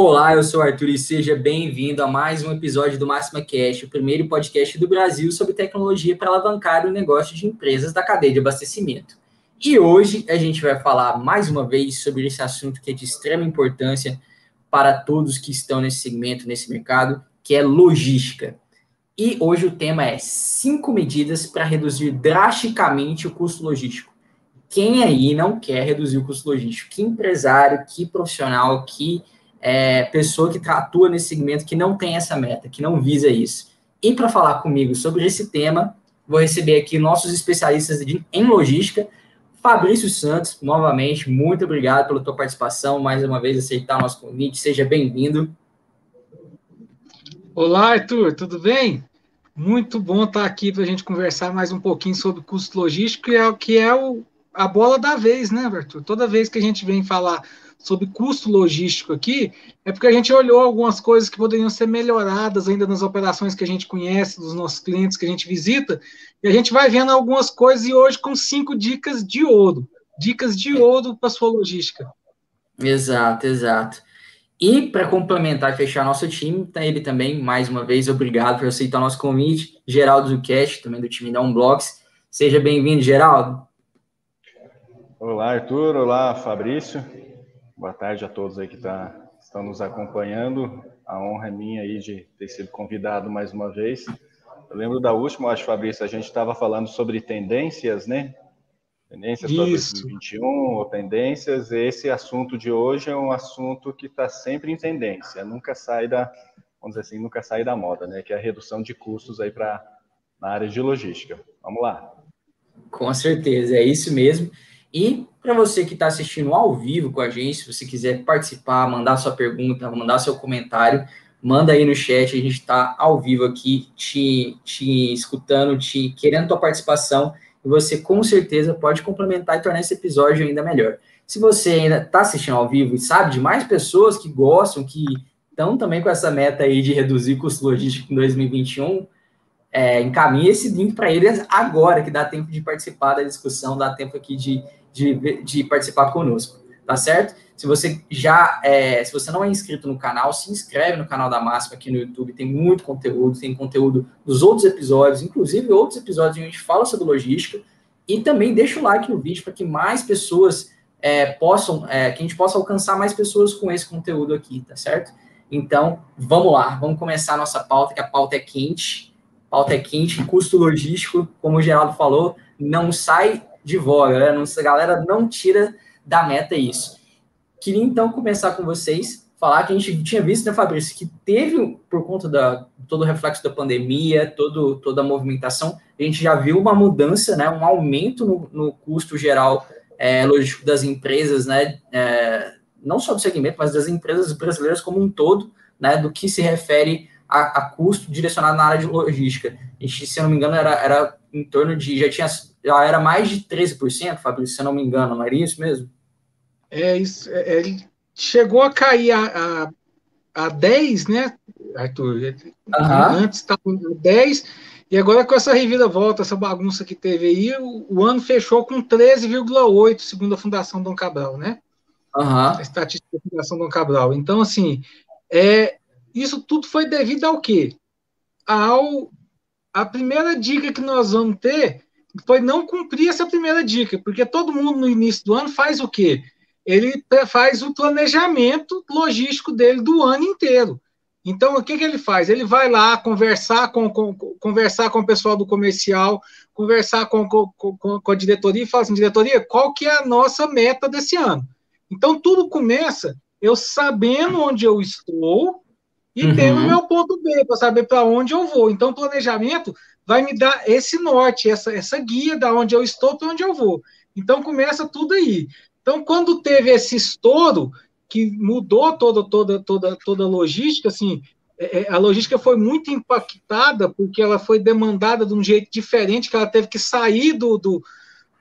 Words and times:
Olá, 0.00 0.32
eu 0.32 0.44
sou 0.44 0.60
o 0.60 0.62
Arthur 0.62 0.90
e 0.90 0.96
seja 0.96 1.34
bem-vindo 1.34 2.04
a 2.04 2.06
mais 2.06 2.44
um 2.44 2.52
episódio 2.52 3.00
do 3.00 3.04
Máxima 3.04 3.42
Cast, 3.42 3.84
o 3.84 3.90
primeiro 3.90 4.28
podcast 4.28 4.78
do 4.78 4.86
Brasil 4.86 5.32
sobre 5.32 5.52
tecnologia 5.52 6.16
para 6.16 6.28
alavancar 6.28 6.86
o 6.86 6.92
negócio 6.92 7.34
de 7.34 7.48
empresas 7.48 7.92
da 7.92 8.00
cadeia 8.00 8.32
de 8.32 8.38
abastecimento. 8.38 9.18
E 9.60 9.76
hoje 9.76 10.24
a 10.28 10.36
gente 10.36 10.62
vai 10.62 10.78
falar 10.78 11.18
mais 11.18 11.50
uma 11.50 11.66
vez 11.66 12.00
sobre 12.00 12.28
esse 12.28 12.40
assunto 12.40 12.80
que 12.80 12.92
é 12.92 12.94
de 12.94 13.04
extrema 13.04 13.42
importância 13.42 14.20
para 14.70 14.92
todos 14.92 15.36
que 15.36 15.50
estão 15.50 15.80
nesse 15.80 15.98
segmento, 15.98 16.46
nesse 16.46 16.70
mercado, 16.70 17.20
que 17.42 17.56
é 17.56 17.62
logística. 17.64 18.54
E 19.18 19.36
hoje 19.40 19.66
o 19.66 19.72
tema 19.72 20.04
é 20.04 20.16
cinco 20.16 20.92
medidas 20.92 21.44
para 21.44 21.64
reduzir 21.64 22.12
drasticamente 22.12 23.26
o 23.26 23.32
custo 23.32 23.64
logístico. 23.64 24.14
Quem 24.68 25.02
aí 25.02 25.34
não 25.34 25.58
quer 25.58 25.84
reduzir 25.84 26.18
o 26.18 26.24
custo 26.24 26.50
logístico? 26.50 26.88
Que 26.88 27.02
empresário, 27.02 27.84
que 27.84 28.06
profissional, 28.06 28.84
que 28.84 29.24
é, 29.60 30.04
pessoa 30.04 30.50
que 30.50 30.68
atua 30.68 31.08
nesse 31.08 31.28
segmento 31.28 31.64
que 31.64 31.76
não 31.76 31.96
tem 31.96 32.16
essa 32.16 32.36
meta, 32.36 32.68
que 32.68 32.82
não 32.82 33.00
visa 33.00 33.28
isso. 33.28 33.68
E 34.02 34.14
para 34.14 34.28
falar 34.28 34.60
comigo 34.62 34.94
sobre 34.94 35.24
esse 35.26 35.50
tema, 35.50 35.96
vou 36.26 36.40
receber 36.40 36.80
aqui 36.80 36.98
nossos 36.98 37.32
especialistas 37.32 38.04
de, 38.04 38.24
em 38.32 38.44
logística, 38.44 39.08
Fabrício 39.60 40.08
Santos, 40.08 40.58
novamente, 40.62 41.28
muito 41.28 41.64
obrigado 41.64 42.06
pela 42.06 42.20
tua 42.20 42.36
participação, 42.36 43.00
mais 43.00 43.24
uma 43.24 43.40
vez 43.40 43.58
aceitar 43.58 44.00
nosso 44.00 44.20
convite, 44.20 44.56
seja 44.56 44.84
bem-vindo. 44.84 45.50
Olá, 47.54 47.90
Arthur, 47.94 48.32
tudo 48.34 48.60
bem? 48.60 49.02
Muito 49.56 49.98
bom 49.98 50.22
estar 50.22 50.44
aqui 50.44 50.72
para 50.72 50.84
a 50.84 50.86
gente 50.86 51.02
conversar 51.02 51.52
mais 51.52 51.72
um 51.72 51.80
pouquinho 51.80 52.14
sobre 52.14 52.40
custo 52.40 52.78
logístico, 52.78 53.24
que 53.24 53.36
é, 53.36 53.52
que 53.52 53.78
é 53.78 53.92
o, 53.92 54.22
a 54.54 54.68
bola 54.68 54.96
da 54.96 55.16
vez, 55.16 55.50
né, 55.50 55.64
Arthur? 55.64 56.04
Toda 56.04 56.28
vez 56.28 56.48
que 56.48 56.58
a 56.58 56.62
gente 56.62 56.84
vem 56.84 57.02
falar 57.02 57.42
sobre 57.78 58.08
custo 58.08 58.50
logístico 58.50 59.12
aqui, 59.12 59.52
é 59.84 59.92
porque 59.92 60.06
a 60.06 60.12
gente 60.12 60.32
olhou 60.32 60.60
algumas 60.60 61.00
coisas 61.00 61.28
que 61.28 61.36
poderiam 61.36 61.70
ser 61.70 61.86
melhoradas 61.86 62.68
ainda 62.68 62.86
nas 62.86 63.02
operações 63.02 63.54
que 63.54 63.62
a 63.62 63.66
gente 63.66 63.86
conhece, 63.86 64.40
dos 64.40 64.52
nossos 64.52 64.80
clientes 64.80 65.16
que 65.16 65.24
a 65.24 65.28
gente 65.28 65.48
visita, 65.48 66.00
e 66.42 66.48
a 66.48 66.50
gente 66.50 66.72
vai 66.72 66.90
vendo 66.90 67.12
algumas 67.12 67.50
coisas 67.50 67.86
e 67.86 67.94
hoje 67.94 68.18
com 68.18 68.34
cinco 68.34 68.76
dicas 68.76 69.24
de 69.24 69.44
ouro. 69.44 69.88
Dicas 70.18 70.58
de 70.58 70.74
ouro 70.76 71.16
para 71.16 71.30
sua 71.30 71.48
logística. 71.48 72.10
Exato, 72.82 73.46
exato. 73.46 74.02
E 74.60 74.88
para 74.88 75.06
complementar 75.06 75.72
e 75.72 75.76
fechar 75.76 76.04
nosso 76.04 76.26
time, 76.26 76.66
tá 76.66 76.84
ele 76.84 77.00
também, 77.00 77.40
mais 77.40 77.68
uma 77.68 77.84
vez, 77.84 78.08
obrigado 78.08 78.58
por 78.58 78.66
aceitar 78.66 78.98
nosso 78.98 79.18
convite, 79.18 79.80
Geraldo 79.86 80.28
Zucast, 80.28 80.82
também 80.82 81.00
do 81.00 81.08
time 81.08 81.30
da 81.30 81.40
Unblocks. 81.40 82.02
Seja 82.28 82.58
bem-vindo, 82.58 83.00
Geraldo. 83.00 83.62
Olá, 85.20 85.52
Arthur. 85.52 85.96
Olá, 85.96 86.34
Fabrício. 86.34 87.04
Boa 87.78 87.92
tarde 87.92 88.24
a 88.24 88.28
todos 88.28 88.58
aí 88.58 88.66
que 88.66 88.76
tá, 88.76 89.14
estão 89.40 89.62
nos 89.62 89.80
acompanhando. 89.80 90.84
A 91.06 91.22
honra 91.22 91.46
é 91.46 91.50
minha 91.52 91.82
aí 91.82 92.00
de 92.00 92.26
ter 92.36 92.48
sido 92.48 92.68
convidado 92.72 93.30
mais 93.30 93.52
uma 93.52 93.70
vez. 93.70 94.04
Eu 94.68 94.76
lembro 94.76 94.98
da 94.98 95.12
última, 95.12 95.52
acho, 95.52 95.64
Fabrício, 95.64 96.04
a 96.04 96.08
gente 96.08 96.24
estava 96.24 96.56
falando 96.56 96.88
sobre 96.88 97.20
tendências, 97.20 98.04
né? 98.08 98.34
Tendências 99.08 99.52
para 99.52 99.64
2021 99.66 100.44
ou 100.44 100.86
tendências. 100.86 101.70
Esse 101.70 102.10
assunto 102.10 102.58
de 102.58 102.72
hoje 102.72 103.10
é 103.10 103.16
um 103.16 103.30
assunto 103.30 103.92
que 103.92 104.06
está 104.06 104.28
sempre 104.28 104.72
em 104.72 104.76
tendência, 104.76 105.44
nunca 105.44 105.72
sai 105.72 106.08
da, 106.08 106.24
vamos 106.80 106.96
dizer 106.96 107.02
assim, 107.02 107.22
nunca 107.22 107.44
sai 107.44 107.62
da 107.62 107.76
moda, 107.76 108.08
né? 108.08 108.22
Que 108.22 108.32
é 108.32 108.36
a 108.36 108.40
redução 108.40 108.82
de 108.82 108.92
custos 108.92 109.38
aí 109.38 109.52
para 109.52 109.80
na 110.40 110.48
área 110.48 110.66
de 110.68 110.80
logística. 110.80 111.38
Vamos 111.62 111.80
lá. 111.80 112.12
Com 112.90 113.14
certeza, 113.14 113.76
é 113.76 113.84
isso 113.84 114.12
mesmo. 114.12 114.50
E 114.92 115.28
para 115.48 115.56
você 115.56 115.82
que 115.82 115.94
está 115.94 116.08
assistindo 116.08 116.52
ao 116.52 116.76
vivo 116.76 117.10
com 117.10 117.22
a 117.22 117.30
gente, 117.30 117.56
se 117.56 117.72
você 117.72 117.86
quiser 117.86 118.22
participar, 118.22 118.86
mandar 118.86 119.16
sua 119.16 119.32
pergunta, 119.32 119.90
mandar 119.90 120.18
seu 120.18 120.34
comentário, 120.34 121.08
manda 121.42 121.72
aí 121.72 121.86
no 121.86 121.94
chat, 121.94 122.36
a 122.36 122.40
gente 122.42 122.60
está 122.60 122.94
ao 122.98 123.18
vivo 123.18 123.46
aqui, 123.46 123.88
te, 123.96 124.58
te 124.62 125.10
escutando, 125.10 125.78
te 125.78 126.10
querendo 126.10 126.48
tua 126.48 126.58
participação, 126.58 127.32
e 127.64 127.68
você 127.68 127.96
com 127.96 128.22
certeza 128.22 128.74
pode 128.74 129.00
complementar 129.00 129.56
e 129.56 129.62
tornar 129.62 129.80
esse 129.80 129.94
episódio 129.94 130.46
ainda 130.46 130.62
melhor. 130.62 130.98
Se 131.26 131.38
você 131.38 131.70
ainda 131.70 131.96
está 131.96 132.20
assistindo 132.20 132.58
ao 132.58 132.68
vivo 132.68 132.94
e 132.94 132.98
sabe 132.98 133.32
de 133.32 133.40
mais 133.40 133.64
pessoas 133.64 134.18
que 134.18 134.28
gostam, 134.28 134.84
que 134.84 135.02
estão 135.50 135.78
também 135.78 136.02
com 136.02 136.10
essa 136.10 136.30
meta 136.30 136.64
aí 136.64 136.82
de 136.82 136.92
reduzir 136.92 137.36
custo 137.36 137.64
logístico 137.64 138.12
em 138.12 138.16
2021, 138.16 139.06
é, 139.72 140.02
encaminhe 140.02 140.50
esse 140.50 140.68
link 140.68 140.94
para 140.94 141.10
eles 141.10 141.46
agora, 141.48 142.02
que 142.02 142.10
dá 142.10 142.26
tempo 142.26 142.50
de 142.50 142.60
participar 142.60 143.14
da 143.14 143.22
discussão, 143.22 143.78
dá 143.78 143.94
tempo 143.94 144.14
aqui 144.14 144.36
de 144.36 144.62
de, 144.92 145.42
de 145.42 145.64
participar 145.64 146.12
conosco, 146.12 146.58
tá 146.86 146.96
certo? 146.96 147.34
Se 147.56 147.66
você 147.66 148.00
já, 148.08 148.60
é, 148.62 149.02
se 149.02 149.12
você 149.12 149.32
não 149.32 149.42
é 149.42 149.48
inscrito 149.48 149.88
no 149.88 149.98
canal, 149.98 150.32
se 150.32 150.50
inscreve 150.50 150.96
no 150.96 151.06
canal 151.06 151.28
da 151.28 151.40
Máxima 151.40 151.74
aqui 151.74 151.90
no 151.90 151.98
YouTube, 151.98 152.32
tem 152.32 152.46
muito 152.46 152.84
conteúdo, 152.84 153.38
tem 153.38 153.52
conteúdo 153.54 154.08
dos 154.24 154.42
outros 154.42 154.64
episódios, 154.64 155.22
inclusive 155.22 155.72
outros 155.72 155.98
episódios 155.98 156.36
onde 156.36 156.46
a 156.46 156.50
gente 156.50 156.60
fala 156.60 156.84
sobre 156.84 157.06
logística, 157.06 157.60
e 158.06 158.20
também 158.20 158.54
deixa 158.54 158.78
o 158.78 158.82
like 158.82 159.10
no 159.10 159.18
vídeo 159.18 159.42
para 159.42 159.52
que 159.52 159.64
mais 159.64 160.02
pessoas 160.02 160.70
é, 161.02 161.26
possam, 161.26 161.84
é, 161.88 162.10
que 162.12 162.18
a 162.18 162.22
gente 162.22 162.36
possa 162.36 162.56
alcançar 162.56 162.96
mais 162.96 163.12
pessoas 163.12 163.52
com 163.54 163.72
esse 163.72 163.86
conteúdo 163.86 164.32
aqui, 164.32 164.64
tá 164.66 164.76
certo? 164.76 165.12
Então, 165.50 166.00
vamos 166.16 166.52
lá, 166.52 166.76
vamos 166.76 166.98
começar 166.98 167.34
a 167.34 167.38
nossa 167.38 167.60
pauta, 167.60 167.94
que 167.94 168.00
a 168.00 168.06
pauta 168.06 168.36
é 168.36 168.38
quente, 168.38 169.12
pauta 169.50 169.74
é 169.74 169.78
quente, 169.78 170.22
custo 170.24 170.56
logístico, 170.56 171.26
como 171.40 171.56
o 171.58 171.62
Geraldo 171.62 171.94
falou, 171.94 172.36
não 172.58 172.92
sai 172.92 173.42
de 173.68 173.76
voga, 173.76 174.18
né? 174.18 174.44
a 174.58 174.62
galera 174.62 175.04
não 175.06 175.28
tira 175.28 175.74
da 176.04 176.26
meta 176.26 176.54
isso. 176.54 176.98
Queria 177.60 177.84
então 177.84 178.10
começar 178.10 178.52
com 178.52 178.64
vocês, 178.64 179.30
falar 179.36 179.64
que 179.64 179.74
a 179.74 179.78
gente 179.78 180.02
tinha 180.02 180.22
visto, 180.22 180.46
né, 180.46 180.54
Fabrício, 180.54 180.96
que 180.96 181.06
teve, 181.24 181.78
por 181.90 182.06
conta 182.06 182.28
da 182.28 182.66
todo 182.88 183.02
o 183.02 183.04
reflexo 183.04 183.44
da 183.44 183.50
pandemia, 183.50 184.32
todo, 184.34 184.76
toda 184.76 185.02
a 185.02 185.04
movimentação, 185.04 185.78
a 185.98 186.02
gente 186.02 186.22
já 186.22 186.34
viu 186.34 186.58
uma 186.58 186.74
mudança, 186.74 187.36
né, 187.36 187.50
um 187.50 187.62
aumento 187.62 188.24
no, 188.24 188.48
no 188.50 188.72
custo 188.72 189.18
geral 189.18 189.68
é, 189.98 190.24
logístico 190.24 190.64
das 190.64 190.82
empresas, 190.82 191.44
né, 191.44 191.80
é, 191.92 192.54
não 192.82 192.98
só 192.98 193.12
do 193.12 193.20
segmento, 193.20 193.56
mas 193.58 193.74
das 193.74 193.86
empresas 193.86 194.32
brasileiras 194.32 194.80
como 194.80 194.98
um 194.98 195.10
todo, 195.10 195.52
né, 195.78 195.98
do 195.98 196.10
que 196.10 196.26
se 196.26 196.40
refere 196.40 197.10
a, 197.28 197.58
a 197.58 197.70
custo 197.70 198.10
direcionado 198.10 198.56
na 198.56 198.64
área 198.64 198.80
de 198.80 198.86
logística. 198.86 199.58
A 199.78 199.84
gente, 199.84 200.06
se 200.06 200.18
eu 200.18 200.22
não 200.22 200.30
me 200.30 200.36
engano, 200.36 200.54
era, 200.54 200.72
era 200.82 201.18
em 201.30 201.44
torno 201.44 201.76
de, 201.76 201.98
já 201.98 202.08
tinha 202.08 202.26
já 202.68 202.84
era 202.84 203.00
mais 203.00 203.30
de 203.30 203.40
13%, 203.40 204.18
Fabrício, 204.18 204.54
se 204.54 204.60
eu 204.60 204.64
não 204.66 204.74
me 204.74 204.82
engano, 204.82 205.14
não 205.14 205.24
era 205.24 205.34
isso 205.34 205.58
mesmo? 205.58 205.88
É 206.70 206.96
isso, 206.98 207.30
é, 207.30 207.40
é 207.40 207.60
ele 207.60 207.88
chegou 208.14 208.60
a 208.60 208.70
cair 208.70 209.10
a, 209.12 209.70
a, 210.34 210.44
a 210.44 210.48
10, 210.50 211.06
né, 211.06 211.34
Arthur? 211.74 212.34
Uhum. 212.66 212.84
Antes 213.10 213.38
estava 213.38 213.60
a 213.64 213.94
10, 213.94 214.44
e 214.90 214.98
agora 214.98 215.24
com 215.24 215.34
essa 215.34 215.54
reviravolta, 215.54 216.20
essa 216.20 216.36
bagunça 216.36 216.84
que 216.84 216.94
teve 216.94 217.26
aí, 217.26 217.56
o, 217.58 217.86
o 217.88 218.04
ano 218.04 218.20
fechou 218.20 218.66
com 218.66 218.82
13,8, 218.82 220.00
segundo 220.00 220.34
a 220.34 220.38
Fundação 220.38 220.82
Dom 220.82 220.94
Cabral, 220.94 221.38
né? 221.38 221.60
Uhum. 222.14 222.24
A 222.24 222.58
estatística 222.60 223.08
da 223.10 223.20
Fundação 223.30 223.58
Dom 223.58 223.68
Cabral. 223.70 224.12
Então, 224.12 224.42
assim, 224.42 224.82
é, 225.32 225.78
isso 226.14 226.42
tudo 226.42 226.66
foi 226.66 226.86
devido 226.86 227.24
ao 227.24 227.40
quê? 227.40 227.74
Ao, 228.46 229.10
a 229.72 229.86
primeira 229.86 230.38
dica 230.38 230.70
que 230.70 230.82
nós 230.82 231.12
vamos 231.12 231.38
ter 231.38 231.87
foi 232.26 232.40
não 232.40 232.66
cumprir 232.66 233.08
essa 233.08 233.26
primeira 233.26 233.62
dica, 233.62 233.98
porque 233.98 234.24
todo 234.24 234.52
mundo 234.52 234.78
no 234.78 234.88
início 234.88 235.24
do 235.24 235.34
ano 235.34 235.48
faz 235.48 235.80
o 235.80 235.88
quê? 235.88 236.22
Ele 236.64 237.02
faz 237.26 237.62
o 237.62 237.72
planejamento 237.72 238.84
logístico 238.90 239.52
dele 239.52 239.80
do 239.80 240.02
ano 240.02 240.24
inteiro. 240.24 240.80
Então, 241.24 241.56
o 241.56 241.62
que, 241.62 241.76
que 241.76 241.84
ele 241.84 241.98
faz? 241.98 242.30
Ele 242.30 242.44
vai 242.44 242.70
lá 242.70 242.96
conversar 242.96 243.70
com, 243.72 243.90
com, 243.90 244.14
conversar 244.40 244.88
com 244.90 245.00
o 245.00 245.06
pessoal 245.06 245.36
do 245.36 245.46
comercial, 245.46 246.22
conversar 246.54 247.06
com, 247.06 247.28
com, 247.28 247.52
com, 247.76 248.10
a 248.10 248.14
diretoria 248.14 248.62
e 248.62 248.66
falar 248.66 248.84
assim, 248.84 248.94
diretoria, 248.94 249.44
qual 249.44 249.74
que 249.74 249.86
é 249.86 249.98
a 249.98 250.06
nossa 250.06 250.46
meta 250.46 250.88
desse 250.88 251.16
ano? 251.16 251.42
Então, 251.90 252.18
tudo 252.18 252.48
começa 252.48 253.14
eu 253.40 253.54
sabendo 253.54 254.40
onde 254.40 254.64
eu 254.64 254.80
estou 254.80 255.62
e 256.14 256.26
uhum. 256.26 256.34
tendo 256.34 256.60
o 256.60 256.66
meu 256.66 256.82
ponto 256.82 257.20
B, 257.22 257.44
para 257.44 257.56
saber 257.56 257.84
para 257.84 258.04
onde 258.04 258.32
eu 258.32 258.46
vou. 258.46 258.70
Então, 258.70 258.92
planejamento 258.92 259.74
vai 260.08 260.22
me 260.22 260.32
dar 260.32 260.62
esse 260.66 260.98
norte, 260.98 261.50
essa, 261.50 261.70
essa 261.70 261.98
guia 261.98 262.38
da 262.38 262.50
onde 262.50 262.74
eu 262.74 262.82
estou 262.82 263.18
para 263.18 263.28
onde 263.28 263.42
eu 263.42 263.52
vou. 263.52 263.82
Então 264.16 264.42
começa 264.42 264.88
tudo 264.88 265.12
aí. 265.12 265.48
Então 265.82 266.02
quando 266.02 266.40
teve 266.40 266.70
esse 266.70 266.96
estouro 266.96 267.70
que 268.08 268.30
mudou 268.30 268.96
toda 268.96 269.22
toda 269.28 269.62
toda 269.62 269.98
toda 270.02 270.24
a 270.24 270.26
logística, 270.26 270.88
assim, 270.88 271.20
é, 271.58 271.80
é, 271.80 271.92
a 271.92 271.98
logística 271.98 272.38
foi 272.38 272.56
muito 272.56 272.90
impactada 272.90 273.86
porque 273.86 274.22
ela 274.22 274.38
foi 274.38 274.58
demandada 274.58 275.26
de 275.26 275.34
um 275.34 275.44
jeito 275.44 275.68
diferente, 275.70 276.30
que 276.30 276.36
ela 276.36 276.46
teve 276.46 276.68
que 276.68 276.78
sair 276.78 277.34
do, 277.34 277.58
do, 277.58 277.84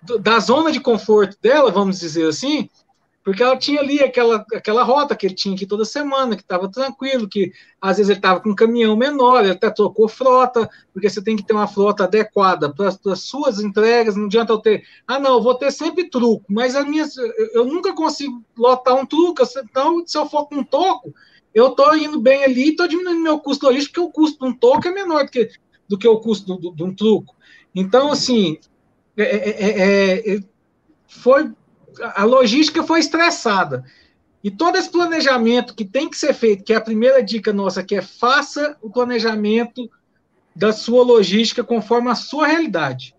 do 0.01 0.17
da 0.17 0.39
zona 0.39 0.71
de 0.71 0.79
conforto 0.79 1.35
dela, 1.41 1.69
vamos 1.69 1.99
dizer 1.99 2.29
assim, 2.29 2.69
porque 3.27 3.43
ela 3.43 3.57
tinha 3.57 3.81
ali 3.81 3.99
aquela, 3.99 4.37
aquela 4.53 4.83
rota 4.83 5.13
que 5.13 5.25
ele 5.25 5.35
tinha 5.35 5.53
aqui 5.53 5.65
toda 5.65 5.83
semana, 5.83 6.33
que 6.33 6.41
estava 6.41 6.71
tranquilo, 6.71 7.27
que 7.27 7.51
às 7.81 7.97
vezes 7.97 8.09
ele 8.09 8.19
estava 8.19 8.39
com 8.39 8.51
um 8.51 8.55
caminhão 8.55 8.95
menor, 8.95 9.43
ele 9.43 9.51
até 9.51 9.69
trocou 9.69 10.07
frota, 10.07 10.69
porque 10.93 11.09
você 11.09 11.21
tem 11.21 11.35
que 11.35 11.43
ter 11.43 11.51
uma 11.51 11.67
frota 11.67 12.05
adequada 12.05 12.73
para 12.73 12.87
as 12.87 13.19
suas 13.19 13.59
entregas, 13.59 14.15
não 14.15 14.27
adianta 14.27 14.53
eu 14.53 14.59
ter, 14.59 14.85
ah 15.05 15.19
não, 15.19 15.33
eu 15.33 15.41
vou 15.43 15.55
ter 15.55 15.71
sempre 15.71 16.09
truco, 16.09 16.45
mas 16.47 16.73
a 16.73 16.85
minha, 16.85 17.05
eu 17.51 17.65
nunca 17.65 17.93
consigo 17.93 18.41
lotar 18.57 18.95
um 18.95 19.05
truco, 19.05 19.43
então 19.61 20.07
se 20.07 20.17
eu 20.17 20.25
for 20.25 20.45
com 20.45 20.59
um 20.59 20.63
toco, 20.63 21.13
eu 21.53 21.67
estou 21.67 21.97
indo 21.97 22.21
bem 22.21 22.45
ali 22.45 22.67
e 22.67 22.69
estou 22.69 22.87
diminuindo 22.87 23.19
meu 23.19 23.39
custo 23.39 23.65
logístico, 23.65 23.95
porque 23.95 24.09
o 24.09 24.13
custo 24.13 24.39
de 24.39 24.53
um 24.53 24.55
toque 24.55 24.87
é 24.87 24.91
menor 24.93 25.25
do 25.25 25.31
que, 25.31 25.49
do 25.85 25.97
que 25.97 26.07
o 26.07 26.21
custo 26.21 26.73
de 26.73 26.81
um 26.81 26.95
truco. 26.95 27.35
Então, 27.75 28.09
assim, 28.09 28.57
é, 29.17 29.23
é, 29.23 29.49
é, 29.49 30.35
é, 30.35 30.39
foi 31.09 31.51
a 32.01 32.23
logística 32.23 32.83
foi 32.83 32.99
estressada. 32.99 33.83
E 34.43 34.51
todo 34.51 34.77
esse 34.77 34.89
planejamento 34.89 35.75
que 35.75 35.83
tem 35.83 36.09
que 36.09 36.17
ser 36.17 36.33
feito, 36.33 36.63
que 36.63 36.73
é 36.73 36.75
a 36.75 36.81
primeira 36.81 37.21
dica 37.23 37.51
nossa, 37.51 37.83
que 37.83 37.95
é 37.95 38.01
faça 38.01 38.77
o 38.81 38.89
planejamento 38.89 39.89
da 40.55 40.71
sua 40.71 41.03
logística 41.03 41.63
conforme 41.63 42.09
a 42.09 42.15
sua 42.15 42.47
realidade. 42.47 43.15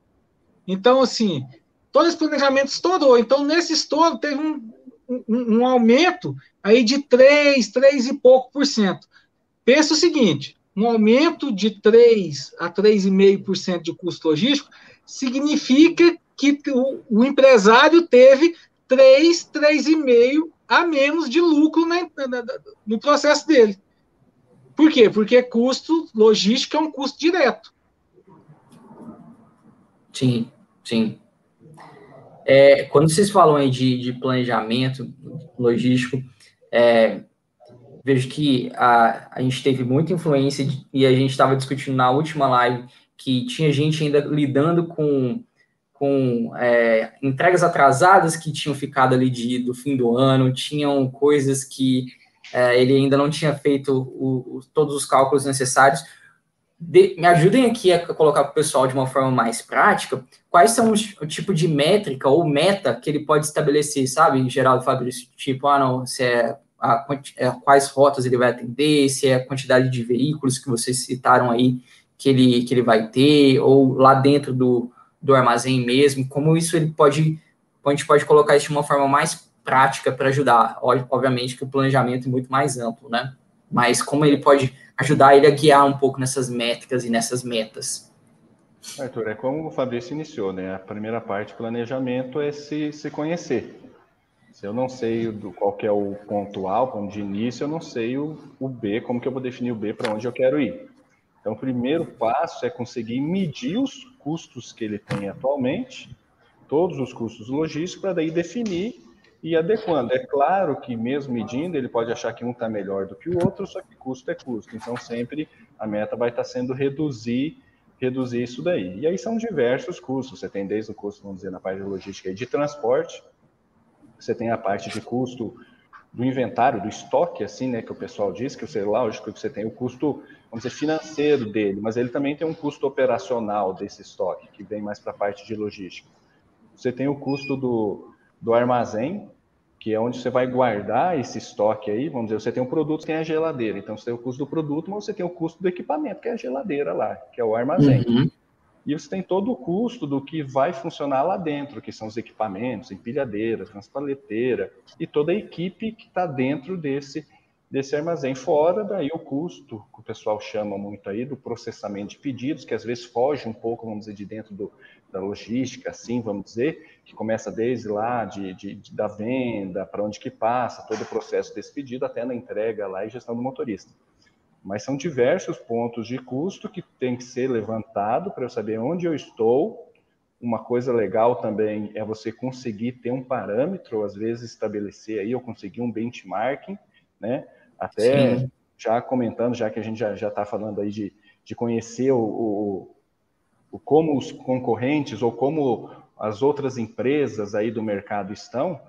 Então, 0.67 1.03
assim, 1.03 1.45
todo 1.93 2.09
esse 2.09 2.17
planejamento 2.17 2.69
estourou. 2.69 3.19
Então, 3.19 3.45
nesse 3.45 3.73
estouro, 3.73 4.19
teve 4.19 4.37
um, 4.37 4.71
um, 5.09 5.59
um 5.59 5.67
aumento 5.67 6.35
aí 6.63 6.83
de 6.83 7.03
3, 7.03 7.69
3 7.69 8.07
e 8.07 8.15
pouco 8.15 8.53
por 8.53 8.67
cento. 8.67 9.09
Pensa 9.65 9.95
o 9.95 9.97
seguinte, 9.97 10.57
um 10.75 10.87
aumento 10.87 11.53
de 11.53 11.71
3 11.71 12.55
a 12.59 12.71
3,5% 12.71 13.83
de 13.83 13.95
custo 13.95 14.29
logístico 14.29 14.71
significa 15.05 16.17
que 16.39 16.61
o, 16.71 17.03
o 17.11 17.25
empresário 17.25 18.07
teve 18.07 18.55
3, 18.87 19.51
3,5% 19.53 20.51
a 20.69 20.87
menos 20.87 21.29
de 21.29 21.41
lucro 21.41 21.87
no 22.87 23.01
processo 23.01 23.47
dele. 23.47 23.79
Por 24.77 24.93
quê? 24.93 25.11
Porque 25.11 25.43
custo 25.43 26.09
logístico 26.15 26.77
é 26.77 26.81
um 26.81 26.93
custo 26.93 27.19
direto. 27.19 27.73
Sim, 30.13 30.51
sim. 30.85 31.19
É, 32.45 32.85
quando 32.85 33.11
vocês 33.11 33.31
falam 33.31 33.57
aí 33.57 33.71
de, 33.71 33.99
de 33.99 34.13
planejamento 34.13 35.13
logístico, 35.59 36.23
é, 36.73 37.25
vejo 38.05 38.29
que 38.29 38.71
a, 38.75 39.29
a 39.33 39.43
gente 39.43 39.63
teve 39.63 39.85
muita 39.85 40.13
influência 40.13 40.65
de, 40.65 40.87
e 40.93 41.05
a 41.05 41.13
gente 41.13 41.31
estava 41.31 41.57
discutindo 41.57 41.97
na 41.97 42.11
última 42.11 42.49
live 42.49 42.87
que 43.17 43.47
tinha 43.47 43.73
gente 43.73 44.03
ainda 44.03 44.21
lidando 44.21 44.87
com 44.87 45.45
com 45.99 46.53
é, 46.57 47.13
entregas 47.23 47.63
atrasadas 47.63 48.37
que 48.37 48.53
tinham 48.53 48.75
ficado 48.75 49.15
ali 49.15 49.29
de, 49.29 49.59
do 49.59 49.75
fim 49.75 49.97
do 49.97 50.17
ano, 50.17 50.53
tinham 50.53 51.11
coisas 51.11 51.65
que 51.65 52.07
é, 52.53 52.81
ele 52.81 52.95
ainda 52.95 53.17
não 53.17 53.29
tinha 53.29 53.55
feito 53.55 53.93
o, 53.93 54.59
o, 54.59 54.61
todos 54.73 54.95
os 54.95 55.05
cálculos 55.05 55.45
necessários. 55.45 56.03
De, 56.81 57.17
me 57.19 57.27
ajudem 57.27 57.67
aqui 57.67 57.93
a 57.93 58.07
colocar 58.15 58.45
para 58.45 58.53
o 58.53 58.55
pessoal 58.55 58.87
de 58.87 58.95
uma 58.95 59.07
forma 59.07 59.33
mais 59.33 59.61
prática 59.61 60.25
quais 60.51 60.71
são 60.71 60.93
os, 60.93 61.15
o 61.21 61.27
tipo 61.27 61.53
de 61.53 61.69
métrica 61.69 62.29
ou 62.29 62.47
meta 62.47 62.95
que 62.95 63.11
ele 63.11 63.21
pode 63.21 63.47
estabelecer, 63.47 64.07
sabe, 64.09 64.49
Geraldo 64.49 64.85
Fabrício? 64.85 65.29
Tipo, 65.37 65.69
ah, 65.69 65.79
não, 65.79 66.07
se 66.07 66.23
é, 66.23 66.57
a, 66.81 67.07
é 67.37 67.51
quais 67.51 67.89
rotas 67.89 68.25
ele 68.25 68.37
vai 68.37 68.51
atender, 68.51 69.09
se 69.09 69.29
é 69.29 69.35
a 69.35 69.47
quantidade 69.47 69.91
de 69.91 70.03
veículos 70.03 70.59
que 70.59 70.69
vocês 70.69 71.05
citaram 71.05 71.51
aí 71.51 71.81
que 72.17 72.29
ele, 72.29 72.65
que 72.65 72.75
ele 72.75 72.83
vai 72.83 73.09
ter, 73.09 73.61
ou 73.61 73.95
lá 73.95 74.15
dentro 74.15 74.53
do, 74.53 74.91
do 75.21 75.35
armazém 75.35 75.85
mesmo, 75.85 76.27
como 76.29 76.57
isso 76.57 76.77
ele 76.77 76.93
pode, 76.97 77.41
a 77.85 77.91
gente 77.91 78.07
pode 78.07 78.25
colocar 78.25 78.57
isso 78.57 78.67
de 78.67 78.73
uma 78.73 78.83
forma 78.83 79.09
mais 79.09 79.49
prática 79.65 80.11
para 80.13 80.29
ajudar. 80.29 80.79
Obviamente 80.83 81.57
que 81.57 81.65
o 81.65 81.69
planejamento 81.69 82.29
é 82.29 82.31
muito 82.31 82.51
mais 82.51 82.79
amplo, 82.79 83.09
né? 83.09 83.35
Mas 83.71 84.03
como 84.03 84.25
ele 84.25 84.39
pode 84.39 84.75
ajudar 84.97 85.37
ele 85.37 85.47
a 85.47 85.51
guiar 85.51 85.85
um 85.85 85.97
pouco 85.97 86.19
nessas 86.19 86.49
métricas 86.49 87.05
e 87.05 87.11
nessas 87.11 87.43
metas. 87.43 88.11
Arthur, 88.99 89.29
é 89.29 89.35
como 89.35 89.67
o 89.67 89.71
Fabrício 89.71 90.15
iniciou, 90.15 90.53
né? 90.53 90.75
A 90.75 90.79
primeira 90.79 91.21
parte, 91.21 91.55
planejamento, 91.55 92.41
é 92.41 92.51
se, 92.51 92.93
se 92.93 93.11
conhecer. 93.11 93.79
Se 94.53 94.67
eu 94.67 94.73
não 94.73 94.89
sei 94.89 95.31
do, 95.31 95.53
qual 95.53 95.73
que 95.73 95.87
é 95.87 95.93
o 95.93 96.17
ponto 96.27 96.67
A, 96.67 96.83
o 96.83 96.89
ponto 96.89 97.13
de 97.13 97.21
início, 97.21 97.65
eu 97.65 97.69
não 97.69 97.81
sei 97.81 98.19
o, 98.19 98.37
o 98.59 98.69
B, 98.69 99.01
como 99.01 99.21
que 99.21 99.29
eu 99.29 99.33
vou 99.33 99.41
definir 99.41 99.71
o 99.71 99.77
B 99.77 99.93
para 99.93 100.13
onde 100.13 100.27
eu 100.27 100.33
quero 100.33 100.61
ir. 100.61 100.89
Então, 101.41 101.53
o 101.53 101.57
primeiro 101.57 102.05
passo 102.05 102.67
é 102.67 102.71
conseguir 102.71 103.21
medir 103.21 103.79
os 103.79 104.05
custos 104.29 104.73
que 104.73 104.85
ele 104.85 104.99
tem 104.99 105.27
atualmente, 105.31 106.15
todos 106.69 106.99
os 106.99 107.15
custos 107.15 107.49
logísticos, 107.49 108.03
para 108.03 108.13
daí 108.13 108.31
definir 108.31 109.03
e 109.43 109.57
adequando. 109.57 110.13
É 110.13 110.19
claro 110.19 110.79
que, 110.79 110.95
mesmo 110.95 111.33
medindo, 111.33 111.79
ele 111.79 111.89
pode 111.89 112.13
achar 112.13 112.35
que 112.35 112.45
um 112.45 112.51
está 112.51 112.69
melhor 112.69 113.07
do 113.07 113.17
que 113.17 113.31
o 113.31 113.43
outro, 113.43 113.67
só 113.67 113.81
que 113.81 113.97
custo 113.97 114.31
é 114.31 114.35
custo. 114.35 114.77
Então, 114.77 114.99
sempre 114.99 115.49
a 115.79 115.87
meta 115.87 116.15
vai 116.15 116.29
estar 116.29 116.43
tá 116.43 116.49
sendo 116.49 116.75
reduzir 116.75 117.57
reduzir 118.01 118.43
isso 118.43 118.63
daí. 118.63 119.01
E 119.01 119.07
aí 119.09 119.19
são 119.19 119.37
diversos 119.37 119.99
custos. 119.99 120.39
Você 120.39 120.49
tem 120.49 120.67
desde 120.67 120.93
o 120.93 120.95
custo, 120.95 121.23
vamos 121.23 121.39
dizer, 121.39 121.51
na 121.51 121.59
parte 121.59 121.79
de 121.79 121.85
logística 121.85 122.33
de 122.33 122.47
transporte, 122.47 123.21
você 124.21 124.35
tem 124.35 124.51
a 124.51 124.59
parte 124.59 124.89
de 124.91 125.01
custo 125.01 125.57
do 126.13 126.25
inventário, 126.25 126.81
do 126.81 126.89
estoque, 126.89 127.43
assim, 127.43 127.69
né, 127.69 127.83
que 127.83 127.91
o 127.91 127.97
pessoal 127.97 128.33
diz, 128.33 128.55
que 128.55 128.65
você, 128.65 128.83
lógico 128.83 129.33
que 129.33 129.41
você 129.41 129.51
tem 129.51 129.67
o 129.67 129.71
custo, 129.71 130.23
vamos 130.51 130.65
dizer, 130.65 130.71
financeiro 130.71 131.51
dele, 131.51 131.81
mas 131.81 131.97
ele 131.97 132.09
também 132.09 132.37
tem 132.37 132.47
um 132.47 132.55
custo 132.55 132.87
operacional 132.87 133.75
desse 133.75 134.03
estoque, 134.03 134.49
que 134.53 134.63
vem 134.63 134.83
mais 134.83 134.99
para 134.99 135.13
a 135.13 135.15
parte 135.15 135.47
de 135.47 135.55
logística. 135.55 136.09
Você 136.75 136.93
tem 136.93 137.09
o 137.09 137.17
custo 137.17 137.57
do, 137.57 138.15
do 138.41 138.55
armazém, 138.55 139.29
que 139.79 139.93
é 139.95 140.01
onde 140.01 140.19
você 140.19 140.31
vai 140.31 140.47
guardar 140.47 141.19
esse 141.19 141.39
estoque 141.39 141.91
aí, 141.91 142.09
vamos 142.09 142.27
dizer, 142.29 142.41
você 142.41 142.53
tem 142.53 142.63
um 142.63 142.67
produto 142.67 143.07
tem 143.07 143.17
a 143.17 143.23
geladeira, 143.23 143.79
então 143.79 143.97
você 143.97 144.07
tem 144.07 144.15
o 144.15 144.19
custo 144.19 144.45
do 144.45 144.49
produto, 144.49 144.91
mas 144.91 145.05
você 145.05 145.15
tem 145.15 145.25
o 145.25 145.31
custo 145.31 145.63
do 145.63 145.69
equipamento, 145.69 146.21
que 146.21 146.29
é 146.29 146.33
a 146.33 146.37
geladeira 146.37 146.93
lá, 146.93 147.15
que 147.15 147.41
é 147.41 147.45
o 147.45 147.55
armazém. 147.55 148.05
Uhum. 148.09 148.31
E 148.85 148.95
você 148.95 149.09
tem 149.09 149.23
todo 149.23 149.53
o 149.53 149.57
custo 149.57 150.07
do 150.07 150.21
que 150.21 150.43
vai 150.43 150.73
funcionar 150.73 151.23
lá 151.23 151.37
dentro, 151.37 151.83
que 151.83 151.93
são 151.93 152.09
os 152.09 152.17
equipamentos, 152.17 152.91
empilhadeira, 152.91 153.67
transpaleteira 153.67 154.73
e 154.99 155.07
toda 155.07 155.31
a 155.31 155.35
equipe 155.35 155.93
que 155.93 156.07
está 156.07 156.25
dentro 156.25 156.77
desse, 156.77 157.27
desse 157.71 157.95
armazém. 157.95 158.35
Fora 158.35 158.83
daí 158.83 159.09
o 159.13 159.19
custo, 159.19 159.85
que 159.93 160.01
o 160.01 160.03
pessoal 160.03 160.41
chama 160.41 160.79
muito 160.79 161.09
aí, 161.09 161.25
do 161.25 161.37
processamento 161.37 162.11
de 162.11 162.19
pedidos, 162.19 162.65
que 162.65 162.75
às 162.75 162.85
vezes 162.85 163.05
foge 163.05 163.49
um 163.49 163.53
pouco, 163.53 163.87
vamos 163.87 164.01
dizer, 164.01 164.15
de 164.15 164.25
dentro 164.25 164.55
do, 164.55 164.73
da 165.13 165.21
logística, 165.21 165.91
assim, 165.91 166.21
vamos 166.21 166.45
dizer, 166.45 167.01
que 167.05 167.15
começa 167.15 167.51
desde 167.51 167.89
lá, 167.89 168.25
de, 168.25 168.55
de, 168.55 168.75
de 168.75 168.95
da 168.95 169.07
venda, 169.07 169.85
para 169.85 170.03
onde 170.03 170.19
que 170.19 170.31
passa, 170.31 170.87
todo 170.87 171.03
o 171.03 171.07
processo 171.07 171.55
desse 171.55 171.73
pedido, 171.73 172.05
até 172.05 172.25
na 172.25 172.35
entrega 172.35 172.87
lá 172.87 173.05
e 173.05 173.11
gestão 173.11 173.37
do 173.37 173.43
motorista. 173.43 173.93
Mas 174.63 174.83
são 174.83 174.97
diversos 174.97 175.57
pontos 175.59 176.07
de 176.07 176.19
custo 176.19 176.69
que 176.69 176.83
tem 176.99 177.17
que 177.17 177.25
ser 177.25 177.49
levantado 177.49 178.31
para 178.31 178.45
eu 178.45 178.51
saber 178.51 178.79
onde 178.79 179.07
eu 179.07 179.15
estou. 179.15 179.93
Uma 180.41 180.63
coisa 180.63 180.93
legal 180.93 181.37
também 181.37 181.91
é 181.95 182.05
você 182.05 182.31
conseguir 182.33 182.93
ter 182.93 183.11
um 183.11 183.23
parâmetro, 183.23 184.05
às 184.05 184.15
vezes 184.15 184.51
estabelecer 184.51 185.21
aí, 185.21 185.35
ou 185.35 185.41
conseguir 185.41 185.81
um 185.81 185.91
benchmarking, 185.91 186.79
né? 187.21 187.47
Até 187.79 188.39
Sim. 188.39 188.51
já 188.77 189.01
comentando, 189.01 189.55
já 189.55 189.71
que 189.71 189.79
a 189.79 189.83
gente 189.83 189.99
já 189.99 190.29
está 190.29 190.45
falando 190.45 190.81
aí 190.81 190.91
de, 190.91 191.13
de 191.45 191.55
conhecer 191.55 192.11
o, 192.11 192.19
o, 192.19 192.97
o, 193.71 193.79
como 193.79 194.17
os 194.17 194.33
concorrentes 194.33 195.23
ou 195.23 195.33
como 195.33 195.91
as 196.19 196.43
outras 196.43 196.77
empresas 196.77 197.55
aí 197.55 197.71
do 197.71 197.83
mercado 197.83 198.33
estão, 198.33 198.81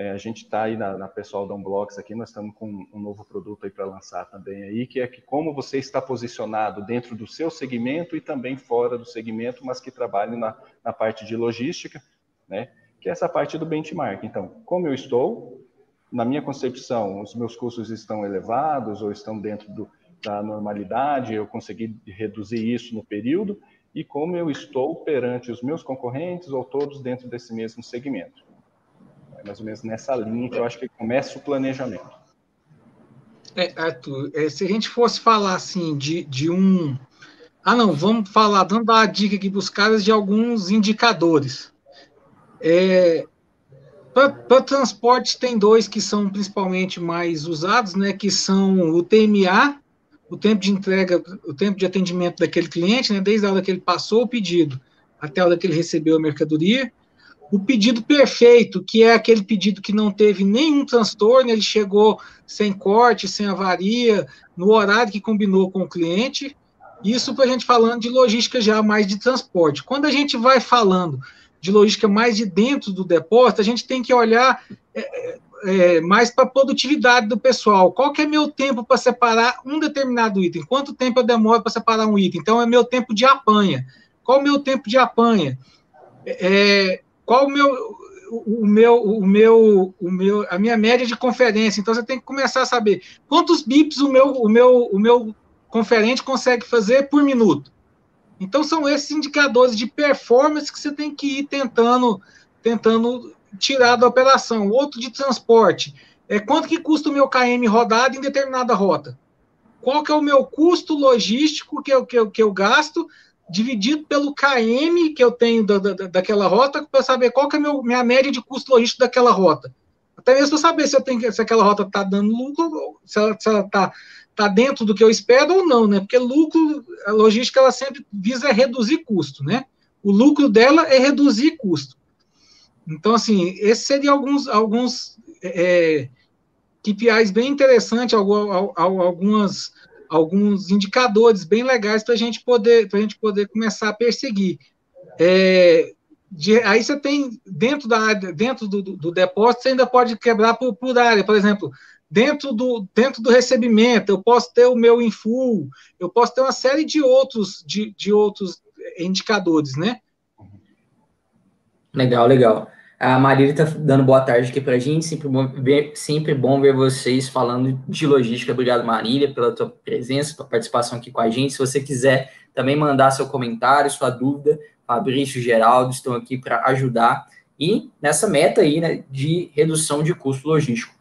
é, 0.00 0.12
a 0.12 0.16
gente 0.16 0.44
está 0.44 0.62
aí 0.62 0.76
na, 0.76 0.96
na, 0.96 1.08
pessoal 1.08 1.46
da 1.46 1.54
Unblocks 1.54 1.98
aqui, 1.98 2.14
nós 2.14 2.30
estamos 2.30 2.54
com 2.54 2.86
um 2.92 2.98
novo 2.98 3.24
produto 3.24 3.64
aí 3.64 3.70
para 3.70 3.84
lançar 3.84 4.24
também 4.24 4.62
aí, 4.62 4.86
que 4.86 5.00
é 5.00 5.06
que 5.06 5.20
como 5.20 5.52
você 5.52 5.78
está 5.78 6.00
posicionado 6.00 6.86
dentro 6.86 7.14
do 7.14 7.26
seu 7.26 7.50
segmento 7.50 8.16
e 8.16 8.20
também 8.20 8.56
fora 8.56 8.96
do 8.96 9.04
segmento, 9.04 9.64
mas 9.64 9.80
que 9.80 9.90
trabalhe 9.90 10.36
na, 10.36 10.56
na 10.82 10.92
parte 10.92 11.26
de 11.26 11.36
logística, 11.36 12.02
né? 12.48 12.70
Que 13.00 13.08
é 13.08 13.12
essa 13.12 13.28
parte 13.28 13.58
do 13.58 13.66
benchmark. 13.66 14.24
Então, 14.24 14.62
como 14.64 14.86
eu 14.86 14.94
estou, 14.94 15.59
na 16.12 16.24
minha 16.24 16.42
concepção, 16.42 17.20
os 17.20 17.34
meus 17.34 17.56
custos 17.56 17.90
estão 17.90 18.24
elevados 18.24 19.02
ou 19.02 19.12
estão 19.12 19.38
dentro 19.38 19.70
do, 19.72 19.88
da 20.22 20.42
normalidade, 20.42 21.34
eu 21.34 21.46
consegui 21.46 21.96
reduzir 22.06 22.72
isso 22.72 22.94
no 22.94 23.04
período, 23.04 23.60
e 23.94 24.04
como 24.04 24.36
eu 24.36 24.50
estou 24.50 24.96
perante 24.96 25.50
os 25.50 25.62
meus 25.62 25.82
concorrentes 25.82 26.48
ou 26.48 26.64
todos 26.64 27.00
dentro 27.00 27.28
desse 27.28 27.54
mesmo 27.54 27.82
segmento. 27.82 28.44
É 29.38 29.46
mais 29.46 29.58
ou 29.58 29.64
menos 29.64 29.82
nessa 29.82 30.14
linha 30.14 30.50
que 30.50 30.56
eu 30.56 30.64
acho 30.64 30.78
que 30.78 30.88
começa 30.88 31.38
o 31.38 31.42
planejamento. 31.42 32.20
É, 33.56 33.72
Arthur, 33.76 34.30
é, 34.34 34.48
se 34.48 34.64
a 34.64 34.68
gente 34.68 34.88
fosse 34.88 35.20
falar 35.20 35.54
assim 35.54 35.96
de, 35.96 36.24
de 36.24 36.50
um. 36.50 36.96
Ah, 37.64 37.74
não, 37.74 37.92
vamos 37.92 38.30
falar, 38.30 38.64
dando 38.64 38.90
a 38.92 39.06
dica 39.06 39.36
aqui 39.36 39.50
para 39.50 39.58
os 39.58 39.68
caras 39.68 40.04
de 40.04 40.12
alguns 40.12 40.70
indicadores. 40.70 41.72
É, 42.60 43.26
para 44.12 44.62
transporte 44.62 45.38
tem 45.38 45.58
dois 45.58 45.86
que 45.86 46.00
são 46.00 46.28
principalmente 46.28 47.00
mais 47.00 47.46
usados, 47.46 47.94
né? 47.94 48.12
Que 48.12 48.30
são 48.30 48.90
o 48.90 49.02
TMA, 49.02 49.80
o 50.28 50.36
tempo 50.36 50.60
de 50.60 50.70
entrega, 50.70 51.22
o 51.46 51.54
tempo 51.54 51.78
de 51.78 51.86
atendimento 51.86 52.38
daquele 52.38 52.68
cliente, 52.68 53.12
né? 53.12 53.20
Desde 53.20 53.46
a 53.46 53.52
hora 53.52 53.62
que 53.62 53.70
ele 53.70 53.80
passou 53.80 54.22
o 54.22 54.28
pedido 54.28 54.80
até 55.20 55.40
a 55.40 55.44
hora 55.44 55.56
que 55.56 55.66
ele 55.66 55.76
recebeu 55.76 56.16
a 56.16 56.20
mercadoria, 56.20 56.90
o 57.52 57.58
pedido 57.58 58.02
perfeito, 58.02 58.82
que 58.82 59.02
é 59.02 59.12
aquele 59.12 59.42
pedido 59.42 59.82
que 59.82 59.92
não 59.92 60.10
teve 60.10 60.44
nenhum 60.44 60.86
transtorno, 60.86 61.50
ele 61.50 61.60
chegou 61.60 62.18
sem 62.46 62.72
corte, 62.72 63.26
sem 63.26 63.46
avaria, 63.46 64.26
no 64.56 64.70
horário 64.70 65.12
que 65.12 65.20
combinou 65.20 65.70
com 65.70 65.82
o 65.82 65.88
cliente. 65.88 66.56
Isso 67.04 67.34
para 67.34 67.44
a 67.44 67.48
gente 67.48 67.64
falando 67.64 68.02
de 68.02 68.08
logística 68.08 68.60
já 68.60 68.82
mais 68.82 69.06
de 69.06 69.18
transporte. 69.18 69.82
Quando 69.82 70.06
a 70.06 70.10
gente 70.10 70.36
vai 70.36 70.60
falando 70.60 71.20
de 71.60 71.70
logística 71.70 72.08
mais 72.08 72.36
de 72.36 72.46
dentro 72.46 72.92
do 72.92 73.04
depósito, 73.04 73.60
a 73.60 73.64
gente 73.64 73.86
tem 73.86 74.02
que 74.02 74.14
olhar 74.14 74.64
é, 74.94 75.30
é 75.34 75.38
é, 75.64 76.00
mais 76.00 76.30
para 76.30 76.44
a 76.44 76.48
produtividade 76.48 77.26
do 77.26 77.38
pessoal. 77.38 77.92
Qual 77.92 78.12
que 78.12 78.22
é 78.22 78.26
meu 78.26 78.48
tempo 78.48 78.84
para 78.84 78.96
separar 78.96 79.60
um 79.64 79.78
determinado 79.78 80.42
item? 80.42 80.64
Quanto 80.64 80.94
tempo 80.94 81.20
eu 81.20 81.24
demoro 81.24 81.62
para 81.62 81.72
separar 81.72 82.06
um 82.06 82.18
item? 82.18 82.40
Então, 82.40 82.60
é 82.60 82.66
meu 82.66 82.84
tempo 82.84 83.14
de 83.14 83.24
apanha. 83.24 83.86
Qual 84.22 84.40
o 84.40 84.42
meu 84.42 84.58
tempo 84.58 84.88
de 84.88 84.96
apanha? 84.96 85.58
É, 86.26 87.02
qual 87.24 87.46
o 87.46 87.50
meu, 87.50 87.96
o 88.30 88.66
meu, 88.66 89.02
o 89.02 89.26
meu, 89.26 89.94
o 90.00 90.10
meu, 90.10 90.46
a 90.50 90.58
minha 90.58 90.76
média 90.76 91.06
de 91.06 91.16
conferência? 91.16 91.80
Então, 91.80 91.94
você 91.94 92.02
tem 92.02 92.18
que 92.18 92.24
começar 92.24 92.62
a 92.62 92.66
saber 92.66 93.02
quantos 93.28 93.62
bips 93.62 93.98
o 93.98 94.10
meu, 94.10 94.32
o 94.32 94.48
meu, 94.48 94.88
o 94.92 94.98
meu 94.98 95.34
conferente 95.68 96.22
consegue 96.22 96.66
fazer 96.66 97.08
por 97.08 97.22
minuto. 97.22 97.72
Então, 98.40 98.64
são 98.64 98.88
esses 98.88 99.10
indicadores 99.10 99.76
de 99.76 99.86
performance 99.86 100.72
que 100.72 100.80
você 100.80 100.90
tem 100.90 101.14
que 101.14 101.40
ir 101.40 101.44
tentando, 101.44 102.20
tentando 102.62 103.36
tirar 103.58 103.96
da 103.96 104.08
operação. 104.08 104.70
Outro 104.70 104.98
de 104.98 105.10
transporte. 105.10 105.94
É 106.26 106.40
quanto 106.40 106.66
que 106.66 106.78
custa 106.78 107.10
o 107.10 107.12
meu 107.12 107.28
KM 107.28 107.66
rodado 107.66 108.16
em 108.16 108.20
determinada 108.20 108.72
rota? 108.72 109.18
Qual 109.82 110.02
que 110.02 110.10
é 110.10 110.14
o 110.14 110.22
meu 110.22 110.44
custo 110.44 110.94
logístico 110.94 111.82
que 111.82 111.92
eu, 111.92 112.06
que 112.06 112.18
eu, 112.18 112.30
que 112.30 112.42
eu 112.42 112.52
gasto 112.52 113.06
dividido 113.50 114.04
pelo 114.06 114.34
KM 114.34 115.12
que 115.14 115.22
eu 115.22 115.32
tenho 115.32 115.66
da, 115.66 115.78
da, 115.78 115.92
daquela 116.06 116.46
rota 116.46 116.86
para 116.90 117.02
saber 117.02 117.32
qual 117.32 117.48
que 117.48 117.56
é 117.56 117.58
meu, 117.58 117.82
minha 117.82 118.04
média 118.04 118.30
de 118.30 118.40
custo 118.40 118.72
logístico 118.72 119.00
daquela 119.00 119.32
rota. 119.32 119.74
Até 120.16 120.34
mesmo 120.34 120.50
para 120.50 120.58
saber 120.58 120.86
se, 120.86 120.96
eu 120.96 121.00
tenho, 121.00 121.32
se 121.32 121.42
aquela 121.42 121.64
rota 121.64 121.82
está 121.82 122.04
dando 122.04 122.30
lucro, 122.30 123.00
se 123.04 123.18
ela 123.18 123.32
está 123.32 123.92
tá 124.40 124.48
dentro 124.48 124.86
do 124.86 124.94
que 124.94 125.04
eu 125.04 125.10
espero 125.10 125.52
ou 125.54 125.66
não, 125.66 125.86
né? 125.86 126.00
Porque 126.00 126.16
lucro, 126.16 126.82
a 127.06 127.12
logística, 127.12 127.60
ela 127.60 127.70
sempre 127.70 128.06
visa 128.10 128.50
reduzir 128.50 129.04
custo, 129.04 129.44
né? 129.44 129.66
O 130.02 130.10
lucro 130.10 130.48
dela 130.48 130.88
é 130.88 130.98
reduzir 130.98 131.58
custo. 131.58 131.94
Então, 132.88 133.14
assim, 133.14 133.50
esses 133.58 133.86
seriam 133.86 134.14
alguns, 134.14 134.48
alguns 134.48 135.18
é, 135.42 136.08
KPIs 136.82 137.30
bem 137.30 137.48
interessantes, 137.48 138.14
algumas, 138.14 139.72
alguns 140.08 140.70
indicadores 140.70 141.44
bem 141.44 141.62
legais 141.62 142.02
para 142.02 142.14
a 142.14 142.16
gente 142.16 142.42
poder, 142.42 142.88
a 142.90 142.96
gente 142.96 143.18
poder 143.18 143.46
começar 143.46 143.90
a 143.90 143.94
perseguir. 143.94 144.58
É, 145.18 145.92
de, 146.32 146.62
aí 146.62 146.82
você 146.82 146.98
tem 146.98 147.38
dentro 147.44 147.86
da 147.86 148.14
dentro 148.14 148.66
do, 148.66 148.80
do, 148.80 148.96
do, 148.96 149.12
depósito, 149.12 149.64
você 149.64 149.68
ainda 149.70 149.86
pode 149.86 150.16
quebrar 150.16 150.54
por, 150.54 150.74
por 150.74 150.96
área, 150.98 151.24
por 151.24 151.36
exemplo, 151.36 151.70
dentro 152.10 152.52
do, 152.52 152.86
dentro 152.94 153.22
do 153.22 153.30
recebimento, 153.30 154.10
eu 154.10 154.22
posso 154.22 154.52
ter 154.52 154.66
o 154.66 154.74
meu 154.74 155.00
in 155.00 155.10
full, 155.10 155.68
eu 155.98 156.08
posso 156.08 156.34
ter 156.34 156.40
uma 156.40 156.52
série 156.52 156.84
de 156.84 157.00
outros 157.00 157.62
de, 157.66 157.94
de 157.96 158.12
outros 158.12 158.60
indicadores, 158.98 159.76
né? 159.76 160.00
Legal, 161.94 162.26
legal. 162.26 162.70
A 162.98 163.18
Marília 163.18 163.52
está 163.52 163.64
dando 163.64 164.04
boa 164.04 164.20
tarde 164.20 164.50
aqui 164.50 164.60
para 164.60 164.74
a 164.74 164.78
gente. 164.78 165.06
Sempre 165.06 165.26
bom, 165.26 165.48
ver, 165.48 165.92
sempre 165.94 166.34
bom 166.34 166.60
ver 166.60 166.74
vocês 166.74 167.28
falando 167.28 167.80
de 167.88 168.06
logística. 168.06 168.52
Obrigado, 168.52 168.84
Marília, 168.84 169.32
pela 169.32 169.54
tua 169.54 169.70
presença, 169.70 170.36
tua 170.36 170.44
participação 170.44 170.98
aqui 170.98 171.10
com 171.10 171.20
a 171.20 171.30
gente. 171.30 171.54
Se 171.54 171.58
você 171.58 171.80
quiser 171.80 172.30
também 172.54 172.76
mandar 172.76 173.10
seu 173.10 173.26
comentário, 173.26 173.90
sua 173.90 174.10
dúvida, 174.10 174.58
Fabrício, 174.86 175.40
Geraldo 175.40 175.92
estão 175.92 176.12
aqui 176.12 176.36
para 176.36 176.62
ajudar. 176.66 177.26
E 177.58 177.90
nessa 178.02 178.28
meta 178.28 178.60
aí, 178.60 178.80
né, 178.80 179.02
de 179.10 179.50
redução 179.54 180.02
de 180.02 180.14
custo 180.14 180.46
logístico. 180.46 180.99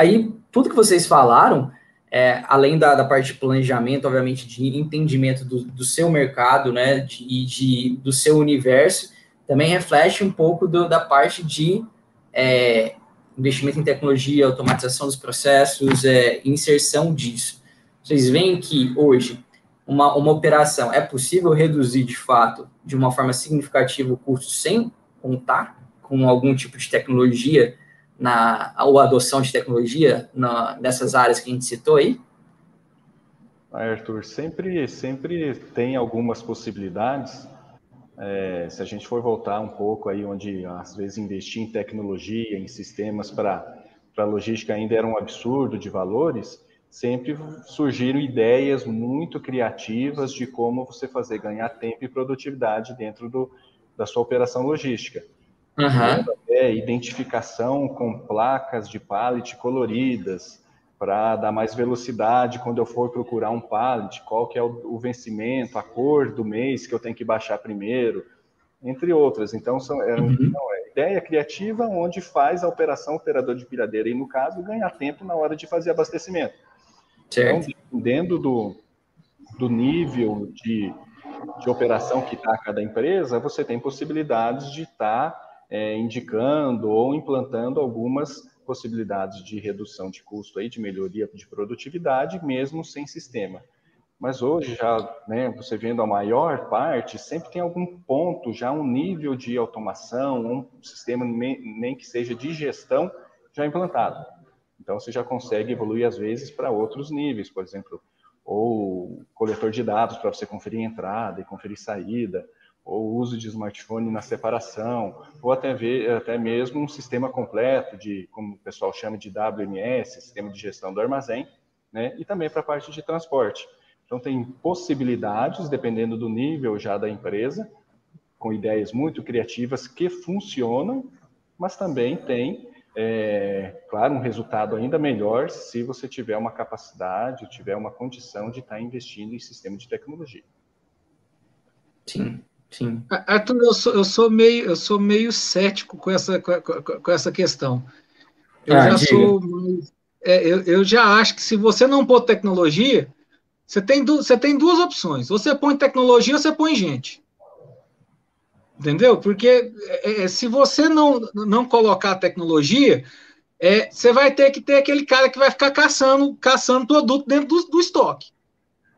Aí, 0.00 0.32
tudo 0.50 0.70
que 0.70 0.74
vocês 0.74 1.06
falaram, 1.06 1.70
é, 2.10 2.42
além 2.48 2.78
da, 2.78 2.94
da, 2.94 3.04
parte 3.04 3.34
de 3.34 3.38
planejamento, 3.38 4.06
obviamente, 4.06 4.48
de 4.48 4.66
entendimento 4.78 5.44
do, 5.44 5.62
do 5.62 5.84
seu 5.84 6.08
mercado, 6.08 6.72
né, 6.72 7.00
de, 7.00 7.44
de, 7.44 7.98
do 8.02 8.10
seu 8.10 8.38
universo, 8.38 9.12
também 9.46 9.68
reflete 9.68 10.24
um 10.24 10.32
pouco 10.32 10.66
do, 10.66 10.88
da 10.88 11.00
parte 11.00 11.44
de 11.44 11.84
é, 12.32 12.94
investimento 13.36 13.78
em 13.78 13.84
tecnologia, 13.84 14.46
automatização 14.46 15.06
dos 15.06 15.16
processos, 15.16 16.02
é, 16.02 16.40
inserção 16.46 17.14
disso. 17.14 17.62
Vocês 18.02 18.30
veem 18.30 18.58
que 18.58 18.94
hoje 18.96 19.44
uma, 19.86 20.16
uma 20.16 20.32
operação 20.32 20.90
é 20.90 21.02
possível 21.02 21.52
reduzir 21.52 22.04
de 22.04 22.16
fato 22.16 22.66
de 22.82 22.96
uma 22.96 23.12
forma 23.12 23.34
significativa 23.34 24.10
o 24.10 24.16
custo 24.16 24.50
sem 24.50 24.90
contar 25.20 25.78
com 26.00 26.26
algum 26.26 26.54
tipo 26.54 26.78
de 26.78 26.88
tecnologia 26.88 27.76
na 28.20 28.74
ou 28.80 29.00
adoção 29.00 29.40
de 29.40 29.50
tecnologia 29.50 30.28
na, 30.32 30.78
nessas 30.80 31.14
áreas 31.14 31.40
que 31.40 31.50
a 31.50 31.52
gente 31.52 31.64
citou 31.64 31.96
aí? 31.96 32.20
Arthur, 33.72 34.24
sempre 34.24 34.86
sempre 34.86 35.54
tem 35.54 35.96
algumas 35.96 36.42
possibilidades 36.42 37.48
é, 38.22 38.68
se 38.68 38.82
a 38.82 38.84
gente 38.84 39.08
for 39.08 39.22
voltar 39.22 39.60
um 39.60 39.68
pouco 39.68 40.10
aí 40.10 40.26
onde 40.26 40.66
às 40.66 40.94
vezes 40.94 41.16
investir 41.16 41.62
em 41.62 41.72
tecnologia, 41.72 42.58
em 42.58 42.68
sistemas 42.68 43.30
para 43.30 43.78
para 44.14 44.24
logística 44.24 44.74
ainda 44.74 44.94
era 44.96 45.06
um 45.06 45.16
absurdo 45.16 45.78
de 45.78 45.88
valores, 45.88 46.60
sempre 46.90 47.38
surgiram 47.64 48.20
ideias 48.20 48.84
muito 48.84 49.40
criativas 49.40 50.34
de 50.34 50.46
como 50.46 50.84
você 50.84 51.06
fazer 51.06 51.38
ganhar 51.38 51.68
tempo 51.70 52.04
e 52.04 52.08
produtividade 52.08 52.94
dentro 52.98 53.30
do, 53.30 53.50
da 53.96 54.04
sua 54.04 54.20
operação 54.20 54.62
logística. 54.62 55.24
Uhum. 55.80 56.34
É, 56.48 56.74
identificação 56.74 57.88
com 57.88 58.18
placas 58.18 58.88
de 58.88 58.98
pallet 58.98 59.56
coloridas, 59.56 60.60
para 61.00 61.34
dar 61.34 61.50
mais 61.50 61.74
velocidade 61.74 62.58
quando 62.58 62.76
eu 62.76 62.84
for 62.84 63.08
procurar 63.08 63.48
um 63.48 63.60
pallet, 63.60 64.22
qual 64.24 64.46
que 64.46 64.58
é 64.58 64.62
o, 64.62 64.82
o, 64.84 64.98
vencimento, 64.98 65.78
a 65.78 65.82
cor 65.82 66.30
do 66.30 66.44
mês 66.44 66.86
que 66.86 66.94
eu 66.94 66.98
tenho 66.98 67.14
que 67.14 67.24
baixar 67.24 67.56
primeiro, 67.56 68.22
entre 68.82 69.10
outras. 69.10 69.54
Então, 69.54 69.80
são, 69.80 70.02
é, 70.02 70.14
uhum. 70.20 70.36
não, 70.38 70.74
é 70.74 70.90
ideia 70.90 71.18
criativa 71.22 71.86
onde 71.86 72.20
faz 72.20 72.62
a 72.62 72.68
operação 72.68 73.14
operador 73.14 73.54
de 73.54 73.64
pilhadeira, 73.64 74.10
e 74.10 74.14
no 74.14 74.28
caso, 74.28 74.62
ganhar 74.62 74.90
tempo 74.90 75.24
na 75.24 75.34
hora 75.34 75.56
de 75.56 75.66
fazer 75.66 75.90
abastecimento. 75.90 76.52
Certo. 77.30 77.48
Então, 77.48 77.74
dependendo 77.90 78.38
do, 78.38 78.76
do 79.58 79.70
nível 79.70 80.50
de, 80.52 80.92
de 81.60 81.70
operação 81.70 82.20
que 82.20 82.34
está 82.34 82.58
cada 82.58 82.82
empresa, 82.82 83.38
você 83.38 83.64
tem 83.64 83.80
possibilidades 83.80 84.70
de 84.70 84.82
estar 84.82 85.30
tá, 85.30 85.49
é, 85.70 85.96
indicando 85.96 86.90
ou 86.90 87.14
implantando 87.14 87.80
algumas 87.80 88.42
possibilidades 88.66 89.44
de 89.44 89.58
redução 89.60 90.10
de 90.10 90.22
custo 90.22 90.58
aí, 90.58 90.68
de 90.68 90.80
melhoria 90.80 91.28
de 91.32 91.46
produtividade, 91.46 92.44
mesmo 92.44 92.84
sem 92.84 93.06
sistema. 93.06 93.62
Mas 94.18 94.42
hoje 94.42 94.74
já, 94.74 95.16
né, 95.26 95.48
você 95.56 95.78
vendo 95.78 96.02
a 96.02 96.06
maior 96.06 96.68
parte, 96.68 97.18
sempre 97.18 97.50
tem 97.50 97.62
algum 97.62 97.98
ponto, 98.00 98.52
já 98.52 98.70
um 98.70 98.86
nível 98.86 99.34
de 99.34 99.56
automação, 99.56 100.44
um 100.44 100.82
sistema 100.82 101.24
nem, 101.24 101.96
que 101.96 102.06
seja 102.06 102.34
de 102.34 102.52
gestão 102.52 103.10
já 103.52 103.64
implantado. 103.64 104.26
Então 104.78 105.00
você 105.00 105.10
já 105.10 105.24
consegue 105.24 105.72
evoluir 105.72 106.06
às 106.06 106.18
vezes 106.18 106.50
para 106.50 106.70
outros 106.70 107.10
níveis, 107.10 107.48
por 107.48 107.64
exemplo, 107.64 108.00
ou 108.44 109.22
coletor 109.34 109.70
de 109.70 109.82
dados 109.82 110.18
para 110.18 110.32
você 110.32 110.44
conferir 110.44 110.80
entrada 110.80 111.40
e 111.40 111.44
conferir 111.44 111.80
saída, 111.80 112.46
ou 112.84 113.14
uso 113.16 113.36
de 113.36 113.48
smartphone 113.48 114.10
na 114.10 114.22
separação, 114.22 115.22
ou 115.42 115.52
até, 115.52 115.74
ver, 115.74 116.10
até 116.10 116.38
mesmo 116.38 116.80
um 116.80 116.88
sistema 116.88 117.28
completo 117.28 117.96
de, 117.96 118.28
como 118.32 118.54
o 118.54 118.58
pessoal 118.58 118.92
chama 118.92 119.18
de 119.18 119.30
WMS, 119.30 120.20
sistema 120.20 120.50
de 120.50 120.58
gestão 120.58 120.92
do 120.92 121.00
armazém, 121.00 121.46
né? 121.92 122.14
e 122.18 122.24
também 122.24 122.48
para 122.48 122.60
a 122.60 122.64
parte 122.64 122.90
de 122.90 123.02
transporte. 123.02 123.66
Então, 124.04 124.18
tem 124.18 124.44
possibilidades, 124.44 125.68
dependendo 125.68 126.16
do 126.16 126.28
nível 126.28 126.78
já 126.78 126.98
da 126.98 127.08
empresa, 127.08 127.70
com 128.38 128.52
ideias 128.52 128.92
muito 128.92 129.22
criativas 129.22 129.86
que 129.86 130.08
funcionam, 130.08 131.08
mas 131.58 131.76
também 131.76 132.16
tem, 132.16 132.68
é, 132.96 133.84
claro, 133.88 134.14
um 134.14 134.20
resultado 134.20 134.74
ainda 134.74 134.98
melhor 134.98 135.50
se 135.50 135.82
você 135.82 136.08
tiver 136.08 136.36
uma 136.36 136.50
capacidade, 136.50 137.48
tiver 137.50 137.76
uma 137.76 137.90
condição 137.90 138.50
de 138.50 138.60
estar 138.60 138.80
investindo 138.80 139.34
em 139.34 139.38
sistema 139.38 139.76
de 139.76 139.86
tecnologia. 139.86 140.42
Sim. 142.06 142.42
Sim. 142.70 143.02
Arthur, 143.26 143.56
eu 143.62 143.74
sou, 143.74 143.94
eu 143.94 144.04
sou, 144.04 144.30
meio, 144.30 144.66
eu 144.66 144.76
sou 144.76 144.98
meio 144.98 145.32
cético 145.32 145.96
com 145.96 146.10
essa, 146.10 146.40
com, 146.40 146.60
com 146.62 147.10
essa 147.10 147.32
questão. 147.32 147.84
Eu 148.64 148.76
ah, 148.76 148.90
já 148.90 148.94
diga. 148.94 149.10
sou. 149.10 149.40
É, 150.22 150.46
eu, 150.46 150.62
eu 150.62 150.84
já 150.84 151.04
acho 151.18 151.34
que 151.34 151.42
se 151.42 151.56
você 151.56 151.86
não 151.86 152.06
pôr 152.06 152.20
tecnologia, 152.20 153.12
você 153.66 153.80
tem, 153.80 154.04
du, 154.04 154.16
você 154.16 154.36
tem 154.36 154.56
duas 154.56 154.78
opções. 154.78 155.28
Você 155.28 155.54
põe 155.54 155.76
tecnologia 155.76 156.34
ou 156.34 156.40
você 156.40 156.52
põe 156.52 156.74
gente. 156.74 157.22
Entendeu? 158.78 159.18
Porque 159.18 159.72
é, 159.88 160.22
é, 160.22 160.28
se 160.28 160.46
você 160.46 160.88
não, 160.88 161.20
não 161.34 161.64
colocar 161.64 162.14
tecnologia, 162.14 163.04
é, 163.58 163.90
você 163.90 164.12
vai 164.12 164.32
ter 164.32 164.50
que 164.50 164.60
ter 164.60 164.76
aquele 164.76 165.04
cara 165.04 165.28
que 165.28 165.38
vai 165.38 165.50
ficar 165.50 165.70
caçando, 165.70 166.34
caçando 166.36 166.86
produto 166.86 167.26
dentro 167.26 167.48
do, 167.48 167.62
do 167.68 167.80
estoque. 167.80 168.30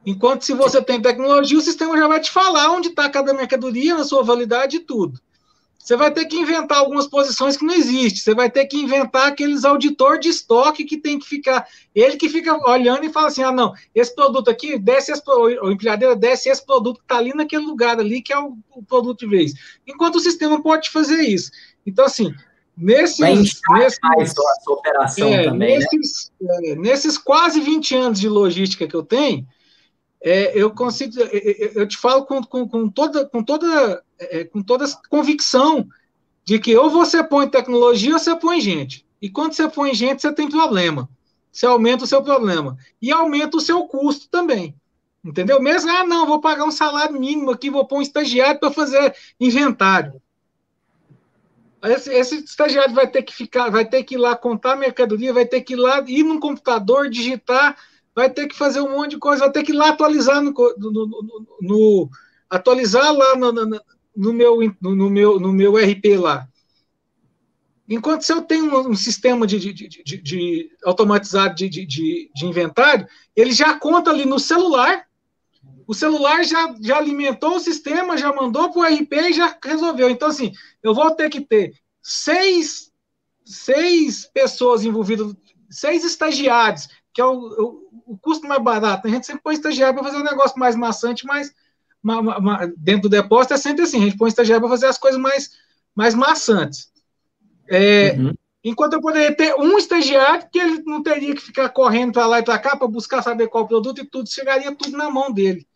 Enquanto 0.04 0.42
se 0.42 0.52
você 0.52 0.82
tem 0.82 1.00
tecnologia, 1.00 1.56
o 1.56 1.62
sistema 1.62 1.96
já 1.96 2.08
vai 2.08 2.20
te 2.20 2.30
falar 2.30 2.70
onde 2.70 2.88
está 2.88 3.08
cada 3.08 3.32
mercadoria, 3.32 3.96
na 3.96 4.04
sua 4.04 4.22
validade 4.22 4.76
e 4.76 4.80
tudo. 4.80 5.20
Você 5.82 5.96
vai 5.96 6.12
ter 6.12 6.26
que 6.26 6.36
inventar 6.36 6.78
algumas 6.78 7.08
posições 7.08 7.56
que 7.56 7.64
não 7.64 7.74
existem. 7.74 8.22
Você 8.22 8.34
vai 8.34 8.48
ter 8.48 8.66
que 8.66 8.76
inventar 8.76 9.26
aqueles 9.26 9.64
auditor 9.64 10.16
de 10.16 10.28
estoque 10.28 10.84
que 10.84 10.96
tem 10.96 11.18
que 11.18 11.26
ficar. 11.26 11.66
Ele 11.92 12.16
que 12.16 12.28
fica 12.28 12.54
olhando 12.68 13.04
e 13.04 13.12
fala 13.12 13.26
assim: 13.26 13.42
ah, 13.42 13.50
não, 13.50 13.74
esse 13.92 14.14
produto 14.14 14.48
aqui, 14.48 14.78
desce 14.78 15.10
esse, 15.10 15.22
o 15.28 15.72
empilhadeira 15.72 16.14
desce 16.14 16.48
esse 16.48 16.64
produto 16.64 16.98
que 16.98 17.04
está 17.04 17.16
ali 17.18 17.34
naquele 17.34 17.64
lugar 17.64 17.98
ali, 17.98 18.22
que 18.22 18.32
é 18.32 18.38
o, 18.38 18.56
o, 18.70 18.82
produto 18.84 19.20
de 19.20 19.26
vez. 19.26 19.54
Enquanto 19.84 20.16
o 20.16 20.20
sistema 20.20 20.62
pode 20.62 20.88
fazer 20.88 21.20
isso. 21.22 21.50
Então, 21.84 22.04
assim, 22.04 22.32
Nesses, 22.74 23.18
nesses, 23.18 24.00
a 24.02 24.72
operação 24.72 25.28
é, 25.28 25.44
também, 25.44 25.78
né? 25.78 25.86
nesses, 25.92 26.32
né? 26.40 26.70
é, 26.70 26.74
nesses 26.74 27.18
quase 27.18 27.60
20 27.60 27.94
anos 27.94 28.18
de 28.18 28.28
logística 28.30 28.88
que 28.88 28.96
eu 28.96 29.02
tenho, 29.02 29.46
é, 30.22 30.52
eu 30.56 30.70
consigo, 30.70 31.20
é, 31.20 31.36
é, 31.36 31.72
eu 31.74 31.86
te 31.86 31.96
falo 31.96 32.24
com, 32.24 32.42
com, 32.42 32.68
com 32.68 32.88
toda, 32.88 33.26
com 33.26 33.42
toda, 33.42 34.02
é, 34.18 34.44
com 34.44 34.62
toda 34.62 34.86
convicção 35.10 35.88
de 36.44 36.58
que 36.60 36.76
ou 36.76 36.88
você 36.88 37.24
põe 37.24 37.48
tecnologia 37.48 38.12
ou 38.12 38.18
você 38.18 38.36
põe 38.36 38.60
gente. 38.60 39.04
E 39.20 39.28
quando 39.28 39.52
você 39.52 39.68
põe 39.68 39.92
gente, 39.94 40.22
você 40.22 40.32
tem 40.32 40.48
problema. 40.48 41.08
Você 41.50 41.66
aumenta 41.66 42.04
o 42.04 42.06
seu 42.06 42.22
problema. 42.22 42.76
E 43.00 43.10
aumenta 43.10 43.56
o 43.56 43.60
seu 43.60 43.84
custo 43.86 44.28
também. 44.28 44.74
Entendeu? 45.24 45.60
Mesmo, 45.60 45.90
ah, 45.90 46.04
não, 46.04 46.26
vou 46.26 46.40
pagar 46.40 46.64
um 46.64 46.72
salário 46.72 47.18
mínimo 47.18 47.50
aqui, 47.50 47.70
vou 47.70 47.86
pôr 47.86 47.98
um 47.98 48.02
estagiário 48.02 48.58
para 48.58 48.72
fazer 48.72 49.14
inventário. 49.38 50.20
Esse, 51.84 52.12
esse, 52.12 52.36
estagiário 52.44 52.94
vai 52.94 53.08
ter 53.08 53.22
que 53.22 53.32
ficar, 53.32 53.70
vai 53.70 53.84
ter 53.84 54.04
que 54.04 54.14
ir 54.14 54.18
lá 54.18 54.36
contar 54.36 54.76
mercadoria, 54.76 55.32
vai 55.32 55.44
ter 55.44 55.60
que 55.62 55.74
ir 55.74 55.76
lá 55.76 56.02
ir 56.06 56.22
num 56.22 56.38
computador, 56.38 57.08
digitar, 57.08 57.76
vai 58.14 58.30
ter 58.30 58.46
que 58.46 58.56
fazer 58.56 58.80
um 58.80 58.90
monte 58.90 59.12
de 59.12 59.18
coisa, 59.18 59.44
vai 59.44 59.52
ter 59.52 59.62
que 59.62 59.72
ir 59.72 59.76
lá 59.76 59.90
atualizar 59.90 60.42
no, 60.42 60.52
no, 60.52 60.90
no, 60.92 61.46
no 61.60 62.10
atualizar 62.48 63.12
lá 63.12 63.34
no, 63.34 64.32
meu, 64.32 64.58
no, 64.80 65.10
meu, 65.10 65.40
no 65.40 65.52
meu 65.52 65.76
RP 65.76 66.18
lá. 66.18 66.46
Enquanto 67.88 68.22
se 68.22 68.32
eu 68.32 68.42
tenho 68.42 68.88
um, 68.88 68.94
sistema 68.94 69.46
de, 69.46 69.58
de, 69.58 69.88
de, 69.88 70.18
de 70.18 70.70
automatizado 70.84 71.54
de 71.54 72.28
inventário, 72.42 73.06
ele 73.34 73.52
já 73.52 73.78
conta 73.78 74.10
ali 74.10 74.24
no 74.24 74.38
celular, 74.38 75.06
o 75.86 75.94
celular 75.94 76.44
já, 76.44 76.74
já 76.80 76.96
alimentou 76.96 77.56
o 77.56 77.60
sistema, 77.60 78.16
já 78.16 78.32
mandou 78.32 78.70
para 78.70 78.80
o 78.80 78.84
RP 78.84 79.12
e 79.12 79.32
já 79.32 79.56
resolveu. 79.62 80.08
Então, 80.08 80.28
assim, 80.28 80.52
eu 80.82 80.94
vou 80.94 81.10
ter 81.10 81.28
que 81.28 81.40
ter 81.40 81.74
seis, 82.00 82.90
seis 83.44 84.26
pessoas 84.26 84.84
envolvidas, 84.84 85.34
seis 85.70 86.04
estagiários, 86.04 86.88
que 87.12 87.20
é 87.20 87.24
o, 87.26 87.81
o, 88.06 88.16
custo 88.16 88.46
mais 88.46 88.62
barato. 88.62 89.06
A 89.06 89.10
gente 89.10 89.26
sempre 89.26 89.42
põe 89.42 89.54
estagiário 89.54 89.94
para 89.94 90.04
fazer 90.04 90.16
um 90.18 90.24
negócio 90.24 90.58
mais 90.58 90.76
maçante, 90.76 91.26
mais 91.26 91.52
dentro 92.76 93.02
do 93.02 93.08
depósito 93.08 93.54
é 93.54 93.56
sempre 93.56 93.82
assim, 93.82 93.98
a 93.98 94.04
gente 94.06 94.16
põe 94.16 94.28
estagiário 94.28 94.60
para 94.60 94.70
fazer 94.70 94.86
as 94.86 94.98
coisas 94.98 95.20
mais, 95.20 95.50
mais 95.94 96.14
maçantes. 96.14 96.90
É, 97.68 98.12
uhum. 98.12 98.34
Enquanto 98.64 98.94
eu 98.94 99.00
poderia 99.00 99.34
ter 99.34 99.54
um 99.54 99.76
estagiário 99.76 100.48
que 100.50 100.58
ele 100.58 100.82
não 100.84 101.02
teria 101.02 101.34
que 101.34 101.40
ficar 101.40 101.68
correndo 101.68 102.12
para 102.12 102.26
lá 102.26 102.38
e 102.38 102.44
para 102.44 102.58
cá 102.58 102.76
para 102.76 102.86
buscar 102.86 103.22
saber 103.22 103.48
qual 103.48 103.66
produto 103.66 104.00
e 104.00 104.06
tudo, 104.06 104.28
chegaria 104.28 104.74
tudo 104.74 104.96
na 104.96 105.10
mão 105.10 105.32
dele. 105.32 105.66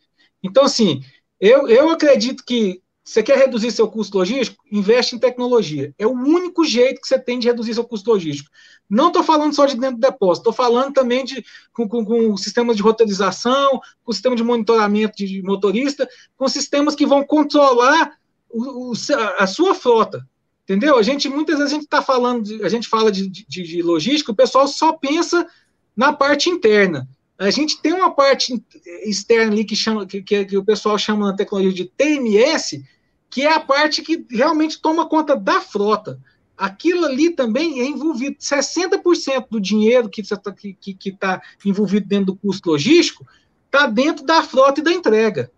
Então, 0.41 0.63
assim, 0.63 1.03
eu, 1.39 1.67
eu 1.67 1.89
acredito 1.89 2.43
que 2.45 2.81
você 3.07 3.23
quer 3.23 3.37
reduzir 3.37 3.71
seu 3.71 3.87
custo 3.87 4.17
logístico? 4.17 4.61
Investe 4.69 5.15
em 5.15 5.19
tecnologia. 5.19 5.95
É 5.97 6.05
o 6.05 6.11
único 6.11 6.65
jeito 6.65 6.99
que 6.99 7.07
você 7.07 7.17
tem 7.17 7.39
de 7.39 7.47
reduzir 7.47 7.73
seu 7.73 7.85
custo 7.85 8.11
logístico. 8.11 8.49
Não 8.89 9.07
estou 9.07 9.23
falando 9.23 9.55
só 9.55 9.65
de 9.65 9.77
dentro 9.77 9.95
do 9.95 10.01
depósito, 10.01 10.49
estou 10.49 10.51
falando 10.51 10.93
também 10.93 11.23
de, 11.23 11.41
com, 11.71 11.87
com, 11.87 12.03
com 12.03 12.35
sistemas 12.35 12.75
de 12.75 12.81
roteirização, 12.81 13.79
com 14.03 14.11
sistema 14.11 14.35
de 14.35 14.43
monitoramento 14.43 15.15
de 15.15 15.41
motorista, 15.41 16.05
com 16.35 16.49
sistemas 16.49 16.95
que 16.95 17.05
vão 17.05 17.23
controlar 17.23 18.17
o, 18.49 18.91
o, 18.91 18.93
a 19.37 19.47
sua 19.47 19.73
frota. 19.73 20.27
Entendeu? 20.63 20.97
A 20.97 21.01
gente, 21.01 21.29
muitas 21.29 21.59
vezes, 21.59 21.71
a 21.71 21.75
gente 21.75 21.85
está 21.85 22.01
falando, 22.01 22.43
de, 22.43 22.61
a 22.61 22.67
gente 22.67 22.89
fala 22.89 23.09
de, 23.09 23.29
de, 23.29 23.63
de 23.63 23.81
logística, 23.81 24.33
o 24.33 24.35
pessoal 24.35 24.67
só 24.67 24.91
pensa 24.91 25.47
na 25.95 26.11
parte 26.11 26.49
interna. 26.49 27.07
A 27.39 27.49
gente 27.51 27.81
tem 27.81 27.93
uma 27.93 28.11
parte 28.11 28.61
externa 29.05 29.53
ali 29.53 29.63
que, 29.63 29.77
chama, 29.77 30.05
que, 30.05 30.21
que, 30.21 30.57
o 30.57 30.65
pessoal 30.65 30.97
chama 30.97 31.27
na 31.27 31.37
tecnologia 31.37 31.71
de 31.71 31.85
TMS, 31.85 32.83
que 33.29 33.43
é 33.43 33.53
a 33.53 33.59
parte 33.59 34.01
que 34.01 34.25
realmente 34.29 34.81
toma 34.81 35.07
conta 35.07 35.35
da 35.35 35.61
frota. 35.61 36.19
Aquilo 36.57 37.05
ali 37.05 37.29
também 37.29 37.81
é 37.81 37.85
envolvido, 37.85 38.37
60% 38.37 39.47
do 39.49 39.59
dinheiro 39.59 40.09
que 40.09 40.21
está 40.21 40.51
que, 40.51 40.73
que 40.73 41.11
tá 41.11 41.41
envolvido 41.63 42.07
dentro 42.07 42.27
do 42.27 42.35
custo 42.35 42.71
logístico 42.71 43.27
está 43.65 43.85
dentro 43.85 44.25
da 44.25 44.41
frota 44.41 44.79
e 44.79 44.83
da 44.83 44.91
entrega. 44.91 45.51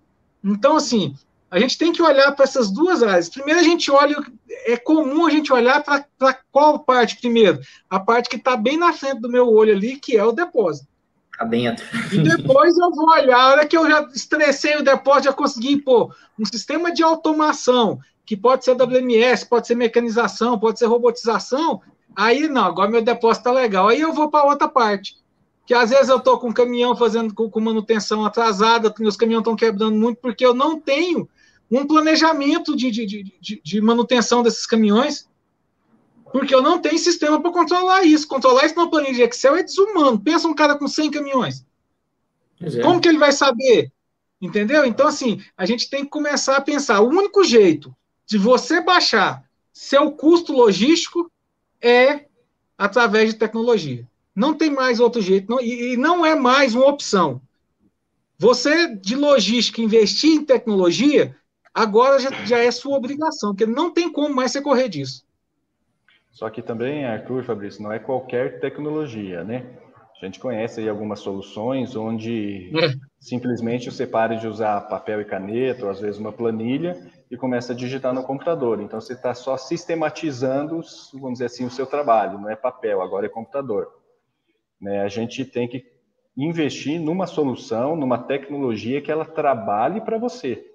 Então, 0.43 0.75
assim, 0.75 1.15
a 1.49 1.59
gente 1.59 1.77
tem 1.77 1.93
que 1.93 2.01
olhar 2.01 2.31
para 2.33 2.43
essas 2.43 2.69
duas 2.69 3.01
áreas. 3.01 3.29
Primeiro, 3.29 3.59
a 3.59 3.63
gente 3.63 3.89
olha, 3.89 4.17
é 4.65 4.75
comum 4.75 5.25
a 5.25 5.29
gente 5.29 5.53
olhar 5.53 5.81
para 5.83 6.33
qual 6.51 6.79
parte 6.79 7.17
primeiro? 7.17 7.59
A 7.89 7.99
parte 7.99 8.29
que 8.29 8.35
está 8.35 8.57
bem 8.57 8.77
na 8.77 8.91
frente 8.91 9.21
do 9.21 9.29
meu 9.29 9.47
olho 9.47 9.73
ali, 9.73 9.95
que 9.95 10.17
é 10.17 10.23
o 10.23 10.31
depósito 10.31 10.88
ficar 11.39 11.45
dentro. 11.45 11.85
E 12.11 12.17
depois 12.19 12.77
eu 12.77 12.91
vou 12.91 13.09
olhar, 13.09 13.39
a 13.39 13.47
hora 13.49 13.67
que 13.67 13.77
eu 13.77 13.89
já 13.89 14.01
estressei 14.13 14.75
o 14.77 14.83
depósito, 14.83 15.25
já 15.25 15.33
consegui 15.33 15.77
pôr 15.77 16.13
um 16.37 16.45
sistema 16.45 16.91
de 16.91 17.01
automação, 17.01 17.99
que 18.25 18.35
pode 18.35 18.65
ser 18.65 18.75
WMS, 18.75 19.45
pode 19.45 19.67
ser 19.67 19.75
mecanização, 19.75 20.59
pode 20.59 20.77
ser 20.77 20.85
robotização, 20.85 21.81
aí 22.15 22.47
não, 22.47 22.65
agora 22.65 22.89
meu 22.89 23.01
depósito 23.01 23.49
está 23.49 23.51
legal. 23.51 23.87
Aí 23.87 24.01
eu 24.01 24.13
vou 24.13 24.29
para 24.29 24.45
outra 24.45 24.67
parte. 24.67 25.17
Que 25.65 25.73
às 25.73 25.91
vezes 25.91 26.09
eu 26.09 26.17
estou 26.17 26.39
com 26.39 26.49
o 26.49 26.53
caminhão 26.53 26.95
fazendo 26.95 27.33
com, 27.33 27.49
com 27.49 27.59
manutenção 27.59 28.25
atrasada, 28.25 28.93
meus 28.99 29.15
caminhões 29.15 29.41
estão 29.41 29.55
quebrando 29.55 29.95
muito, 29.95 30.19
porque 30.19 30.45
eu 30.45 30.53
não 30.53 30.79
tenho 30.79 31.29
um 31.69 31.85
planejamento 31.85 32.75
de, 32.75 32.89
de, 32.89 33.05
de, 33.39 33.61
de 33.63 33.81
manutenção 33.81 34.41
desses 34.41 34.65
caminhões. 34.65 35.28
Porque 36.31 36.53
eu 36.53 36.61
não 36.61 36.79
tenho 36.79 36.97
sistema 36.97 37.41
para 37.41 37.51
controlar 37.51 38.03
isso. 38.03 38.27
Controlar 38.27 38.65
isso 38.65 38.75
numa 38.75 38.89
planilha 38.89 39.13
de 39.13 39.21
Excel 39.23 39.55
é 39.55 39.63
desumano. 39.63 40.19
Pensa 40.19 40.47
um 40.47 40.53
cara 40.53 40.75
com 40.75 40.87
100 40.87 41.11
caminhões. 41.11 41.65
É. 42.61 42.81
Como 42.81 42.99
que 42.99 43.07
ele 43.07 43.17
vai 43.17 43.31
saber? 43.31 43.91
Entendeu? 44.41 44.85
Então, 44.85 45.07
assim, 45.07 45.41
a 45.57 45.65
gente 45.65 45.89
tem 45.89 46.03
que 46.03 46.09
começar 46.09 46.57
a 46.57 46.61
pensar. 46.61 47.01
O 47.01 47.09
único 47.09 47.43
jeito 47.43 47.95
de 48.25 48.37
você 48.37 48.79
baixar 48.79 49.43
seu 49.73 50.11
custo 50.11 50.53
logístico 50.53 51.31
é 51.81 52.25
através 52.77 53.33
de 53.33 53.39
tecnologia. 53.39 54.07
Não 54.35 54.53
tem 54.53 54.69
mais 54.69 54.99
outro 54.99 55.21
jeito. 55.21 55.49
Não, 55.49 55.59
e, 55.59 55.93
e 55.93 55.97
não 55.97 56.25
é 56.25 56.35
mais 56.35 56.75
uma 56.75 56.87
opção. 56.87 57.41
Você, 58.37 58.95
de 58.95 59.15
logística, 59.15 59.81
investir 59.81 60.31
em 60.31 60.45
tecnologia, 60.45 61.35
agora 61.73 62.19
já, 62.19 62.31
já 62.45 62.57
é 62.57 62.71
sua 62.71 62.95
obrigação, 62.95 63.49
porque 63.49 63.65
não 63.65 63.91
tem 63.91 64.11
como 64.11 64.33
mais 64.33 64.51
você 64.51 64.61
correr 64.61 64.87
disso. 64.87 65.25
Só 66.31 66.49
que 66.49 66.61
também, 66.61 67.05
Arthur, 67.05 67.43
Fabrício, 67.43 67.81
não 67.81 67.91
é 67.91 67.99
qualquer 67.99 68.59
tecnologia, 68.59 69.43
né? 69.43 69.65
A 70.21 70.25
gente 70.25 70.39
conhece 70.39 70.81
aí 70.81 70.89
algumas 70.89 71.21
soluções 71.21 71.95
onde 71.95 72.69
é. 72.77 72.93
simplesmente 73.19 73.89
você 73.89 74.05
para 74.05 74.35
de 74.35 74.47
usar 74.47 74.81
papel 74.81 75.21
e 75.21 75.25
caneta, 75.25 75.85
ou 75.85 75.91
às 75.91 76.01
vezes 76.01 76.19
uma 76.19 76.33
planilha, 76.33 76.97
e 77.31 77.37
começa 77.37 77.71
a 77.71 77.75
digitar 77.75 78.13
no 78.13 78.23
computador. 78.23 78.81
Então 78.81 78.99
você 78.99 79.13
está 79.13 79.33
só 79.33 79.55
sistematizando, 79.55 80.81
vamos 81.13 81.33
dizer 81.33 81.45
assim, 81.45 81.65
o 81.65 81.71
seu 81.71 81.85
trabalho. 81.85 82.37
Não 82.37 82.49
é 82.49 82.55
papel, 82.55 83.01
agora 83.01 83.27
é 83.27 83.29
computador. 83.29 83.87
Né? 84.79 85.01
A 85.01 85.07
gente 85.07 85.45
tem 85.45 85.69
que 85.69 85.85
investir 86.35 86.99
numa 86.99 87.25
solução, 87.25 87.95
numa 87.95 88.17
tecnologia 88.17 89.01
que 89.01 89.11
ela 89.11 89.25
trabalhe 89.25 90.01
para 90.01 90.17
você. 90.17 90.65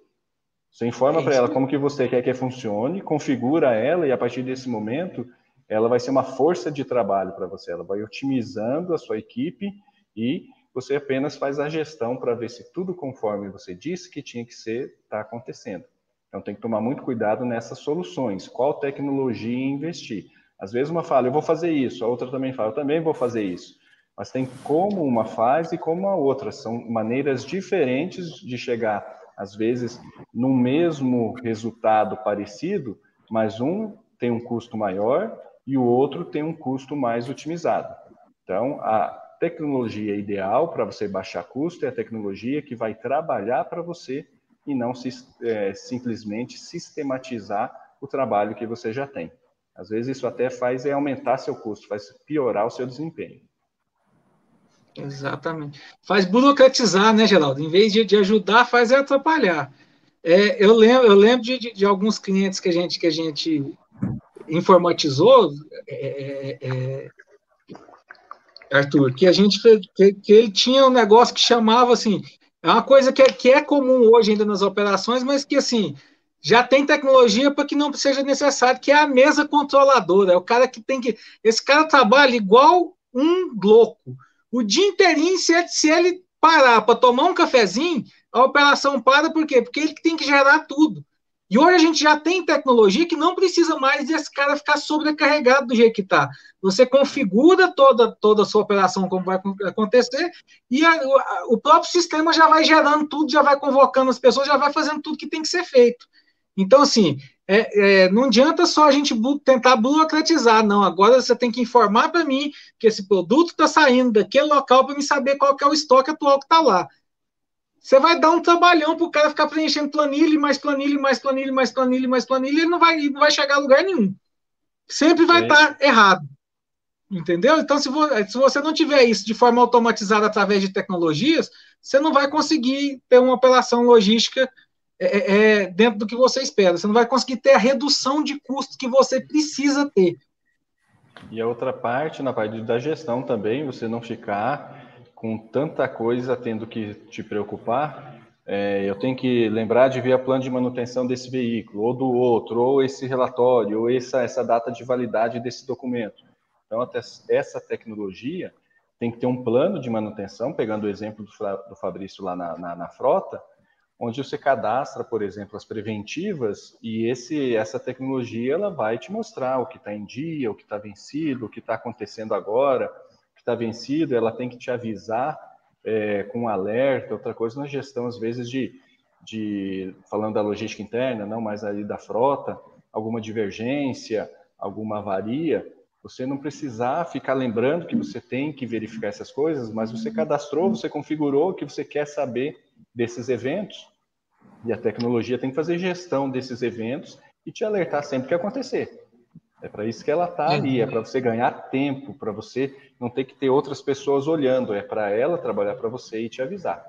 Você 0.71 0.87
informa 0.87 1.21
é 1.21 1.23
para 1.23 1.35
ela 1.35 1.49
como 1.49 1.69
que 1.69 1.77
você 1.77 2.09
quer 2.09 2.23
que 2.23 2.35
funcione, 2.35 3.01
configura 3.01 3.75
ela 3.75 4.07
e 4.07 4.13
a 4.13 4.19
partir 4.19 4.43
desse 4.43 4.69
momento 4.69 5.27
ela 5.69 5.89
vai 5.89 5.99
ser 5.99 6.11
uma 6.11 6.23
força 6.23 6.71
de 6.71 6.85
trabalho 6.85 7.33
para 7.33 7.47
você, 7.47 7.73
ela 7.73 7.85
vai 7.85 8.03
otimizando 8.03 8.95
a 8.95 8.99
sua 8.99 9.19
equipe 9.19 9.73
e 10.17 10.47
você 10.75 10.97
apenas 10.97 11.37
faz 11.37 11.59
a 11.59 11.69
gestão 11.69 12.17
para 12.17 12.35
ver 12.35 12.51
se 12.51 12.73
tudo 12.73 12.95
conforme 12.95 13.49
você 13.49 13.75
disse 13.75 14.11
que 14.11 14.23
tinha 14.23 14.45
que 14.45 14.55
ser 14.55 14.95
está 15.05 15.21
acontecendo. 15.21 15.85
Então 16.29 16.43
tem 16.43 16.55
que 16.55 16.61
tomar 16.61 16.81
muito 16.81 17.03
cuidado 17.03 17.45
nessas 17.45 17.79
soluções, 17.79 18.49
qual 18.49 18.75
tecnologia 18.75 19.67
investir. 19.67 20.27
Às 20.59 20.73
vezes 20.73 20.91
uma 20.91 21.05
fala, 21.05 21.29
eu 21.29 21.33
vou 21.33 21.43
fazer 21.43 21.71
isso, 21.71 22.05
a 22.05 22.09
outra 22.09 22.31
também 22.31 22.53
fala, 22.53 22.71
eu 22.71 22.75
também 22.75 23.01
vou 23.01 23.15
fazer 23.15 23.43
isso. 23.43 23.79
Mas 24.17 24.31
tem 24.31 24.49
como 24.65 25.03
uma 25.05 25.25
faz 25.25 25.73
e 25.73 25.79
como 25.79 26.09
a 26.09 26.15
outra, 26.15 26.53
são 26.53 26.79
maneiras 26.89 27.45
diferentes 27.45 28.37
de 28.41 28.57
chegar, 28.59 29.05
às 29.37 29.55
vezes, 29.55 30.01
no 30.33 30.49
mesmo 30.55 31.35
resultado 31.43 32.17
parecido, 32.19 32.99
mas 33.31 33.61
um 33.61 33.97
tem 34.19 34.31
um 34.31 34.41
custo 34.41 34.77
maior 34.77 35.37
e 35.67 35.77
o 35.77 35.83
outro 35.83 36.25
tem 36.25 36.43
um 36.43 36.55
custo 36.55 36.95
mais 36.95 37.29
otimizado. 37.29 37.95
Então, 38.43 38.81
a 38.81 39.09
tecnologia 39.41 40.15
ideal 40.17 40.69
para 40.69 40.85
você 40.85 41.09
baixar 41.09 41.45
custo 41.45 41.85
é 41.85 41.89
a 41.89 41.95
tecnologia 41.95 42.63
que 42.63 42.75
vai 42.75 42.95
trabalhar 42.95 43.65
para 43.65 43.83
você 43.83 44.27
e 44.67 44.75
não 44.75 44.95
se, 44.95 45.11
é, 45.43 45.75
simplesmente 45.75 46.59
sistematizar 46.59 47.73
o 48.01 48.07
trabalho 48.07 48.55
que 48.55 48.67
você 48.67 48.93
já 48.93 49.07
tem. 49.07 49.33
Às 49.75 49.89
vezes 49.89 50.17
isso 50.17 50.27
até 50.27 50.49
faz 50.51 50.87
é 50.87 50.93
aumentar 50.93 51.39
seu 51.39 51.57
custo, 51.57 51.89
faz 51.89 52.15
piorar 52.27 52.67
o 52.67 52.71
seu 52.71 52.87
desempenho. 52.87 53.41
Exatamente. 54.97 55.81
Faz 56.03 56.25
burocratizar, 56.25 57.13
né, 57.13 57.27
Geraldo? 57.27 57.61
Em 57.61 57.69
vez 57.69 57.93
de, 57.93 58.05
de 58.05 58.17
ajudar, 58.17 58.65
faz 58.65 58.93
é 58.93 58.97
atrapalhar. 58.97 59.73
É, 60.23 60.65
eu 60.65 60.75
lembro, 60.75 61.07
eu 61.07 61.15
lembro 61.15 61.43
de, 61.43 61.59
de, 61.59 61.73
de, 61.73 61.85
alguns 61.85 62.19
clientes 62.19 62.61
que 62.61 62.69
a 62.69 62.73
gente, 62.73 62.99
que 62.99 63.07
a 63.07 63.11
gente 63.11 63.77
informatizou, 64.49 65.53
é, 65.87 66.59
é, 66.61 66.69
é, 66.69 67.09
Arthur, 68.73 69.15
que 69.15 69.27
a 69.27 69.33
gente 69.33 69.61
que, 69.95 70.13
que, 70.15 70.33
ele 70.33 70.51
tinha 70.51 70.87
um 70.87 70.91
negócio 70.91 71.35
que 71.35 71.41
chamava 71.41 71.93
assim, 71.93 72.23
é 72.63 72.69
uma 72.69 72.83
coisa 72.83 73.13
que 73.13 73.23
é, 73.23 73.27
que 73.27 73.51
é 73.51 73.63
comum 73.63 74.11
hoje 74.13 74.33
ainda 74.33 74.45
nas 74.45 74.63
operações, 74.63 75.23
mas 75.23 75.45
que 75.45 75.57
assim 75.57 75.95
já 76.45 76.63
tem 76.63 76.85
tecnologia 76.85 77.51
para 77.51 77.65
que 77.65 77.75
não 77.75 77.91
seja 77.95 78.23
necessário, 78.23 78.79
que 78.79 78.93
é 78.93 78.97
a 78.97 79.07
mesa 79.07 79.49
controladora. 79.49 80.35
É 80.35 80.37
o 80.37 80.43
cara 80.43 80.69
que 80.69 80.79
tem 80.79 81.01
que. 81.01 81.17
Esse 81.43 81.65
cara 81.65 81.89
trabalha 81.89 82.37
igual 82.37 82.95
um 83.15 83.59
louco. 83.63 84.15
O 84.53 84.63
dia 84.63 84.87
inteirinho, 84.87 85.39
se 85.39 85.55
ele, 85.55 85.69
se 85.69 85.89
ele 85.89 86.23
parar 86.39 86.83
para 86.83 86.97
tomar 86.97 87.25
um 87.25 87.35
cafezinho, 87.35 88.05
a 88.31 88.45
operação 88.45 89.01
para, 89.01 89.33
por 89.33 89.47
quê? 89.47 89.63
Porque 89.63 89.81
ele 89.81 89.95
tem 89.95 90.19
que 90.19 90.25
gerar 90.27 90.67
tudo. 90.67 91.03
E 91.51 91.59
hoje 91.59 91.75
a 91.75 91.79
gente 91.79 92.01
já 92.01 92.19
tem 92.19 92.45
tecnologia 92.45 93.07
que 93.07 93.17
não 93.17 93.35
precisa 93.35 93.79
mais 93.79 94.09
desse 94.09 94.31
cara 94.31 94.57
ficar 94.57 94.77
sobrecarregado 94.79 95.67
do 95.67 95.75
jeito 95.75 95.95
que 95.95 96.01
está. 96.01 96.29
Você 96.63 96.87
configura 96.87 97.71
toda, 97.71 98.11
toda 98.13 98.43
a 98.43 98.47
sua 98.47 98.63
operação 98.63 99.09
como 99.09 99.25
vai 99.25 99.39
acontecer 99.67 100.31
e 100.71 100.85
a, 100.85 100.99
o 101.49 101.59
próprio 101.59 101.91
sistema 101.91 102.33
já 102.33 102.49
vai 102.49 102.65
gerando 102.65 103.07
tudo, 103.07 103.31
já 103.31 103.43
vai 103.43 103.59
convocando 103.59 104.11
as 104.11 104.19
pessoas, 104.19 104.47
já 104.47 104.57
vai 104.57 104.73
fazendo 104.73 105.03
tudo 105.03 105.19
que 105.19 105.29
tem 105.29 105.43
que 105.43 105.49
ser 105.49 105.65
feito. 105.65 106.07
Então, 106.57 106.83
assim, 106.83 107.19
é, 107.47 108.05
é, 108.05 108.11
não 108.11 108.25
adianta 108.25 108.65
só 108.65 108.89
a 108.89 108.91
gente 108.91 109.15
tentar 109.45 109.77
burocratizar, 109.77 110.65
não. 110.65 110.83
Agora 110.83 111.21
você 111.21 111.37
tem 111.37 111.51
que 111.51 111.61
informar 111.61 112.11
para 112.11 112.25
mim 112.25 112.51
que 112.79 112.87
esse 112.87 113.07
produto 113.07 113.51
está 113.51 113.67
saindo 113.69 114.13
daquele 114.13 114.47
local 114.47 114.87
para 114.87 114.97
me 114.97 115.03
saber 115.03 115.37
qual 115.37 115.57
é 115.61 115.67
o 115.67 115.75
estoque 115.75 116.11
atual 116.11 116.39
que 116.39 116.47
está 116.47 116.61
lá. 116.61 116.89
Você 117.85 118.01
vai 118.01 118.19
dar 118.19 118.31
um 118.31 118.41
trabalhão 118.41 118.97
para 118.97 119.05
o 119.05 119.11
cara 119.11 119.29
ficar 119.29 119.47
preenchendo 119.47 119.91
planilha, 119.91 120.41
mais 120.41 120.57
planilha, 120.57 120.99
mais 120.99 121.19
planilha, 121.19 121.53
mais 121.53 121.71
planilha, 121.71 122.09
mais 122.09 122.25
planilha, 122.25 122.61
ele 122.61 122.71
não 122.71 122.79
vai, 122.79 122.97
não 122.97 123.21
vai 123.21 123.31
chegar 123.31 123.57
a 123.57 123.59
lugar 123.59 123.85
nenhum. 123.85 124.17
Sempre 124.89 125.27
vai 125.27 125.43
estar 125.43 125.75
tá 125.75 125.85
errado. 125.85 126.27
Entendeu? 127.11 127.59
Então, 127.59 127.77
se, 127.77 127.91
se 128.29 128.39
você 128.39 128.61
não 128.63 128.73
tiver 128.73 129.03
isso 129.03 129.27
de 129.27 129.35
forma 129.35 129.61
automatizada 129.61 130.25
através 130.25 130.63
de 130.63 130.73
tecnologias, 130.73 131.51
você 131.79 132.01
não 132.01 132.11
vai 132.11 132.27
conseguir 132.31 133.03
ter 133.07 133.19
uma 133.19 133.35
operação 133.35 133.83
logística 133.83 134.51
é, 134.99 135.07
é, 135.07 135.63
é, 135.65 135.67
dentro 135.67 135.99
do 135.99 136.07
que 136.07 136.17
você 136.17 136.41
espera. 136.41 136.79
Você 136.79 136.87
não 136.87 136.95
vai 136.95 137.07
conseguir 137.07 137.37
ter 137.37 137.53
a 137.53 137.59
redução 137.59 138.25
de 138.25 138.41
custos 138.41 138.79
que 138.79 138.89
você 138.89 139.21
precisa 139.21 139.91
ter. 139.95 140.17
E 141.31 141.39
a 141.39 141.47
outra 141.47 141.71
parte, 141.71 142.23
na 142.23 142.33
parte 142.33 142.63
da 142.63 142.79
gestão 142.79 143.23
também, 143.23 143.67
você 143.67 143.87
não 143.87 144.01
ficar 144.01 144.84
com 145.25 145.39
tanta 145.39 145.89
coisa 145.89 146.37
tendo 146.37 146.67
que 146.67 146.93
te 146.93 147.23
preocupar. 147.23 148.21
É, 148.45 148.85
eu 148.85 148.95
tenho 148.95 149.17
que 149.17 149.49
lembrar 149.49 149.89
de 149.89 149.99
ver 149.99 150.13
a 150.13 150.19
plano 150.19 150.43
de 150.43 150.51
manutenção 150.51 151.07
desse 151.07 151.31
veículo, 151.31 151.83
ou 151.83 151.95
do 151.95 152.13
outro, 152.13 152.61
ou 152.61 152.83
esse 152.83 153.07
relatório, 153.07 153.81
ou 153.81 153.91
essa, 153.91 154.21
essa 154.21 154.45
data 154.45 154.71
de 154.71 154.85
validade 154.85 155.41
desse 155.41 155.67
documento. 155.67 156.23
Então, 156.67 156.83
até 156.83 157.01
essa 157.31 157.59
tecnologia 157.59 158.53
tem 158.99 159.11
que 159.11 159.17
ter 159.17 159.27
um 159.27 159.43
plano 159.43 159.81
de 159.81 159.89
manutenção, 159.89 160.53
pegando 160.53 160.85
o 160.85 160.91
exemplo 160.91 161.25
do, 161.25 161.31
do 161.71 161.75
Fabrício 161.75 162.23
lá 162.23 162.37
na, 162.37 162.59
na, 162.59 162.77
na 162.77 162.89
frota, 162.89 163.41
onde 163.99 164.23
você 164.23 164.37
cadastra, 164.37 165.03
por 165.03 165.23
exemplo, 165.23 165.57
as 165.57 165.65
preventivas 165.65 166.77
e 166.83 167.11
esse, 167.11 167.57
essa 167.57 167.81
tecnologia 167.81 168.53
ela 168.53 168.69
vai 168.69 168.99
te 168.99 169.11
mostrar 169.11 169.59
o 169.59 169.65
que 169.65 169.79
está 169.79 169.95
em 169.95 170.05
dia, 170.05 170.51
o 170.51 170.55
que 170.55 170.65
está 170.65 170.77
vencido, 170.77 171.47
o 171.47 171.49
que 171.49 171.61
está 171.61 171.77
acontecendo 171.77 172.35
agora, 172.35 172.93
está 173.45 173.55
vencido, 173.55 174.17
ela 174.17 174.33
tem 174.33 174.49
que 174.49 174.57
te 174.57 174.71
avisar 174.71 175.39
é, 175.85 176.23
com 176.25 176.43
um 176.43 176.49
alerta, 176.49 177.13
outra 177.13 177.35
coisa 177.35 177.61
na 177.61 177.67
gestão, 177.67 178.07
às 178.07 178.19
vezes, 178.19 178.49
de, 178.49 178.81
de 179.23 179.95
falando 180.11 180.35
da 180.35 180.41
logística 180.41 180.83
interna, 180.83 181.27
não 181.27 181.43
mais 181.43 181.63
ali 181.63 181.85
da 181.85 181.99
frota, 181.99 182.59
alguma 182.91 183.21
divergência, 183.21 184.31
alguma 184.59 184.99
avaria, 184.99 185.71
você 186.03 186.25
não 186.25 186.39
precisar 186.39 187.05
ficar 187.07 187.35
lembrando 187.35 187.87
que 187.87 187.97
você 187.97 188.21
tem 188.21 188.53
que 188.53 188.67
verificar 188.67 189.09
essas 189.09 189.31
coisas, 189.31 189.71
mas 189.71 189.93
você 189.93 190.11
cadastrou, 190.11 190.71
você 190.71 190.89
configurou 190.89 191.53
que 191.53 191.65
você 191.65 191.85
quer 191.85 192.07
saber 192.07 192.59
desses 192.95 193.29
eventos, 193.29 193.89
e 194.65 194.73
a 194.73 194.79
tecnologia 194.79 195.39
tem 195.39 195.51
que 195.51 195.57
fazer 195.57 195.79
gestão 195.79 196.31
desses 196.31 196.63
eventos 196.63 197.19
e 197.45 197.53
te 197.53 197.65
alertar 197.65 198.03
sempre 198.05 198.29
que 198.29 198.35
acontecer. 198.35 199.04
É 199.65 199.69
para 199.69 199.87
isso 199.87 200.05
que 200.05 200.11
ela 200.11 200.27
está 200.27 200.51
ali, 200.51 200.81
é 200.81 200.87
para 200.87 201.01
você 201.01 201.21
ganhar 201.21 201.51
tempo, 201.71 202.13
para 202.13 202.31
você 202.31 202.77
não 203.01 203.09
ter 203.09 203.25
que 203.25 203.35
ter 203.35 203.49
outras 203.49 203.81
pessoas 203.81 204.29
olhando, 204.29 204.75
é 204.75 204.83
para 204.83 205.11
ela 205.11 205.39
trabalhar 205.39 205.75
para 205.77 205.89
você 205.89 206.21
e 206.21 206.29
te 206.29 206.43
avisar. 206.43 206.85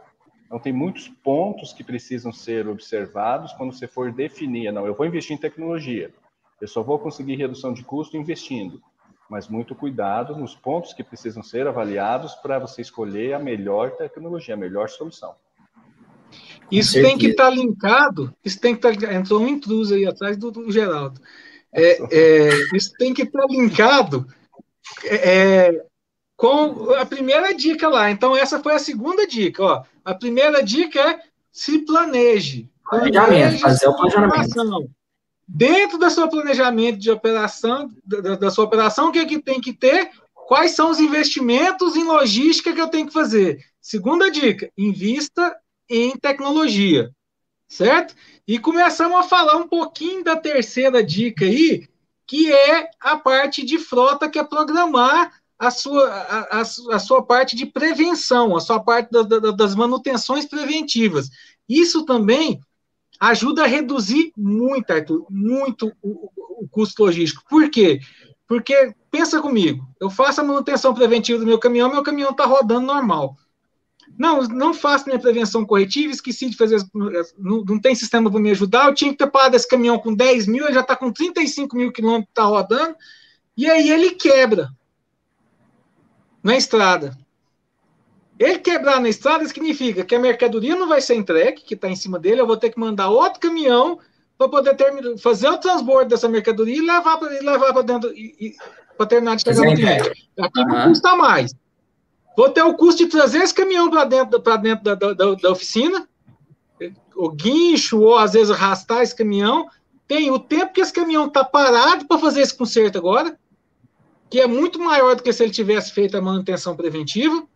Então, 0.45 0.59
tem 0.59 0.73
muitos 0.73 1.07
pontos 1.07 1.71
que 1.71 1.83
precisam 1.83 2.33
ser 2.33 2.67
observados 2.67 3.53
quando 3.53 3.73
você 3.73 3.87
for 3.87 4.11
definir. 4.11 4.71
Não, 4.73 4.85
eu 4.85 4.93
vou 4.93 5.05
investir 5.05 5.35
em 5.35 5.39
tecnologia, 5.39 6.13
eu 6.59 6.67
só 6.67 6.83
vou 6.83 6.99
conseguir 6.99 7.35
redução 7.35 7.73
de 7.73 7.83
custo 7.83 8.17
investindo 8.17 8.81
mas 9.29 9.47
muito 9.47 9.73
cuidado 9.73 10.35
nos 10.35 10.55
pontos 10.55 10.93
que 10.93 11.03
precisam 11.03 11.41
ser 11.41 11.67
avaliados 11.67 12.35
para 12.35 12.59
você 12.59 12.81
escolher 12.81 13.33
a 13.33 13.39
melhor 13.39 13.91
tecnologia, 13.91 14.53
a 14.53 14.57
melhor 14.57 14.89
solução. 14.89 15.33
Isso 16.71 16.93
tem 16.93 17.17
que 17.17 17.27
estar 17.27 17.45
tá 17.45 17.49
linkado, 17.49 18.35
isso 18.43 18.59
tem 18.59 18.75
que 18.75 18.87
estar. 18.87 19.07
Tá, 19.07 19.13
entrou 19.13 19.41
um 19.41 19.47
intruso 19.47 19.93
aí 19.93 20.05
atrás 20.05 20.37
do, 20.37 20.51
do 20.51 20.71
Geraldo. 20.71 21.19
É, 21.75 21.99
é, 22.09 22.49
isso 22.73 22.93
tem 22.97 23.13
que 23.13 23.23
estar 23.23 23.45
linkado 23.49 24.25
é, 25.03 25.15
é, 25.15 25.85
com 26.37 26.93
a 26.93 27.05
primeira 27.05 27.53
dica 27.53 27.89
lá. 27.89 28.09
Então, 28.09 28.35
essa 28.35 28.63
foi 28.63 28.73
a 28.73 28.79
segunda 28.79 29.27
dica. 29.27 29.61
Ó. 29.61 29.83
A 30.05 30.13
primeira 30.13 30.63
dica 30.63 31.01
é 31.01 31.19
se 31.51 31.79
planeje. 31.79 32.69
Planejamento, 32.89 33.59
fazer 33.59 33.87
o 33.87 33.95
planejamento. 33.95 34.89
Dentro 35.47 35.97
do 35.97 36.09
seu 36.09 36.27
planejamento 36.27 36.97
de 36.97 37.11
operação, 37.11 37.91
da, 38.03 38.35
da, 38.35 38.49
sua 38.49 38.65
operação, 38.65 39.09
o 39.09 39.11
que, 39.11 39.19
é 39.19 39.25
que 39.25 39.41
tem 39.41 39.59
que 39.59 39.73
ter? 39.73 40.09
Quais 40.33 40.71
são 40.71 40.89
os 40.89 40.99
investimentos 40.99 41.95
em 41.95 42.03
logística 42.03 42.73
que 42.73 42.81
eu 42.81 42.87
tenho 42.87 43.07
que 43.07 43.13
fazer? 43.13 43.63
Segunda 43.81 44.31
dica: 44.31 44.71
invista 44.77 45.55
em 45.89 46.15
tecnologia, 46.17 47.11
certo? 47.67 48.15
E 48.47 48.59
começamos 48.59 49.17
a 49.17 49.23
falar 49.23 49.55
um 49.55 49.67
pouquinho 49.67 50.23
da 50.23 50.35
terceira 50.35 51.03
dica 51.03 51.45
aí, 51.45 51.87
que 52.27 52.51
é 52.51 52.89
a 52.99 53.17
parte 53.17 53.65
de 53.65 53.79
frota, 53.79 54.29
que 54.29 54.37
é 54.37 54.43
programar 54.43 55.31
a 55.57 55.71
sua, 55.71 56.07
a, 56.09 56.59
a, 56.59 56.61
a 56.61 56.99
sua 56.99 57.25
parte 57.25 57.55
de 57.55 57.65
prevenção, 57.65 58.55
a 58.55 58.59
sua 58.59 58.79
parte 58.79 59.09
da, 59.11 59.23
da, 59.23 59.51
das 59.51 59.73
manutenções 59.73 60.45
preventivas. 60.45 61.29
Isso 61.67 62.05
também 62.05 62.59
ajuda 63.19 63.63
a 63.63 63.67
reduzir 63.67 64.31
muito, 64.37 64.91
Arthur, 64.91 65.25
muito 65.29 65.91
o, 66.01 66.29
o, 66.61 66.67
custo 66.69 67.03
logístico. 67.03 67.43
Por 67.49 67.69
quê? 67.69 67.99
Porque, 68.47 68.93
pensa 69.09 69.41
comigo, 69.41 69.87
eu 69.99 70.09
faço 70.09 70.41
a 70.41 70.43
manutenção 70.43 70.93
preventiva 70.93 71.39
do 71.39 71.45
meu 71.45 71.57
caminhão, 71.57 71.89
meu 71.89 72.03
caminhão 72.03 72.31
está 72.31 72.45
rodando 72.45 72.85
normal. 72.85 73.35
Não, 74.17 74.41
não 74.43 74.73
faço 74.73 75.05
minha 75.07 75.19
prevenção 75.19 75.65
corretiva, 75.65 76.11
esqueci 76.11 76.49
de 76.49 76.55
fazer, 76.55 76.81
não, 76.93 77.63
não 77.63 77.79
tem 77.79 77.95
sistema 77.95 78.29
para 78.29 78.39
me 78.39 78.51
ajudar, 78.51 78.87
eu 78.87 78.93
tinha 78.93 79.11
que 79.11 79.17
ter 79.17 79.29
parado 79.29 79.55
esse 79.55 79.67
caminhão 79.67 79.97
com 79.97 80.13
10 80.13 80.47
mil, 80.47 80.63
ele 80.63 80.73
já 80.73 80.81
está 80.81 80.95
com 80.95 81.11
35 81.11 81.75
mil 81.75 81.91
quilômetros, 81.91 82.29
está 82.29 82.43
rodando, 82.43 82.95
e 83.57 83.69
aí 83.69 83.89
ele 83.89 84.11
quebra 84.11 84.69
na 86.43 86.55
estrada. 86.55 87.17
Ele 88.37 88.59
quebrar 88.59 88.99
na 88.99 89.09
estrada 89.09 89.47
significa 89.47 90.03
que 90.03 90.13
a 90.13 90.19
mercadoria 90.19 90.75
não 90.75 90.87
vai 90.87 91.01
ser 91.01 91.15
entregue, 91.15 91.61
que 91.61 91.73
está 91.73 91.89
em 91.89 91.95
cima 91.95 92.19
dele, 92.19 92.41
eu 92.41 92.47
vou 92.47 92.57
ter 92.57 92.69
que 92.69 92.79
mandar 92.79 93.09
outro 93.09 93.39
caminhão 93.39 93.99
para 94.37 94.49
poder 94.49 94.75
terminar, 94.75 95.17
fazer 95.17 95.47
o 95.47 95.57
transbordo 95.57 96.09
dessa 96.09 96.27
mercadoria 96.27 96.75
e 96.75 96.81
levar 96.81 97.17
para 97.17 97.29
levar 97.29 97.81
dentro 97.81 98.13
para 98.97 99.05
terminar 99.05 99.35
de 99.35 99.43
chegar 99.43 99.65
no 99.65 99.75
cliente. 99.75 100.29
Aqui 100.39 100.59
uhum. 100.59 100.89
custa 100.89 101.15
mais. 101.15 101.55
Vou 102.37 102.49
ter 102.49 102.63
o 102.63 102.73
custo 102.73 103.03
de 103.03 103.09
trazer 103.09 103.39
esse 103.39 103.53
caminhão 103.53 103.89
para 103.89 104.05
dentro, 104.05 104.39
dentro 104.39 104.83
da, 104.83 104.95
da, 104.95 105.35
da, 105.35 105.51
oficina, 105.51 106.07
o 107.15 107.29
guincho, 107.29 107.99
ou 108.01 108.17
às 108.17 108.33
vezes 108.33 108.51
arrastar 108.51 109.01
esse 109.01 109.15
caminhão. 109.15 109.67
Tem 110.07 110.29
o 110.29 110.37
tempo 110.37 110.73
que 110.73 110.81
esse 110.81 110.93
caminhão 110.93 111.27
está 111.27 111.43
parado 111.43 112.05
para 112.05 112.19
fazer 112.19 112.41
esse 112.41 112.55
conserto 112.55 112.97
agora, 112.97 113.37
que 114.29 114.39
é 114.39 114.47
muito 114.47 114.79
maior 114.79 115.15
do 115.15 115.23
que 115.23 115.31
se 115.31 115.43
ele 115.43 115.51
tivesse 115.51 115.91
feito 115.91 116.17
a 116.17 116.21
manutenção 116.21 116.75
preventiva 116.75 117.47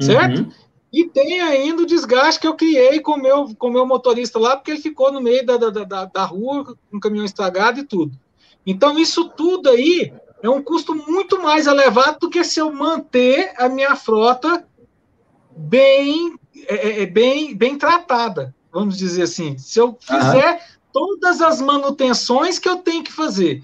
certo? 0.00 0.42
Uhum. 0.42 0.50
E 0.92 1.08
tem 1.08 1.40
ainda 1.40 1.82
o 1.82 1.86
desgaste 1.86 2.40
que 2.40 2.46
eu 2.46 2.54
criei 2.54 3.00
com 3.00 3.16
meu, 3.16 3.44
o 3.44 3.56
com 3.56 3.70
meu 3.70 3.86
motorista 3.86 4.38
lá, 4.38 4.56
porque 4.56 4.72
ele 4.72 4.80
ficou 4.80 5.10
no 5.10 5.20
meio 5.20 5.44
da, 5.44 5.56
da, 5.56 5.70
da, 5.70 6.04
da 6.04 6.24
rua, 6.24 6.76
com 6.90 6.96
o 6.96 7.00
caminhão 7.00 7.24
estragado 7.24 7.80
e 7.80 7.84
tudo. 7.84 8.12
Então, 8.66 8.98
isso 8.98 9.28
tudo 9.30 9.70
aí 9.70 10.12
é 10.42 10.50
um 10.50 10.62
custo 10.62 10.94
muito 10.94 11.40
mais 11.40 11.66
elevado 11.66 12.18
do 12.20 12.30
que 12.30 12.42
se 12.42 12.60
eu 12.60 12.72
manter 12.72 13.54
a 13.56 13.68
minha 13.68 13.94
frota 13.94 14.66
bem, 15.56 16.34
é, 16.66 16.74
é, 16.74 17.02
é 17.02 17.06
bem, 17.06 17.54
bem 17.54 17.78
tratada, 17.78 18.54
vamos 18.72 18.98
dizer 18.98 19.22
assim. 19.22 19.56
Se 19.56 19.78
eu 19.78 19.96
fizer 20.00 20.54
uhum. 20.54 20.58
todas 20.92 21.40
as 21.40 21.60
manutenções 21.60 22.58
que 22.58 22.68
eu 22.68 22.78
tenho 22.78 23.04
que 23.04 23.12
fazer. 23.12 23.62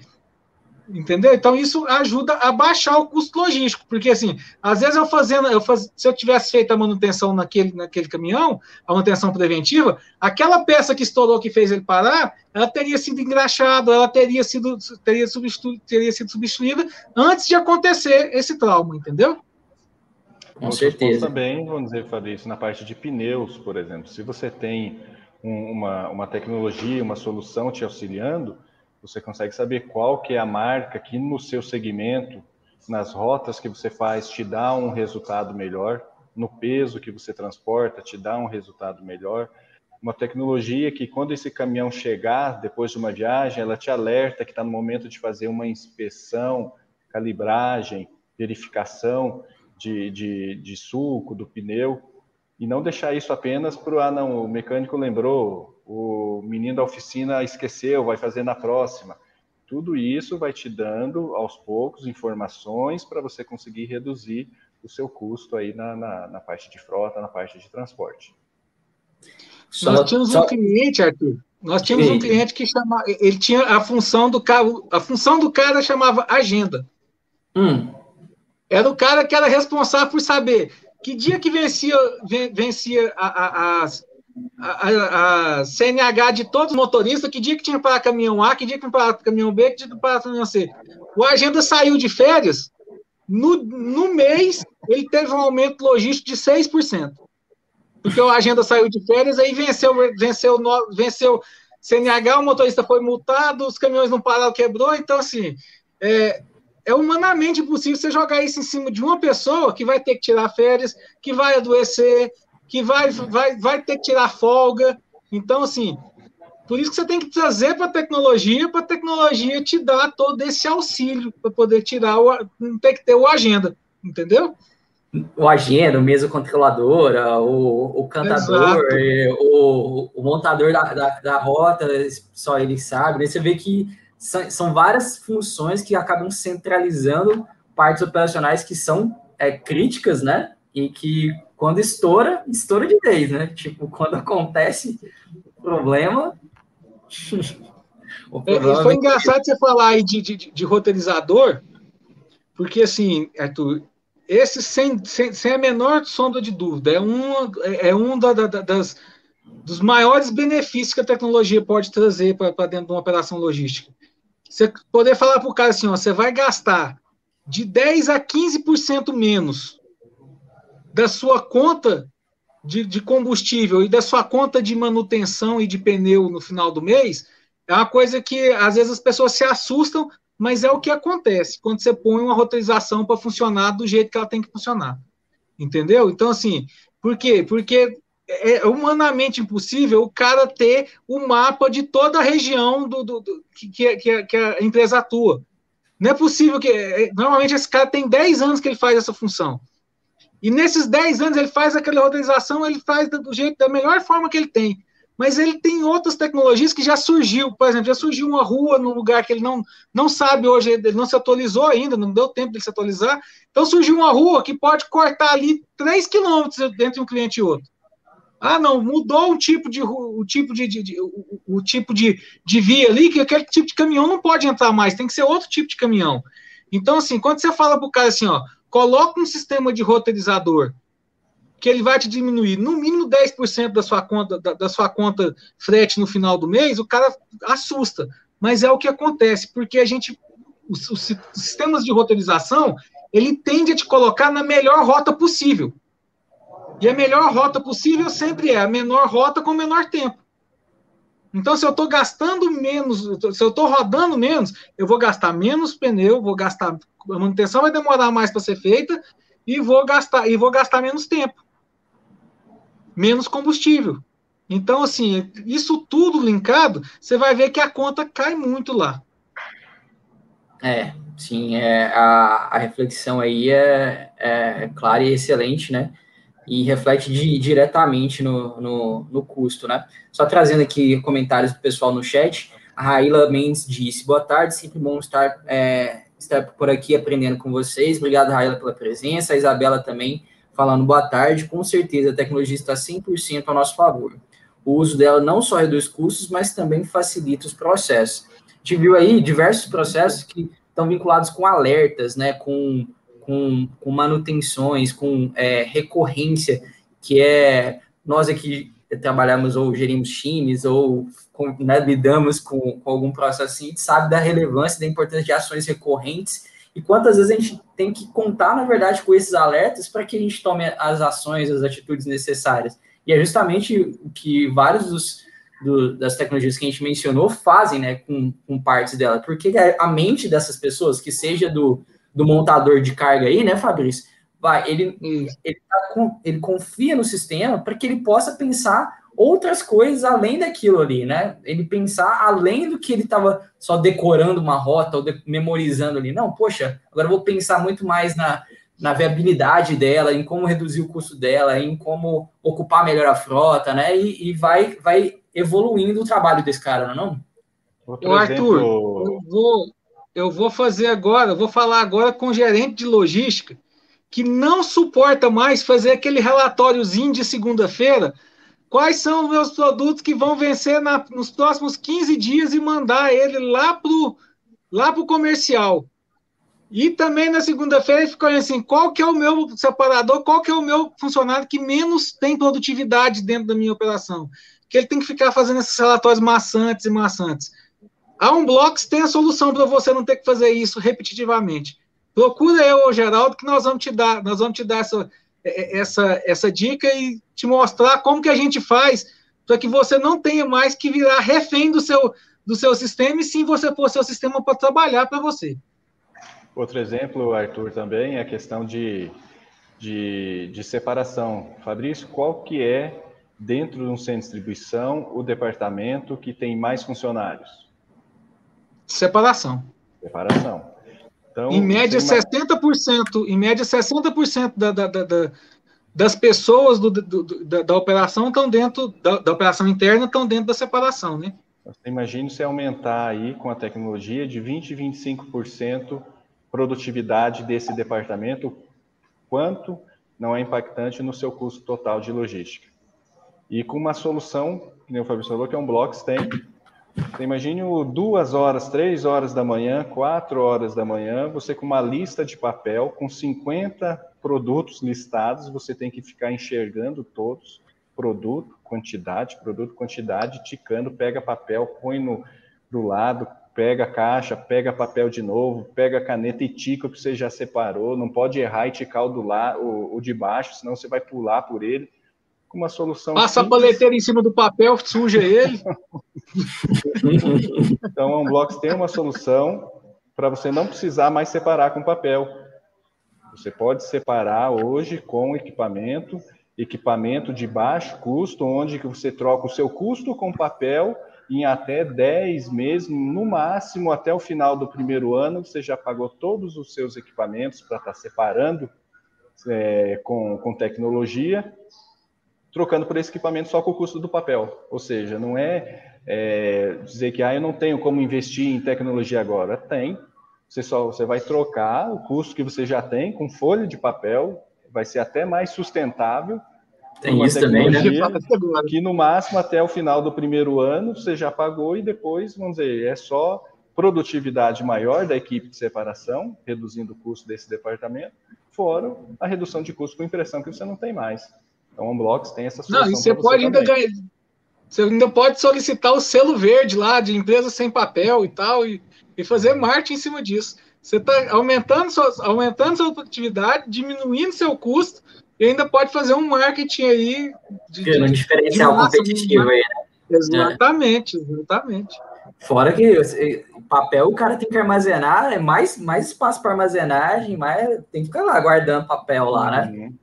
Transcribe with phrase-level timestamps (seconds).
[0.91, 1.33] Entendeu?
[1.33, 5.61] Então isso ajuda a baixar o custo logístico, porque assim, às vezes eu fazendo, eu
[5.61, 10.95] faz, se eu tivesse feito a manutenção naquele, naquele caminhão, a manutenção preventiva, aquela peça
[10.95, 15.79] que estourou que fez ele parar, ela teria sido engraxada, ela teria sido teria, substitu,
[15.85, 19.37] teria sido substituída antes de acontecer esse trauma, entendeu?
[20.55, 21.27] Com certeza.
[21.27, 24.99] Também, vamos dizer, Fabrício, na parte de pneus, por exemplo, se você tem
[25.43, 28.57] um, uma, uma tecnologia, uma solução te auxiliando,
[29.01, 32.43] você consegue saber qual que é a marca que no seu segmento,
[32.87, 38.01] nas rotas que você faz, te dá um resultado melhor, no peso que você transporta,
[38.01, 39.49] te dá um resultado melhor.
[40.01, 44.51] Uma tecnologia que, quando esse caminhão chegar, depois de uma viagem, ela te alerta que
[44.51, 46.73] está no momento de fazer uma inspeção,
[47.09, 48.07] calibragem,
[48.37, 49.43] verificação
[49.77, 52.01] de, de, de suco, do pneu,
[52.59, 56.83] e não deixar isso apenas para o, ah, não, o mecânico lembrou, o menino da
[56.83, 59.17] oficina esqueceu, vai fazer na próxima.
[59.65, 64.47] Tudo isso vai te dando, aos poucos, informações para você conseguir reduzir
[64.83, 68.35] o seu custo aí na, na, na, parte de frota, na parte de transporte.
[69.71, 70.43] Só, nós tínhamos só...
[70.43, 72.13] um cliente, Arthur, nós tínhamos Sim.
[72.13, 76.23] um cliente que chamava, ele tinha a função do cara, a função do cara chamava
[76.29, 76.87] agenda.
[77.55, 77.91] Hum.
[78.69, 80.71] Era o cara que era responsável por saber
[81.03, 81.95] que dia que vencia,
[82.53, 83.87] vencia a, a,
[84.59, 88.65] a, a, CNH de todos os motoristas, que dia que tinha para caminhão A, que
[88.65, 90.69] dia que tinha para caminhão B, que dia que para caminhão C.
[91.15, 92.71] O agenda saiu de férias,
[93.27, 97.11] no, no mês ele teve um aumento logístico de 6%.
[98.01, 100.57] Porque o agenda saiu de férias, aí venceu, venceu,
[100.95, 101.41] venceu
[101.81, 105.55] CNH, o motorista foi multado, os caminhões não pararam, quebrou, então assim,
[106.01, 106.41] é,
[106.85, 110.21] é humanamente impossível você jogar isso em cima de uma pessoa que vai ter que
[110.21, 112.31] tirar férias, que vai adoecer,
[112.69, 114.97] que vai, vai, vai ter que tirar folga.
[115.31, 115.97] Então, assim,
[116.67, 120.11] por isso que você tem que trazer para a tecnologia, para a tecnologia te dar
[120.11, 122.45] todo esse auxílio para poder tirar o.
[122.79, 124.55] Ter que ter o agenda, entendeu?
[125.35, 128.85] O agenda, o mesa controladora, o, o cantador,
[129.39, 131.87] o, o montador da, da, da, rota,
[132.31, 133.17] só ele sabe.
[133.17, 133.25] Né?
[133.25, 133.87] Você vê que
[134.19, 140.53] são, são várias funções que acabam centralizando partes operacionais que são é, críticas, né?
[140.75, 143.47] E que quando estoura, estoura de vez, né?
[143.47, 144.97] Tipo, quando acontece
[145.57, 146.39] o problema.
[148.31, 151.61] o problema é, foi engraçado você falar aí de, de, de, roteirizador,
[152.55, 153.83] porque assim, Arthur,
[154.25, 158.47] esse sem, sem, sem a menor sombra de dúvida, é um, é um da, da,
[158.47, 158.95] das,
[159.43, 163.93] dos maiores benefícios que a tecnologia pode trazer para dentro de uma operação logística.
[164.49, 166.97] Você poder falar para o cara assim, ó, você vai gastar
[167.45, 169.78] de 10 a 15% menos
[170.93, 172.07] da sua conta
[172.63, 176.81] de, de, combustível e da sua conta de manutenção e de pneu no final do
[176.81, 177.27] mês,
[177.67, 181.59] é uma coisa que às vezes as pessoas se assustam, mas é o que acontece
[181.61, 184.99] quando você põe uma roteirização para funcionar do jeito que ela tem que funcionar.
[185.57, 186.09] Entendeu?
[186.09, 186.65] Então, assim,
[187.01, 187.43] por quê?
[187.43, 193.03] Porque é, é humanamente impossível o cara ter o mapa de toda a região do,
[193.03, 195.43] do, do que, que, que, a empresa atua.
[195.99, 196.69] Não é possível que.
[196.69, 199.59] É, normalmente esse cara tem 10 anos que ele faz essa função.
[200.41, 204.29] E nesses 10 anos ele faz aquela organização, ele faz do jeito, da melhor forma
[204.29, 204.83] que ele tem.
[205.17, 207.51] Mas ele tem outras tecnologias que já surgiu.
[207.51, 209.61] Por exemplo, já surgiu uma rua num lugar que ele não,
[209.93, 213.19] não sabe hoje, ele não se atualizou ainda, não deu tempo de se atualizar.
[213.51, 217.67] Então surgiu uma rua que pode cortar ali 3 quilômetros entre um cliente e outro.
[218.39, 222.17] Ah, não, mudou o tipo de o tipo de, de, de o, o, tipo de,
[222.45, 225.23] de via ali, que aquele tipo de caminhão não pode entrar mais, tem que ser
[225.23, 226.23] outro tipo de caminhão.
[226.71, 230.73] Então, assim, quando você fala para o cara assim, ó, coloca um sistema de roteirizador
[231.59, 235.35] que ele vai te diminuir no mínimo 10% da sua conta da, da, sua conta
[235.57, 238.07] frete no final do mês, o cara assusta.
[238.39, 240.17] Mas é o que acontece, porque a gente
[240.69, 242.75] os, os sistemas de roteirização,
[243.11, 245.73] ele tende a te colocar na melhor rota possível.
[246.79, 250.17] E a melhor rota possível sempre é a menor rota com o menor tempo.
[251.33, 255.75] Então, se eu estou gastando menos, se eu estou rodando menos, eu vou gastar menos
[255.75, 256.77] pneu, vou gastar.
[257.11, 259.01] A manutenção vai demorar mais para ser feita
[259.45, 261.43] e vou gastar e vou gastar menos tempo,
[262.95, 263.99] menos combustível.
[264.49, 269.01] Então, assim, isso tudo linkado, você vai ver que a conta cai muito lá.
[270.61, 275.93] É, sim, é, a, a reflexão aí é, é clara e excelente, né?
[276.49, 279.85] E reflete de, diretamente no, no, no, custo, né?
[280.11, 284.79] Só trazendo aqui comentários do pessoal no chat, a Raíla Mendes disse, boa tarde, sempre
[284.79, 289.77] bom estar, é, estar por aqui aprendendo com vocês, obrigado, Raíla, pela presença, a Isabela
[289.77, 290.23] também
[290.59, 294.17] falando boa tarde, com certeza a tecnologia está 100% ao nosso favor.
[294.65, 298.27] O uso dela não só reduz custos, mas também facilita os processos.
[298.47, 302.85] A gente viu aí diversos processos que estão vinculados com alertas, né, com
[303.29, 306.63] com, com manutenções, com é, recorrência,
[306.99, 311.05] que é nós aqui trabalhamos ou gerimos times ou
[311.59, 315.31] né, lidamos com, com, algum processo assim, a gente sabe da relevância, da importância de
[315.31, 319.87] ações recorrentes e quantas vezes a gente tem que contar, na verdade, com esses alertas
[319.87, 322.79] para que a gente tome as ações, as atitudes necessárias.
[323.05, 325.21] E é justamente o que vários dos,
[325.63, 329.85] do, das tecnologias que a gente mencionou fazem né, com, com partes dela, porque a
[329.85, 331.85] mente dessas pessoas, que seja do,
[332.19, 334.03] do montador de carga aí, né, Fabrício,
[334.41, 339.63] vai, ele, ele, tá com, ele confia no sistema para que ele possa pensar outras
[339.63, 341.37] coisas além daquilo ali, né?
[341.45, 346.11] Ele pensar além do que ele estava só decorando uma rota ou de, memorizando ali.
[346.11, 348.43] Não, poxa, agora eu vou pensar muito mais na,
[348.77, 353.73] na viabilidade dela, em como reduzir o custo dela, em como ocupar melhor a frota,
[353.73, 353.95] né?
[353.95, 357.17] E, e vai, vai evoluindo o trabalho desse cara, não é?
[357.87, 359.73] Outro Arthur, eu vou,
[360.19, 363.57] eu vou fazer agora, vou falar agora com o gerente de logística
[364.09, 368.13] que não suporta mais fazer aquele relatóriozinho de segunda-feira.
[368.69, 373.13] Quais são os meus produtos que vão vencer na, nos próximos 15 dias e mandar
[373.13, 374.17] ele lá para o
[374.71, 375.85] lá pro comercial?
[376.71, 380.51] E também na segunda-feira ele fica assim, qual que é o meu separador, qual que
[380.51, 384.29] é o meu funcionário que menos tem produtividade dentro da minha operação?
[384.69, 387.51] Que ele tem que ficar fazendo esses relatórios maçantes e maçantes.
[388.19, 391.79] A Unblocks tem a solução para você não ter que fazer isso repetitivamente.
[392.13, 395.09] Procura eu, Geraldo, que nós vamos te dar, nós vamos te dar essa,
[395.41, 399.05] é, é, essa, essa dica e te mostrar como que a gente faz
[399.47, 402.13] para que você não tenha mais que virar refém do seu,
[402.45, 405.57] do seu sistema e sim você pôr seu sistema para trabalhar para você.
[406.53, 409.09] Outro exemplo, Arthur, também é a questão de,
[409.77, 411.55] de, de separação.
[411.63, 413.01] Fabrício, qual que é,
[413.39, 417.68] dentro de um centro de distribuição, o departamento que tem mais funcionários?
[418.89, 419.63] Separação.
[420.01, 420.65] Separação.
[421.31, 425.31] Então, em média, 60%, em média, 60% da, da, da,
[425.93, 430.47] das pessoas do, do, da, da, operação estão dentro, da, da, operação interna estão dentro
[430.47, 431.33] da separação, né?
[431.63, 436.01] Você imagina se aumentar aí com a tecnologia de 20, 25%
[436.51, 438.57] produtividade desse departamento,
[439.29, 439.77] quanto
[440.17, 442.67] não é impactante no seu custo total de logística.
[443.49, 446.17] E com uma solução, que o Fabio falou, que é um Blocks tem,
[446.99, 447.61] você imagine
[447.93, 452.37] duas horas, três horas da manhã, quatro horas da manhã, você com uma lista de
[452.37, 457.61] papel, com 50 produtos listados, você tem que ficar enxergando todos,
[457.95, 462.23] produto, quantidade, produto, quantidade, ticando, pega papel, põe no
[462.69, 466.89] do lado, pega a caixa, pega papel de novo, pega a caneta e tica o
[466.89, 470.13] que você já separou, não pode errar e ticar o, do lá, o, o de
[470.13, 471.89] baixo, senão você vai pular por ele
[472.49, 473.13] com uma solução.
[473.13, 473.47] Passa simples.
[473.47, 475.61] a paleteira em cima do papel, suja ele.
[477.85, 479.71] então, a Unblocks tem uma solução
[480.15, 482.27] para você não precisar mais separar com papel.
[483.31, 486.19] Você pode separar hoje com equipamento,
[486.57, 490.97] equipamento de baixo custo, onde que você troca o seu custo com papel
[491.29, 496.09] em até 10 meses, no máximo até o final do primeiro ano, você já pagou
[496.09, 498.67] todos os seus equipamentos para estar tá separando
[499.47, 501.53] é, com, com tecnologia
[502.51, 504.67] trocando por esse equipamento só com o custo do papel.
[504.69, 509.21] Ou seja, não é, é dizer que ah, eu não tenho como investir em tecnologia
[509.21, 509.57] agora.
[509.57, 509.97] Tem.
[510.47, 514.43] Você só você vai trocar o custo que você já tem com folha de papel,
[514.71, 516.41] vai ser até mais sustentável.
[517.01, 517.81] Tem isso também, né?
[518.67, 522.57] Que no máximo até o final do primeiro ano você já pagou e depois, vamos
[522.57, 523.43] dizer, é só
[523.75, 528.11] produtividade maior da equipe de separação, reduzindo o custo desse departamento,
[528.51, 531.23] fora a redução de custo com impressão que você não tem mais.
[531.79, 532.85] Então, o Unblocks tem essa solução.
[532.85, 533.87] Não, e você pode ainda ganhar,
[534.67, 538.81] você ainda pode solicitar o selo verde lá de empresa sem papel e tal, e,
[539.17, 540.57] e fazer marketing em cima disso.
[540.81, 545.01] Você está aumentando, sua, aumentando sua produtividade, diminuindo seu custo,
[545.39, 547.33] e ainda pode fazer um marketing aí.
[547.69, 550.17] De, um diferencial de competitivo aí, né?
[550.17, 551.21] Exatamente, é.
[551.21, 551.95] exatamente.
[552.41, 553.01] Fora que
[553.69, 558.07] papel o cara tem que armazenar, é mais, mais espaço para armazenagem, mais tem que
[558.07, 559.71] ficar lá guardando papel lá, né?
[559.71, 559.93] Uhum.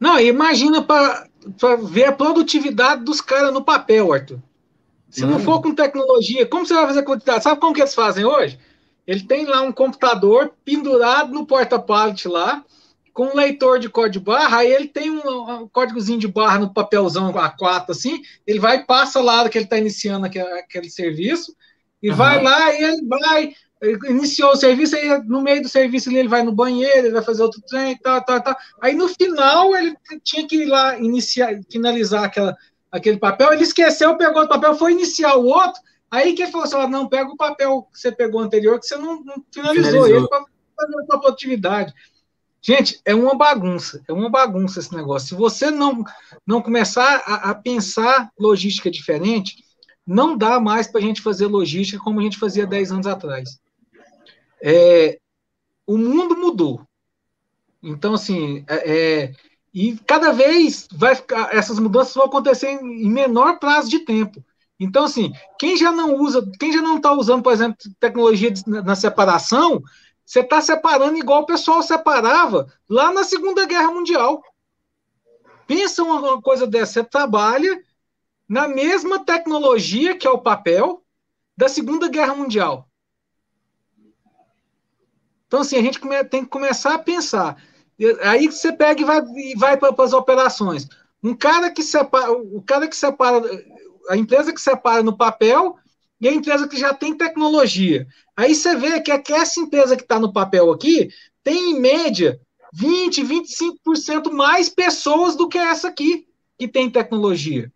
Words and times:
Não, 0.00 0.18
imagina 0.18 0.82
para 0.82 1.28
ver 1.82 2.04
a 2.04 2.12
produtividade 2.12 3.04
dos 3.04 3.20
caras 3.20 3.52
no 3.52 3.62
papel, 3.62 4.12
Arthur. 4.12 4.38
Se 5.10 5.24
hum. 5.24 5.28
não 5.28 5.38
for 5.38 5.60
com 5.60 5.74
tecnologia, 5.74 6.46
como 6.46 6.66
você 6.66 6.74
vai 6.74 6.86
fazer 6.86 7.02
quantidade? 7.02 7.44
Sabe 7.44 7.60
como 7.60 7.74
que 7.74 7.80
eles 7.80 7.94
fazem 7.94 8.24
hoje? 8.24 8.58
Ele 9.06 9.22
tem 9.22 9.44
lá 9.44 9.60
um 9.60 9.70
computador 9.70 10.52
pendurado 10.64 11.32
no 11.32 11.46
porta-pallet 11.46 12.26
lá, 12.26 12.64
com 13.12 13.26
um 13.26 13.36
leitor 13.36 13.78
de 13.78 13.88
código 13.88 14.24
barra, 14.24 14.58
aí 14.58 14.72
ele 14.72 14.88
tem 14.88 15.10
um, 15.10 15.62
um, 15.62 15.68
códigozinho 15.68 16.18
de 16.18 16.26
barra 16.26 16.58
no 16.58 16.74
papelzão 16.74 17.32
A4, 17.32 17.90
assim, 17.90 18.22
ele 18.44 18.58
vai 18.58 18.78
e 18.78 18.84
passa 18.84 19.20
lá 19.20 19.48
que 19.48 19.56
ele 19.56 19.66
está 19.66 19.78
iniciando 19.78 20.26
aquele, 20.26 20.48
aquele, 20.58 20.90
serviço, 20.90 21.54
e 22.02 22.10
uhum. 22.10 22.16
vai 22.16 22.42
lá 22.42 22.74
e 22.74 22.82
ele 22.82 23.06
vai 23.06 23.54
iniciou 24.08 24.52
o 24.52 24.56
serviço, 24.56 24.96
aí 24.96 25.22
no 25.24 25.42
meio 25.42 25.62
do 25.62 25.68
serviço 25.68 26.10
ele 26.10 26.28
vai 26.28 26.42
no 26.42 26.52
banheiro, 26.52 27.06
ele 27.06 27.12
vai 27.12 27.22
fazer 27.22 27.42
outro 27.42 27.60
trem, 27.62 27.96
tal, 27.98 28.24
tal, 28.24 28.40
tal. 28.40 28.56
Aí 28.80 28.94
no 28.94 29.08
final 29.08 29.74
ele 29.74 29.96
tinha 30.22 30.46
que 30.46 30.62
ir 30.62 30.66
lá 30.66 30.98
iniciar, 30.98 31.58
finalizar 31.70 32.24
aquela, 32.24 32.56
aquele 32.90 33.18
papel, 33.18 33.52
ele 33.52 33.62
esqueceu, 33.62 34.16
pegou 34.16 34.42
o 34.42 34.48
papel, 34.48 34.74
foi 34.74 34.92
iniciar 34.92 35.34
o 35.36 35.46
outro, 35.46 35.80
aí 36.10 36.34
que 36.34 36.46
falou 36.46 36.66
assim, 36.66 36.90
não, 36.90 37.08
pega 37.08 37.30
o 37.30 37.36
papel 37.36 37.88
que 37.92 37.98
você 37.98 38.12
pegou 38.12 38.40
anterior, 38.40 38.78
que 38.78 38.86
você 38.86 38.96
não, 38.96 39.22
não 39.24 39.44
finalizou, 39.52 40.04
finalizou. 40.04 40.08
ele 40.08 40.28
fazer 40.28 41.00
a 41.00 41.06
sua 41.06 41.20
produtividade. 41.20 41.92
Gente, 42.62 42.98
é 43.04 43.14
uma 43.14 43.34
bagunça, 43.34 44.02
é 44.08 44.12
uma 44.12 44.30
bagunça 44.30 44.80
esse 44.80 44.94
negócio. 44.94 45.28
Se 45.28 45.34
você 45.34 45.70
não, 45.70 46.02
não 46.46 46.62
começar 46.62 47.22
a, 47.26 47.50
a 47.50 47.54
pensar 47.54 48.30
logística 48.38 48.90
diferente, 48.90 49.62
não 50.06 50.36
dá 50.36 50.58
mais 50.58 50.86
para 50.86 51.00
a 51.00 51.02
gente 51.02 51.20
fazer 51.20 51.46
logística 51.46 52.02
como 52.02 52.20
a 52.20 52.22
gente 52.22 52.38
fazia 52.38 52.66
10 52.66 52.92
anos 52.92 53.06
atrás. 53.06 53.58
É, 54.66 55.18
o 55.86 55.98
mundo 55.98 56.34
mudou. 56.34 56.80
Então, 57.82 58.14
assim, 58.14 58.64
é, 58.66 59.24
é, 59.24 59.32
E 59.74 59.98
cada 60.06 60.32
vez 60.32 60.88
vai 60.90 61.14
ficar, 61.14 61.54
essas 61.54 61.78
mudanças 61.78 62.14
vão 62.14 62.24
acontecer 62.24 62.70
em, 62.70 63.10
menor 63.10 63.58
prazo 63.58 63.90
de 63.90 63.98
tempo. 63.98 64.42
Então, 64.80 65.04
assim, 65.04 65.32
quem 65.58 65.76
já 65.76 65.92
não 65.92 66.16
usa, 66.16 66.50
quem 66.58 66.72
já 66.72 66.80
não 66.80 66.96
está 66.96 67.12
usando, 67.12 67.42
por 67.42 67.52
exemplo, 67.52 67.76
tecnologia 68.00 68.50
de, 68.50 68.66
na 68.66 68.94
separação, 68.94 69.82
você 70.24 70.40
está 70.40 70.62
separando 70.62 71.18
igual 71.18 71.42
o 71.42 71.46
pessoal 71.46 71.82
separava 71.82 72.66
lá 72.88 73.12
na 73.12 73.22
Segunda 73.22 73.66
Guerra 73.66 73.92
Mundial. 73.92 74.42
Pensa 75.66 76.02
uma 76.02 76.40
coisa 76.40 76.66
dessa, 76.66 76.94
você 76.94 77.04
trabalha 77.04 77.82
na 78.48 78.66
mesma 78.66 79.24
tecnologia 79.24 80.16
que 80.16 80.26
é 80.26 80.30
o 80.30 80.40
papel 80.40 81.04
da 81.56 81.68
Segunda 81.68 82.08
Guerra 82.08 82.34
Mundial. 82.34 82.88
Então, 85.54 85.62
assim, 85.62 85.76
a 85.76 85.82
gente 85.82 86.00
tem 86.28 86.42
que 86.42 86.50
começar 86.50 86.94
a 86.94 86.98
pensar. 86.98 87.56
Aí 88.22 88.46
você 88.48 88.72
pega 88.72 89.00
e 89.00 89.04
vai, 89.04 89.22
vai 89.54 89.76
para 89.76 90.04
as 90.04 90.12
operações. 90.12 90.88
Um 91.22 91.32
cara 91.32 91.70
que 91.70 91.80
separa, 91.80 92.32
o 92.32 92.60
cara 92.60 92.88
que 92.88 92.96
separa, 92.96 93.40
a 94.08 94.16
empresa 94.16 94.52
que 94.52 94.60
separa 94.60 95.00
no 95.00 95.16
papel 95.16 95.76
e 96.20 96.26
a 96.26 96.32
empresa 96.32 96.66
que 96.66 96.76
já 96.76 96.92
tem 96.92 97.16
tecnologia. 97.16 98.04
Aí 98.36 98.52
você 98.52 98.74
vê 98.74 99.00
que, 99.00 99.16
que 99.20 99.32
essa 99.32 99.60
empresa 99.60 99.96
que 99.96 100.02
está 100.02 100.18
no 100.18 100.32
papel 100.32 100.72
aqui 100.72 101.08
tem, 101.44 101.70
em 101.70 101.80
média, 101.80 102.40
20, 102.72 103.22
25% 103.22 104.32
mais 104.32 104.68
pessoas 104.68 105.36
do 105.36 105.48
que 105.48 105.56
essa 105.56 105.86
aqui, 105.86 106.26
que 106.58 106.66
tem 106.66 106.90
tecnologia. 106.90 107.72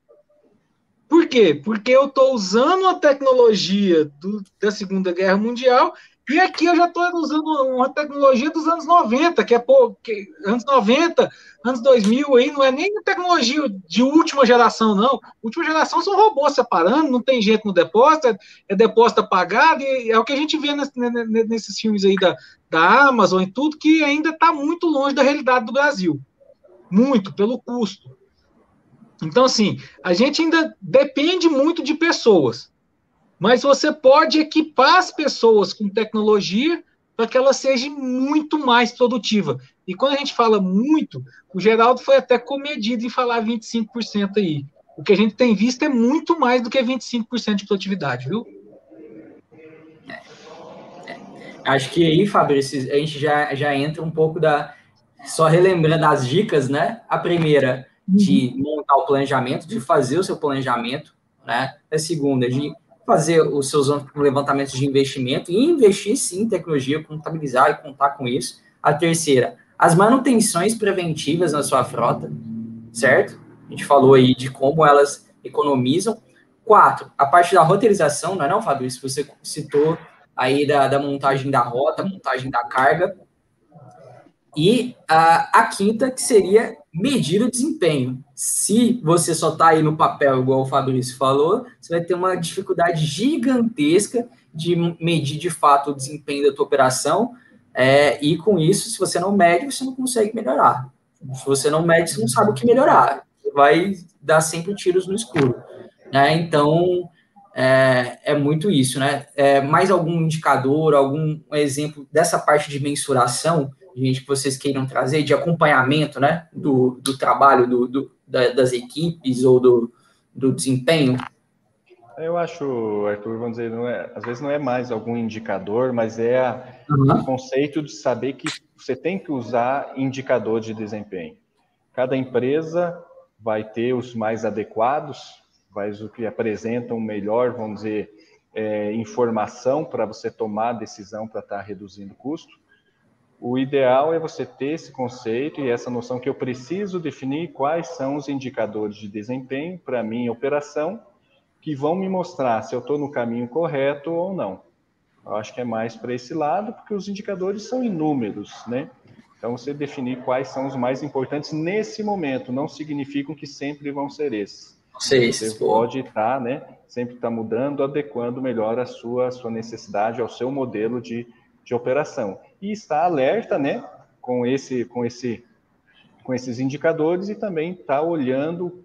Por 1.08 1.28
quê? 1.28 1.54
Porque 1.54 1.92
eu 1.92 2.06
estou 2.06 2.34
usando 2.34 2.88
a 2.88 2.96
tecnologia 2.96 4.06
do, 4.20 4.42
da 4.60 4.72
Segunda 4.72 5.12
Guerra 5.12 5.36
Mundial 5.36 5.94
e 6.28 6.38
aqui 6.38 6.66
eu 6.66 6.76
já 6.76 6.86
estou 6.86 7.10
usando 7.16 7.46
uma 7.74 7.88
tecnologia 7.88 8.50
dos 8.50 8.68
anos 8.68 8.84
90, 8.84 9.44
que 9.44 9.54
é 9.54 9.58
pô, 9.58 9.96
que, 10.02 10.28
anos 10.44 10.64
90, 10.64 11.30
anos 11.64 11.80
2000, 11.82 12.34
aí 12.36 12.50
não 12.50 12.62
é 12.62 12.70
nem 12.70 13.02
tecnologia 13.02 13.62
de 13.88 14.02
última 14.02 14.44
geração, 14.44 14.94
não. 14.94 15.18
Última 15.42 15.64
geração 15.64 16.02
são 16.02 16.14
robôs 16.14 16.54
separando, 16.54 17.10
não 17.10 17.22
tem 17.22 17.40
gente 17.40 17.64
no 17.64 17.72
depósito, 17.72 18.28
é, 18.28 18.38
é 18.68 18.76
depósito 18.76 19.20
apagado, 19.20 19.82
e 19.82 20.10
é 20.10 20.18
o 20.18 20.24
que 20.24 20.32
a 20.32 20.36
gente 20.36 20.58
vê 20.58 20.74
nesse, 20.74 20.92
nesses 21.46 21.78
filmes 21.78 22.04
aí 22.04 22.14
da, 22.16 22.36
da 22.68 23.08
Amazon 23.08 23.42
e 23.42 23.50
tudo, 23.50 23.78
que 23.78 24.04
ainda 24.04 24.30
está 24.30 24.52
muito 24.52 24.86
longe 24.86 25.14
da 25.14 25.22
realidade 25.22 25.64
do 25.64 25.72
Brasil. 25.72 26.20
Muito, 26.90 27.34
pelo 27.34 27.58
custo. 27.58 28.18
Então, 29.22 29.44
assim, 29.44 29.78
a 30.04 30.12
gente 30.12 30.42
ainda 30.42 30.76
depende 30.80 31.48
muito 31.48 31.82
de 31.82 31.94
pessoas. 31.94 32.70
Mas 33.38 33.62
você 33.62 33.92
pode 33.92 34.40
equipar 34.40 34.96
as 34.96 35.12
pessoas 35.12 35.72
com 35.72 35.88
tecnologia 35.88 36.82
para 37.16 37.26
que 37.26 37.36
ela 37.36 37.52
seja 37.52 37.88
muito 37.90 38.58
mais 38.58 38.92
produtiva. 38.92 39.58
E 39.86 39.94
quando 39.94 40.14
a 40.14 40.18
gente 40.18 40.34
fala 40.34 40.60
muito, 40.60 41.22
o 41.52 41.60
Geraldo 41.60 42.00
foi 42.00 42.16
até 42.16 42.38
comedido 42.38 43.04
em 43.04 43.10
falar 43.10 43.44
25% 43.44 44.36
aí. 44.36 44.64
O 44.96 45.02
que 45.02 45.12
a 45.12 45.16
gente 45.16 45.34
tem 45.34 45.54
visto 45.54 45.84
é 45.84 45.88
muito 45.88 46.38
mais 46.38 46.62
do 46.62 46.68
que 46.68 46.82
25% 46.82 47.54
de 47.54 47.66
produtividade, 47.66 48.28
viu? 48.28 48.46
É, 50.08 50.12
é. 51.06 51.16
Acho 51.64 51.90
que 51.90 52.04
aí, 52.04 52.26
Fabrício, 52.26 52.80
a 52.92 52.96
gente 52.96 53.18
já, 53.18 53.54
já 53.54 53.74
entra 53.74 54.02
um 54.02 54.10
pouco 54.10 54.40
da. 54.40 54.74
Só 55.24 55.46
relembrando 55.46 56.04
as 56.06 56.26
dicas, 56.26 56.68
né? 56.68 57.02
A 57.08 57.18
primeira, 57.18 57.86
de 58.06 58.54
uhum. 58.56 58.76
montar 58.76 58.96
o 58.96 59.06
planejamento, 59.06 59.66
de 59.66 59.80
fazer 59.80 60.18
o 60.18 60.24
seu 60.24 60.36
planejamento, 60.36 61.14
né? 61.46 61.74
A 61.90 61.98
segunda, 61.98 62.48
de 62.48 62.72
fazer 63.08 63.40
os 63.40 63.70
seus 63.70 63.88
levantamentos 64.14 64.74
de 64.74 64.84
investimento 64.84 65.50
e 65.50 65.64
investir 65.64 66.14
sim 66.14 66.42
em 66.42 66.48
tecnologia, 66.48 67.02
contabilizar 67.02 67.70
e 67.70 67.74
contar 67.76 68.10
com 68.10 68.28
isso. 68.28 68.60
A 68.82 68.92
terceira, 68.92 69.56
as 69.78 69.94
manutenções 69.94 70.74
preventivas 70.74 71.54
na 71.54 71.62
sua 71.62 71.82
frota, 71.84 72.30
certo? 72.92 73.40
A 73.66 73.70
gente 73.70 73.86
falou 73.86 74.12
aí 74.12 74.34
de 74.34 74.50
como 74.50 74.84
elas 74.84 75.26
economizam. 75.42 76.20
Quatro, 76.62 77.10
a 77.16 77.24
parte 77.24 77.54
da 77.54 77.62
roteirização, 77.62 78.34
não 78.34 78.44
é 78.44 78.48
não, 78.50 78.60
Fabrício? 78.60 79.00
Você 79.00 79.26
citou 79.42 79.96
aí 80.36 80.66
da, 80.66 80.86
da 80.86 80.98
montagem 80.98 81.50
da 81.50 81.60
rota, 81.60 82.04
montagem 82.04 82.50
da 82.50 82.62
carga. 82.64 83.16
E 84.54 84.94
a, 85.08 85.60
a 85.60 85.66
quinta, 85.68 86.10
que 86.10 86.20
seria 86.20 86.76
medir 86.92 87.42
o 87.42 87.50
desempenho. 87.50 88.22
Se 88.34 89.00
você 89.02 89.34
só 89.34 89.52
está 89.52 89.68
aí 89.68 89.82
no 89.82 89.96
papel, 89.96 90.40
igual 90.40 90.62
o 90.62 90.66
Fabrício 90.66 91.16
falou, 91.16 91.66
você 91.80 91.96
vai 91.96 92.04
ter 92.04 92.14
uma 92.14 92.34
dificuldade 92.34 93.04
gigantesca 93.04 94.28
de 94.52 94.76
medir 95.00 95.38
de 95.38 95.50
fato 95.50 95.90
o 95.90 95.94
desempenho 95.94 96.48
da 96.48 96.54
tua 96.54 96.64
operação. 96.64 97.32
É, 97.74 98.22
e 98.24 98.36
com 98.36 98.58
isso, 98.58 98.90
se 98.90 98.98
você 98.98 99.20
não 99.20 99.36
mede, 99.36 99.66
você 99.66 99.84
não 99.84 99.94
consegue 99.94 100.34
melhorar. 100.34 100.88
Se 101.34 101.44
você 101.44 101.70
não 101.70 101.86
mede, 101.86 102.10
você 102.10 102.20
não 102.20 102.28
sabe 102.28 102.50
o 102.50 102.54
que 102.54 102.66
melhorar. 102.66 103.22
Você 103.40 103.52
vai 103.52 103.92
dar 104.20 104.40
sempre 104.40 104.74
tiros 104.74 105.06
no 105.06 105.14
escuro. 105.14 105.54
Né? 106.12 106.34
Então, 106.34 107.08
é, 107.54 108.18
é, 108.24 108.34
muito 108.36 108.70
isso, 108.70 108.98
né? 108.98 109.26
É, 109.34 109.60
mais 109.60 109.90
algum 109.90 110.22
indicador, 110.22 110.94
algum 110.94 111.40
exemplo 111.52 112.06
dessa 112.12 112.38
parte 112.38 112.70
de 112.70 112.80
mensuração 112.80 113.70
gente 114.06 114.20
que 114.20 114.28
vocês 114.28 114.56
queiram 114.56 114.86
trazer 114.86 115.22
de 115.22 115.34
acompanhamento, 115.34 116.20
né, 116.20 116.48
do, 116.52 117.00
do 117.02 117.16
trabalho 117.16 117.66
do, 117.66 117.86
do 117.86 118.10
da, 118.26 118.50
das 118.50 118.72
equipes 118.72 119.44
ou 119.44 119.58
do, 119.58 119.92
do 120.34 120.52
desempenho? 120.52 121.16
Eu 122.18 122.36
acho, 122.36 123.06
Arthur, 123.06 123.38
vamos 123.38 123.56
dizer, 123.56 123.70
não 123.70 123.88
é, 123.88 124.10
às 124.14 124.24
vezes 124.24 124.42
não 124.42 124.50
é 124.50 124.58
mais 124.58 124.90
algum 124.90 125.16
indicador, 125.16 125.92
mas 125.92 126.18
é 126.18 126.38
a, 126.38 126.64
uhum. 126.90 127.20
o 127.20 127.24
conceito 127.24 127.80
de 127.80 127.92
saber 127.92 128.32
que 128.32 128.48
você 128.76 128.96
tem 128.96 129.18
que 129.18 129.30
usar 129.30 129.92
indicador 129.96 130.60
de 130.60 130.74
desempenho. 130.74 131.36
Cada 131.92 132.16
empresa 132.16 133.00
vai 133.38 133.62
ter 133.62 133.94
os 133.94 134.14
mais 134.14 134.44
adequados, 134.44 135.40
vai 135.70 135.90
os 135.90 136.10
que 136.10 136.26
apresentam 136.26 136.98
melhor, 136.98 137.52
vamos 137.52 137.82
dizer, 137.82 138.10
é, 138.52 138.92
informação 138.94 139.84
para 139.84 140.04
você 140.04 140.28
tomar 140.28 140.72
decisão 140.72 141.28
para 141.28 141.40
estar 141.40 141.58
tá 141.58 141.62
reduzindo 141.62 142.14
custo 142.14 142.57
o 143.40 143.56
ideal 143.56 144.12
é 144.12 144.18
você 144.18 144.44
ter 144.44 144.72
esse 144.72 144.90
conceito 144.90 145.60
e 145.60 145.70
essa 145.70 145.88
noção 145.90 146.18
que 146.18 146.28
eu 146.28 146.34
preciso 146.34 146.98
definir 146.98 147.52
quais 147.52 147.88
são 147.88 148.16
os 148.16 148.28
indicadores 148.28 148.96
de 148.96 149.08
desempenho 149.08 149.78
para 149.78 150.02
minha 150.02 150.32
operação 150.32 151.00
que 151.60 151.74
vão 151.74 151.94
me 151.94 152.08
mostrar 152.08 152.62
se 152.62 152.74
eu 152.74 152.80
estou 152.80 152.98
no 152.98 153.10
caminho 153.10 153.48
correto 153.48 154.10
ou 154.10 154.34
não. 154.34 154.62
Eu 155.24 155.36
acho 155.36 155.54
que 155.54 155.60
é 155.60 155.64
mais 155.64 155.94
para 155.94 156.14
esse 156.14 156.32
lado, 156.34 156.72
porque 156.72 156.94
os 156.94 157.08
indicadores 157.08 157.68
são 157.68 157.84
inúmeros, 157.84 158.50
né? 158.66 158.90
Então, 159.36 159.56
você 159.56 159.72
definir 159.72 160.18
quais 160.22 160.48
são 160.48 160.66
os 160.66 160.74
mais 160.74 161.02
importantes 161.02 161.52
nesse 161.52 162.02
momento 162.02 162.50
não 162.50 162.66
significam 162.66 163.36
que 163.36 163.46
sempre 163.46 163.92
vão 163.92 164.10
ser 164.10 164.32
esses. 164.32 164.76
Sei, 164.98 165.32
você 165.32 165.54
pode 165.54 166.00
estar, 166.00 166.38
tá, 166.38 166.40
né? 166.40 166.62
Sempre 166.88 167.14
estar 167.14 167.28
tá 167.28 167.34
mudando, 167.34 167.84
adequando 167.84 168.42
melhor 168.42 168.80
a 168.80 168.86
sua, 168.86 169.28
a 169.28 169.30
sua 169.30 169.50
necessidade, 169.50 170.20
ao 170.20 170.28
seu 170.28 170.50
modelo 170.50 171.00
de, 171.00 171.24
de 171.68 171.74
operação 171.74 172.40
e 172.62 172.72
está 172.72 173.04
alerta, 173.04 173.58
né, 173.58 173.84
com 174.22 174.46
esse, 174.46 174.86
com 174.86 175.04
esse, 175.04 175.44
com 176.24 176.32
esses 176.32 176.58
indicadores 176.58 177.28
e 177.28 177.34
também 177.34 177.72
está 177.72 178.00
olhando 178.00 178.82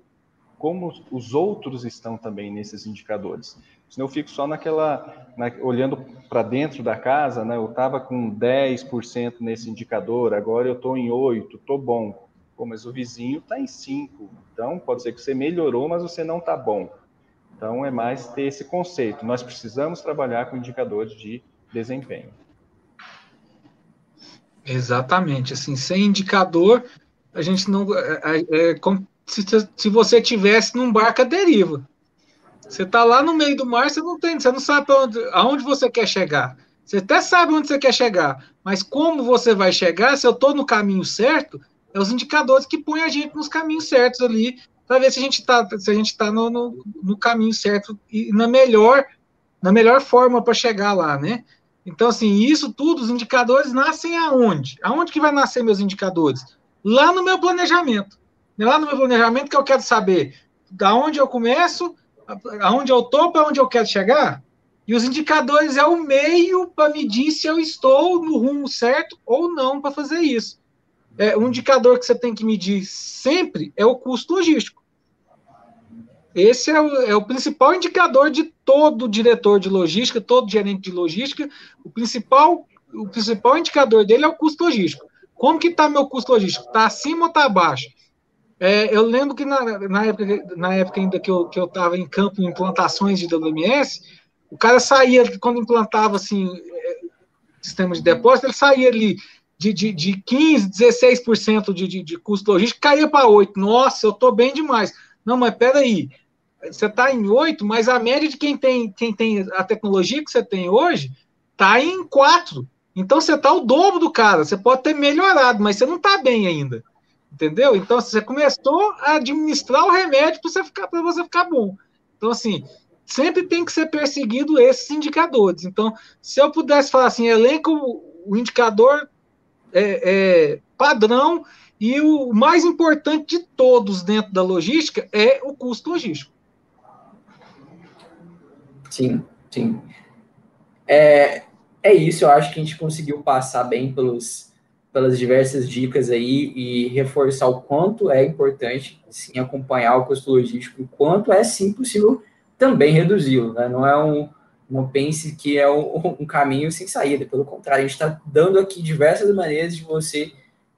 como 0.58 0.92
os 1.10 1.34
outros 1.34 1.86
estão 1.86 2.18
também 2.18 2.52
nesses 2.52 2.86
indicadores. 2.86 3.58
Senão 3.90 4.06
eu 4.06 4.12
fico 4.12 4.30
só 4.30 4.46
naquela, 4.46 5.32
na, 5.38 5.50
olhando 5.62 5.98
para 6.30 6.44
dentro 6.44 6.84
da 6.84 6.98
casa, 6.98 7.46
né? 7.46 7.56
Eu 7.56 7.70
estava 7.70 8.02
com 8.02 8.34
10% 8.36 9.36
nesse 9.40 9.70
indicador, 9.70 10.34
agora 10.34 10.68
eu 10.68 10.74
estou 10.74 10.98
em 10.98 11.08
8%, 11.08 11.56
estou 11.56 11.78
bom. 11.78 12.28
Pô, 12.58 12.66
mas 12.66 12.86
o 12.86 12.92
vizinho 12.92 13.40
está 13.40 13.58
em 13.58 13.66
5%. 13.66 14.10
Então, 14.54 14.78
pode 14.78 15.04
ser 15.04 15.14
que 15.14 15.22
você 15.22 15.34
melhorou, 15.34 15.88
mas 15.88 16.02
você 16.02 16.24
não 16.24 16.38
está 16.38 16.58
bom. 16.58 16.90
Então, 17.56 17.86
é 17.86 17.92
mais 17.92 18.28
ter 18.30 18.44
esse 18.44 18.66
conceito. 18.66 19.26
Nós 19.26 19.42
precisamos 19.42 20.02
trabalhar 20.02 20.50
com 20.50 20.58
indicadores 20.58 21.14
de 21.14 21.42
desempenho. 21.72 22.30
Exatamente, 24.66 25.54
assim, 25.54 25.76
sem 25.76 26.06
indicador, 26.06 26.84
a 27.34 27.42
gente 27.42 27.70
não. 27.70 27.94
É, 27.94 28.22
é, 28.24 28.70
é 28.70 28.74
como 28.76 29.06
se, 29.26 29.44
se 29.76 29.90
você 29.90 30.22
tivesse 30.22 30.76
num 30.76 30.92
barco 30.92 31.22
à 31.22 31.26
deriva. 31.26 31.88
Você 32.68 32.84
está 32.84 33.04
lá 33.04 33.22
no 33.22 33.36
meio 33.36 33.56
do 33.56 33.66
mar, 33.66 33.90
você 33.90 34.02
não 34.02 34.18
tem, 34.18 34.40
você 34.40 34.52
não 34.52 34.60
sabe 34.60 34.92
onde, 34.92 35.20
aonde 35.32 35.64
você 35.64 35.90
quer 35.90 36.08
chegar. 36.08 36.58
Você 36.86 36.98
até 36.98 37.22
sabe 37.22 37.54
onde 37.54 37.68
você 37.68 37.78
quer 37.78 37.94
chegar, 37.94 38.46
mas 38.64 38.84
como 38.84 39.24
você 39.24 39.54
vai 39.54 39.72
chegar, 39.72 40.18
se 40.18 40.28
eu 40.28 40.32
estou 40.32 40.54
no 40.54 40.66
caminho 40.66 41.04
certo, 41.04 41.60
é 41.94 42.00
os 42.00 42.12
indicadores 42.12 42.66
que 42.66 42.78
põem 42.78 43.04
a 43.04 43.08
gente 43.08 43.36
nos 43.36 43.48
caminhos 43.48 43.88
certos 43.88 44.22
ali, 44.22 44.60
para 44.88 45.00
ver 45.00 45.12
se 45.12 45.20
a 45.20 45.22
gente 45.22 45.40
está 45.40 45.68
está 45.72 46.32
no, 46.32 46.50
no, 46.50 46.84
no, 47.02 47.18
caminho 47.18 47.54
certo 47.54 47.98
e 48.12 48.32
na 48.34 48.48
melhor 48.48 49.06
na 49.62 49.72
melhor 49.72 50.02
forma 50.02 50.44
para 50.44 50.54
chegar 50.54 50.94
lá, 50.94 51.18
né? 51.18 51.46
Então, 51.86 52.08
assim, 52.08 52.34
isso 52.36 52.72
tudo, 52.72 53.02
os 53.02 53.10
indicadores 53.10 53.74
nascem 53.74 54.18
aonde? 54.18 54.78
Aonde 54.82 55.12
que 55.12 55.20
vai 55.20 55.32
nascer 55.32 55.64
meus 55.64 55.80
indicadores? 55.80 56.44
Lá 56.84 57.12
no 57.12 57.24
meu 57.24 57.40
planejamento. 57.40 58.18
Lá 58.58 58.80
no 58.80 58.88
meu 58.88 58.96
planejamento 58.98 59.50
que 59.50 59.58
eu 59.58 59.64
quero 59.64 59.82
saber 59.82 60.36
da 60.72 60.96
onde 60.96 61.20
eu 61.20 61.28
começo, 61.28 61.96
aonde 62.62 62.92
eu 62.92 63.00
estou, 63.00 63.32
para 63.32 63.48
onde 63.48 63.60
eu 63.60 63.68
quero 63.68 63.86
chegar. 63.86 64.44
E 64.88 64.96
os 64.96 65.04
indicadores 65.04 65.78
é 65.78 65.86
o 65.86 66.04
meio 66.04 66.68
para 66.68 66.92
medir 66.92 67.32
se 67.32 67.48
eu 67.48 67.60
estou 67.60 68.24
no 68.24 68.38
rumo 68.38 68.68
certo 68.68 69.18
ou 69.26 69.54
não 69.54 69.82
para 69.82 69.92
fazer 69.92 70.20
isso. 70.20 70.60
é, 71.18 71.38
um 71.38 71.48
indicador 71.48 72.00
que 72.00 72.06
você 72.06 72.16
tem 72.16 72.34
que 72.34 72.46
medir 72.46 72.86
sempre 72.86 73.72
é 73.78 73.86
o 73.86 73.96
custo 73.96 74.34
logístico. 74.34 74.83
Esse 76.36 76.72
é 76.72 76.82
o, 76.82 76.96
é 77.04 77.16
o, 77.16 77.24
principal 77.24 77.76
indicador 77.76 78.30
de 78.30 78.46
todo 78.66 79.08
diretor 79.08 79.60
de 79.60 79.70
logística, 79.70 80.20
todo 80.20 80.50
gerente 80.50 80.82
de 80.82 80.92
logística. 80.92 81.48
O 81.84 81.90
principal, 81.90 82.68
o 82.94 83.08
principal 83.08 83.58
indicador 83.58 84.06
dele 84.06 84.26
é 84.26 84.28
o 84.28 84.36
custo 84.36 84.64
logístico. 84.64 85.06
Como 85.36 85.60
que 85.60 85.68
está 85.68 85.88
meu 85.90 86.08
custo 86.08 86.32
logístico? 86.32 86.66
Está 86.66 86.86
acima 86.86 87.24
ou 87.24 87.28
está 87.28 87.46
abaixo? 87.46 87.88
É, 88.60 88.96
eu 88.96 89.06
lembro 89.06 89.36
que 89.36 89.46
na, 89.46 89.78
na, 89.90 90.06
época, 90.06 90.26
na 90.56 90.74
época 90.74 91.02
ainda 91.02 91.20
que 91.20 91.30
eu 91.30 91.50
estava 91.50 91.98
em 91.98 92.08
campo 92.08 92.42
em 92.42 92.46
implantações 92.46 93.20
de 93.20 93.28
WMS, 93.34 94.02
o 94.50 94.58
cara 94.58 94.80
saía, 94.80 95.38
quando 95.40 95.62
implantava 95.62 96.16
assim, 96.16 96.48
é, 96.48 97.00
sistema 97.62 97.94
de 97.94 98.02
depósito, 98.02 98.48
ele 98.48 98.54
saía 98.54 98.88
ali 98.88 99.18
de, 99.58 99.74
de, 99.74 99.92
de 99.92 100.14
15%, 100.14 100.70
16% 100.70 101.74
de, 101.74 101.88
de, 101.88 102.04
de 102.04 102.18
custo 102.18 102.52
logístico, 102.52 102.82
caía 102.82 103.08
para 103.08 103.28
8%. 103.28 103.54
Nossa, 103.56 104.08
eu 104.08 104.12
estou 104.12 104.34
bem 104.34 104.54
demais. 104.54 104.94
Não, 105.26 105.38
mas 105.38 105.56
peraí, 105.56 106.10
você 106.72 106.86
está 106.86 107.12
em 107.12 107.24
8%, 107.24 107.64
mas 107.64 107.90
a 107.90 108.00
média 108.00 108.28
de 108.28 108.38
quem 108.38 108.58
tem, 108.58 108.92
quem 108.92 109.14
tem 109.14 109.46
a 109.54 109.64
tecnologia 109.64 110.24
que 110.24 110.32
você 110.32 110.44
tem 110.44 110.70
hoje 110.70 111.12
está 111.52 111.80
em 111.80 112.04
4%. 112.06 112.66
Então 112.96 113.20
você 113.20 113.34
está 113.34 113.52
o 113.52 113.62
dobro 113.62 114.00
do 114.00 114.12
cara. 114.12 114.46
Você 114.46 114.56
pode 114.56 114.84
ter 114.84 114.94
melhorado, 114.94 115.62
mas 115.62 115.78
você 115.78 115.86
não 115.86 115.96
está 115.96 116.20
bem 116.20 116.48
ainda. 116.48 116.84
Entendeu? 117.32 117.76
Então 117.76 118.00
você 118.00 118.22
começou 118.22 118.94
a 119.00 119.16
administrar 119.16 119.84
o 119.86 119.92
remédio 119.92 120.40
para 120.42 120.52
você 120.52 120.64
ficar 120.64 120.88
você 120.92 121.24
ficar 121.24 121.46
bom. 121.46 121.76
Então 122.16 122.30
assim, 122.30 122.64
sempre 123.06 123.44
tem 123.44 123.66
que 123.66 123.72
ser 123.72 123.88
perseguido 123.88 124.60
esses 124.60 124.90
indicadores. 124.92 125.66
Então, 125.66 125.94
se 126.22 126.40
eu 126.40 126.52
pudesse 126.52 126.92
falar 126.92 127.08
assim, 127.08 127.28
elenco 127.28 128.04
o 128.26 128.38
indicador 128.38 129.10
é, 129.72 129.82
é, 130.54 130.62
padrão 130.78 131.44
e 131.80 132.00
o 132.00 132.32
mais 132.32 132.64
importante 132.64 133.38
de 133.38 133.46
todos 133.46 134.04
dentro 134.04 134.32
da 134.32 134.42
logística 134.42 135.08
é 135.12 135.42
o 135.44 135.54
custo 135.54 135.90
logístico. 135.90 136.33
Sim, 138.94 139.24
sim. 139.50 139.82
É, 140.88 141.42
é 141.82 141.92
isso, 141.92 142.26
eu 142.26 142.30
acho 142.30 142.54
que 142.54 142.60
a 142.60 142.64
gente 142.64 142.78
conseguiu 142.78 143.24
passar 143.24 143.64
bem 143.64 143.92
pelos, 143.92 144.54
pelas 144.92 145.18
diversas 145.18 145.68
dicas 145.68 146.12
aí 146.12 146.54
e 146.56 146.90
reforçar 146.90 147.48
o 147.48 147.62
quanto 147.62 148.12
é 148.12 148.24
importante 148.24 149.04
sim 149.10 149.40
acompanhar 149.40 149.98
o 149.98 150.06
custo 150.06 150.30
logístico, 150.30 150.84
o 150.84 150.88
quanto 150.88 151.34
é 151.34 151.44
sim 151.44 151.74
possível 151.74 152.22
também 152.56 152.94
reduzi-lo, 152.94 153.54
né? 153.54 153.68
Não 153.68 153.84
é 153.84 153.98
um 153.98 154.30
não 154.70 154.88
pense 154.88 155.36
que 155.36 155.58
é 155.58 155.68
um, 155.70 155.98
um 156.22 156.26
caminho 156.26 156.72
sem 156.72 156.88
saída, 156.88 157.26
pelo 157.26 157.46
contrário, 157.46 157.84
a 157.84 157.88
gente 157.88 158.00
está 158.00 158.22
dando 158.28 158.60
aqui 158.60 158.80
diversas 158.80 159.34
maneiras 159.34 159.76
de 159.76 159.84
você 159.84 160.32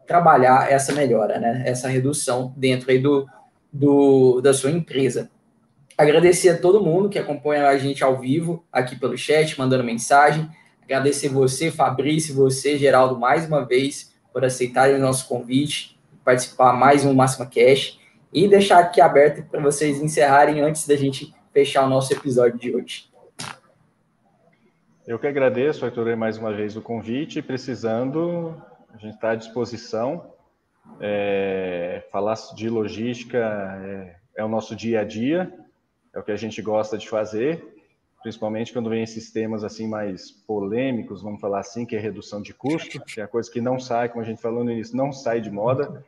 trabalhar 0.07 0.71
essa 0.71 0.93
melhora, 0.93 1.37
né? 1.37 1.63
Essa 1.65 1.89
redução 1.89 2.53
dentro 2.55 2.89
aí 2.91 2.99
do, 2.99 3.27
do 3.73 4.39
da 4.39 4.53
sua 4.53 4.71
empresa. 4.71 5.29
Agradecer 5.97 6.49
a 6.49 6.57
todo 6.57 6.83
mundo 6.83 7.09
que 7.09 7.17
acompanha 7.17 7.67
a 7.67 7.77
gente 7.77 8.03
ao 8.03 8.19
vivo 8.19 8.65
aqui 8.71 8.97
pelo 8.97 9.17
chat, 9.17 9.57
mandando 9.57 9.83
mensagem. 9.83 10.49
Agradecer 10.83 11.29
você, 11.29 11.71
Fabrício, 11.71 12.35
você, 12.35 12.77
Geraldo, 12.77 13.17
mais 13.17 13.47
uma 13.47 13.65
vez 13.65 14.13
por 14.33 14.43
aceitarem 14.43 14.97
o 14.97 14.99
nosso 14.99 15.27
convite, 15.27 15.97
participar 16.23 16.73
mais 16.73 17.05
um 17.05 17.13
Máxima 17.13 17.45
Cash 17.45 17.97
e 18.33 18.47
deixar 18.47 18.79
aqui 18.79 18.99
aberto 18.99 19.49
para 19.49 19.61
vocês 19.61 20.01
encerrarem 20.01 20.59
antes 20.59 20.85
da 20.85 20.97
gente 20.97 21.33
fechar 21.53 21.85
o 21.85 21.89
nosso 21.89 22.11
episódio 22.11 22.59
de 22.59 22.75
hoje. 22.75 23.09
Eu 25.07 25.17
que 25.17 25.27
agradeço, 25.27 25.85
Arthur, 25.85 26.17
mais 26.17 26.37
uma 26.37 26.51
vez 26.51 26.75
o 26.75 26.81
convite. 26.81 27.41
Precisando, 27.41 28.61
a 28.93 28.97
gente 28.97 29.15
está 29.15 29.31
à 29.31 29.35
disposição. 29.35 30.33
É, 30.99 32.03
falar 32.11 32.35
de 32.53 32.69
logística 32.69 33.37
é, 33.37 34.15
é, 34.37 34.43
o 34.43 34.49
nosso 34.49 34.75
dia 34.75 34.99
a 34.99 35.03
dia, 35.03 35.51
é 36.15 36.19
o 36.19 36.23
que 36.23 36.31
a 36.31 36.37
gente 36.37 36.61
gosta 36.61 36.97
de 36.97 37.09
fazer, 37.09 37.75
principalmente 38.23 38.71
quando 38.71 38.89
vem 38.89 39.03
esses 39.03 39.31
temas 39.31 39.65
assim 39.65 39.85
mais 39.85 40.31
polêmicos, 40.31 41.21
vamos 41.21 41.41
falar 41.41 41.59
assim, 41.59 41.85
que 41.85 41.95
é 41.95 41.99
redução 41.99 42.41
de 42.41 42.53
custo, 42.53 43.03
que 43.03 43.19
é 43.19 43.25
a 43.25 43.27
coisa 43.27 43.51
que 43.51 43.59
não 43.59 43.77
sai, 43.77 44.07
como 44.07 44.21
a 44.21 44.25
gente 44.25 44.41
falou 44.41 44.63
no 44.63 44.71
início, 44.71 44.95
não 44.95 45.11
sai 45.11 45.41
de 45.41 45.51
moda. 45.51 46.03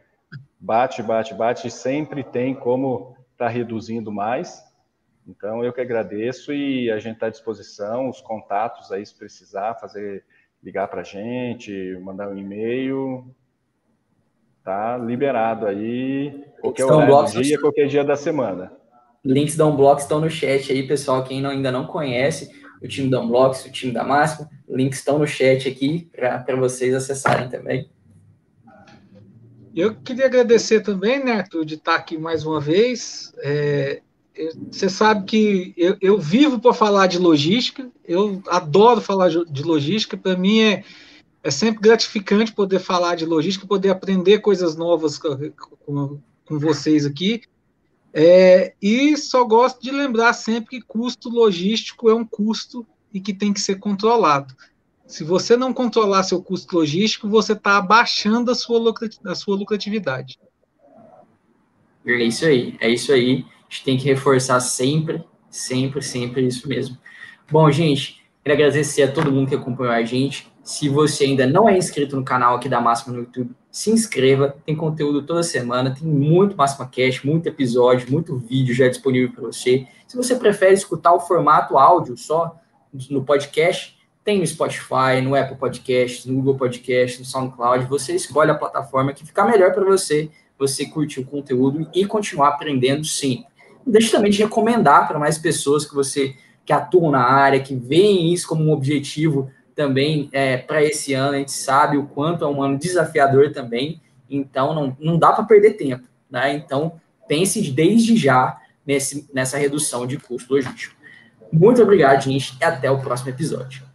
Bate, 0.60 1.04
bate, 1.04 1.34
bate, 1.34 1.70
sempre 1.70 2.24
tem 2.24 2.56
como 2.56 3.18
estar 3.34 3.46
tá 3.46 3.48
reduzindo 3.48 4.12
mais. 4.12 4.66
Então, 5.28 5.64
eu 5.64 5.74
que 5.74 5.82
agradeço 5.82 6.54
e 6.54 6.90
a 6.90 7.00
gente 7.00 7.16
está 7.16 7.28
à 7.28 7.30
disposição, 7.30 8.10
os 8.10 8.22
contatos 8.22 8.94
aí, 8.94 9.06
se 9.06 9.14
precisar, 9.14 9.76
fazer, 9.76 10.24
ligar 10.64 10.88
para 10.88 11.02
a 11.02 11.04
gente, 11.04 12.00
mandar 12.02 12.30
um 12.30 12.38
e-mail, 12.38 13.30
tá 14.64 14.98
liberado 14.98 15.68
aí, 15.68 16.46
qualquer 16.62 16.86
horário 16.86 17.34
do 17.34 17.42
dia, 17.42 17.60
qualquer 17.60 17.88
dia 17.88 18.04
da 18.06 18.16
semana. 18.16 18.72
Links 19.28 19.58
da 19.58 19.66
Unblocks 19.66 20.04
estão 20.04 20.22
no 20.22 20.30
chat 20.30 20.72
aí, 20.72 20.88
pessoal, 20.88 21.24
quem 21.24 21.42
não, 21.42 21.50
ainda 21.50 21.70
não 21.70 21.86
conhece 21.86 22.50
o 22.82 22.88
time 22.88 23.10
da 23.10 23.20
Unblocks, 23.20 23.66
o 23.66 23.72
time 23.72 23.92
da 23.92 24.04
Máxima, 24.04 24.50
links 24.70 25.00
estão 25.00 25.20
no 25.20 25.28
chat 25.28 25.68
aqui 25.68 26.10
para 26.16 26.56
vocês 26.56 26.94
acessarem 26.94 27.50
também. 27.50 27.90
Eu 29.76 29.96
queria 29.96 30.26
agradecer 30.26 30.82
também, 30.82 31.24
Neto, 31.24 31.66
de 31.66 31.76
estar 31.76 31.96
aqui 31.96 32.18
mais 32.18 32.46
uma 32.46 32.60
vez. 32.60 33.34
É, 33.40 34.02
você 34.72 34.90
sabe 34.90 35.26
que 35.26 35.74
eu, 35.76 35.98
eu 36.02 36.18
vivo 36.18 36.60
para 36.60 36.74
falar 36.74 37.08
de 37.08 37.20
logística, 37.20 37.90
eu 38.08 38.42
adoro 38.48 39.02
falar 39.02 39.30
de 39.30 39.64
logística, 39.64 40.16
para 40.16 40.38
mim 40.38 40.62
é, 40.62 40.84
é 41.44 41.52
sempre 41.52 41.82
gratificante 41.82 42.54
poder 42.54 42.80
falar 42.80 43.16
de 43.16 43.26
logística, 43.26 43.68
poder 43.68 43.90
aprender 43.90 44.40
coisas 44.40 44.76
novas 44.76 45.18
com, 45.18 45.38
com, 45.86 46.20
com 46.46 46.60
vocês 46.60 47.06
aqui. 47.06 47.42
É, 48.20 48.74
e 48.82 49.16
só 49.16 49.44
gosto 49.44 49.80
de 49.80 49.92
lembrar 49.92 50.34
sempre 50.34 50.80
que 50.80 50.82
custo 50.82 51.30
logístico 51.30 52.10
é 52.10 52.16
um 52.16 52.26
custo 52.26 52.84
e 53.14 53.22
que 53.22 53.32
tem 53.32 53.54
que 53.54 53.60
ser 53.60 53.76
controlado. 53.76 54.56
Se 55.06 55.24
você 55.24 55.56
não 55.56 55.72
controlar 55.72 56.24
seu 56.24 56.42
custo 56.42 56.76
logístico, 56.76 57.30
você 57.30 57.54
está 57.54 57.78
abaixando 57.78 58.50
a 58.50 58.56
sua, 58.56 58.92
a 59.24 59.36
sua 59.36 59.56
lucratividade. 59.56 60.40
É 62.08 62.24
isso 62.24 62.44
aí, 62.44 62.76
é 62.82 62.90
isso 62.90 63.14
aí. 63.14 63.46
A 63.70 63.72
gente 63.72 63.84
tem 63.84 63.98
que 64.00 64.06
reforçar 64.06 64.62
sempre, 64.62 65.24
sempre, 65.52 66.02
sempre 66.02 66.48
isso 66.48 66.68
mesmo. 66.68 66.98
Bom, 67.52 67.70
gente, 67.70 68.20
quero 68.44 68.56
agradecer 68.56 69.04
a 69.04 69.12
todo 69.12 69.32
mundo 69.32 69.50
que 69.50 69.56
acompanhou 69.56 69.94
a 69.94 70.04
gente. 70.04 70.52
Se 70.68 70.90
você 70.90 71.24
ainda 71.24 71.48
não 71.48 71.70
é 71.70 71.78
inscrito 71.78 72.18
no 72.18 72.26
canal 72.26 72.58
aqui 72.58 72.68
da 72.68 72.82
Máxima 72.82 73.14
no 73.16 73.22
YouTube, 73.22 73.52
se 73.72 73.90
inscreva. 73.90 74.54
Tem 74.66 74.76
conteúdo 74.76 75.26
toda 75.26 75.42
semana, 75.42 75.96
tem 75.96 76.06
muito 76.06 76.58
Máxima 76.58 76.86
Cash, 76.86 77.24
muito 77.24 77.48
episódio, 77.48 78.12
muito 78.12 78.38
vídeo 78.38 78.76
já 78.76 78.90
disponível 78.90 79.32
para 79.32 79.44
você. 79.44 79.88
Se 80.06 80.18
você 80.18 80.36
prefere 80.36 80.74
escutar 80.74 81.14
o 81.14 81.22
formato 81.22 81.78
áudio 81.78 82.18
só 82.18 82.60
no 83.10 83.24
podcast, 83.24 83.98
tem 84.26 84.40
no 84.40 84.46
Spotify, 84.46 85.22
no 85.24 85.36
Apple 85.36 85.56
Podcasts, 85.56 86.26
no 86.26 86.36
Google 86.36 86.58
Podcasts, 86.58 87.18
no 87.18 87.26
SoundCloud. 87.26 87.86
Você 87.86 88.14
escolhe 88.14 88.52
a 88.52 88.56
plataforma 88.56 89.14
que 89.14 89.26
ficar 89.26 89.46
melhor 89.46 89.74
para 89.74 89.86
você, 89.86 90.30
você 90.60 90.86
curtir 90.86 91.22
o 91.22 91.26
conteúdo 91.26 91.90
e 91.96 92.06
continuar 92.06 92.50
aprendendo 92.50 93.06
sim 93.06 93.46
deixe 93.88 94.12
também 94.12 94.30
de 94.30 94.44
recomendar 94.44 95.08
para 95.08 95.18
mais 95.18 95.38
pessoas 95.38 95.86
que 95.86 95.96
você 95.96 96.36
que 96.66 96.74
atuam 96.74 97.10
na 97.10 97.24
área, 97.24 97.62
que 97.62 97.74
veem 97.74 98.34
isso 98.34 98.46
como 98.46 98.66
um 98.66 98.74
objetivo 98.74 99.50
também 99.78 100.28
é, 100.34 100.58
para 100.58 100.84
esse 100.84 101.14
ano. 101.14 101.36
A 101.36 101.38
gente 101.38 101.52
sabe 101.52 101.98
o 101.98 102.08
quanto 102.08 102.44
é 102.44 102.48
um 102.48 102.62
ano 102.64 102.80
desafiador 102.80 103.54
também, 103.54 104.02
então 104.28 104.74
não, 104.74 104.98
não 105.00 105.20
dá 105.20 105.32
para 105.32 105.46
perder 105.46 105.74
tempo. 105.74 106.06
Né? 106.30 106.56
Então, 106.56 107.00
pense 107.28 107.62
desde 107.72 108.18
já 108.18 108.60
nesse, 108.86 109.30
nessa 109.32 109.58
redução 109.58 110.08
de 110.08 110.18
custo 110.18 110.56
logístico. 110.56 110.96
Muito 111.54 111.82
obrigado, 111.82 112.24
gente, 112.24 112.58
e 112.60 112.64
até 112.64 112.90
o 112.90 113.00
próximo 113.00 113.30
episódio. 113.30 113.87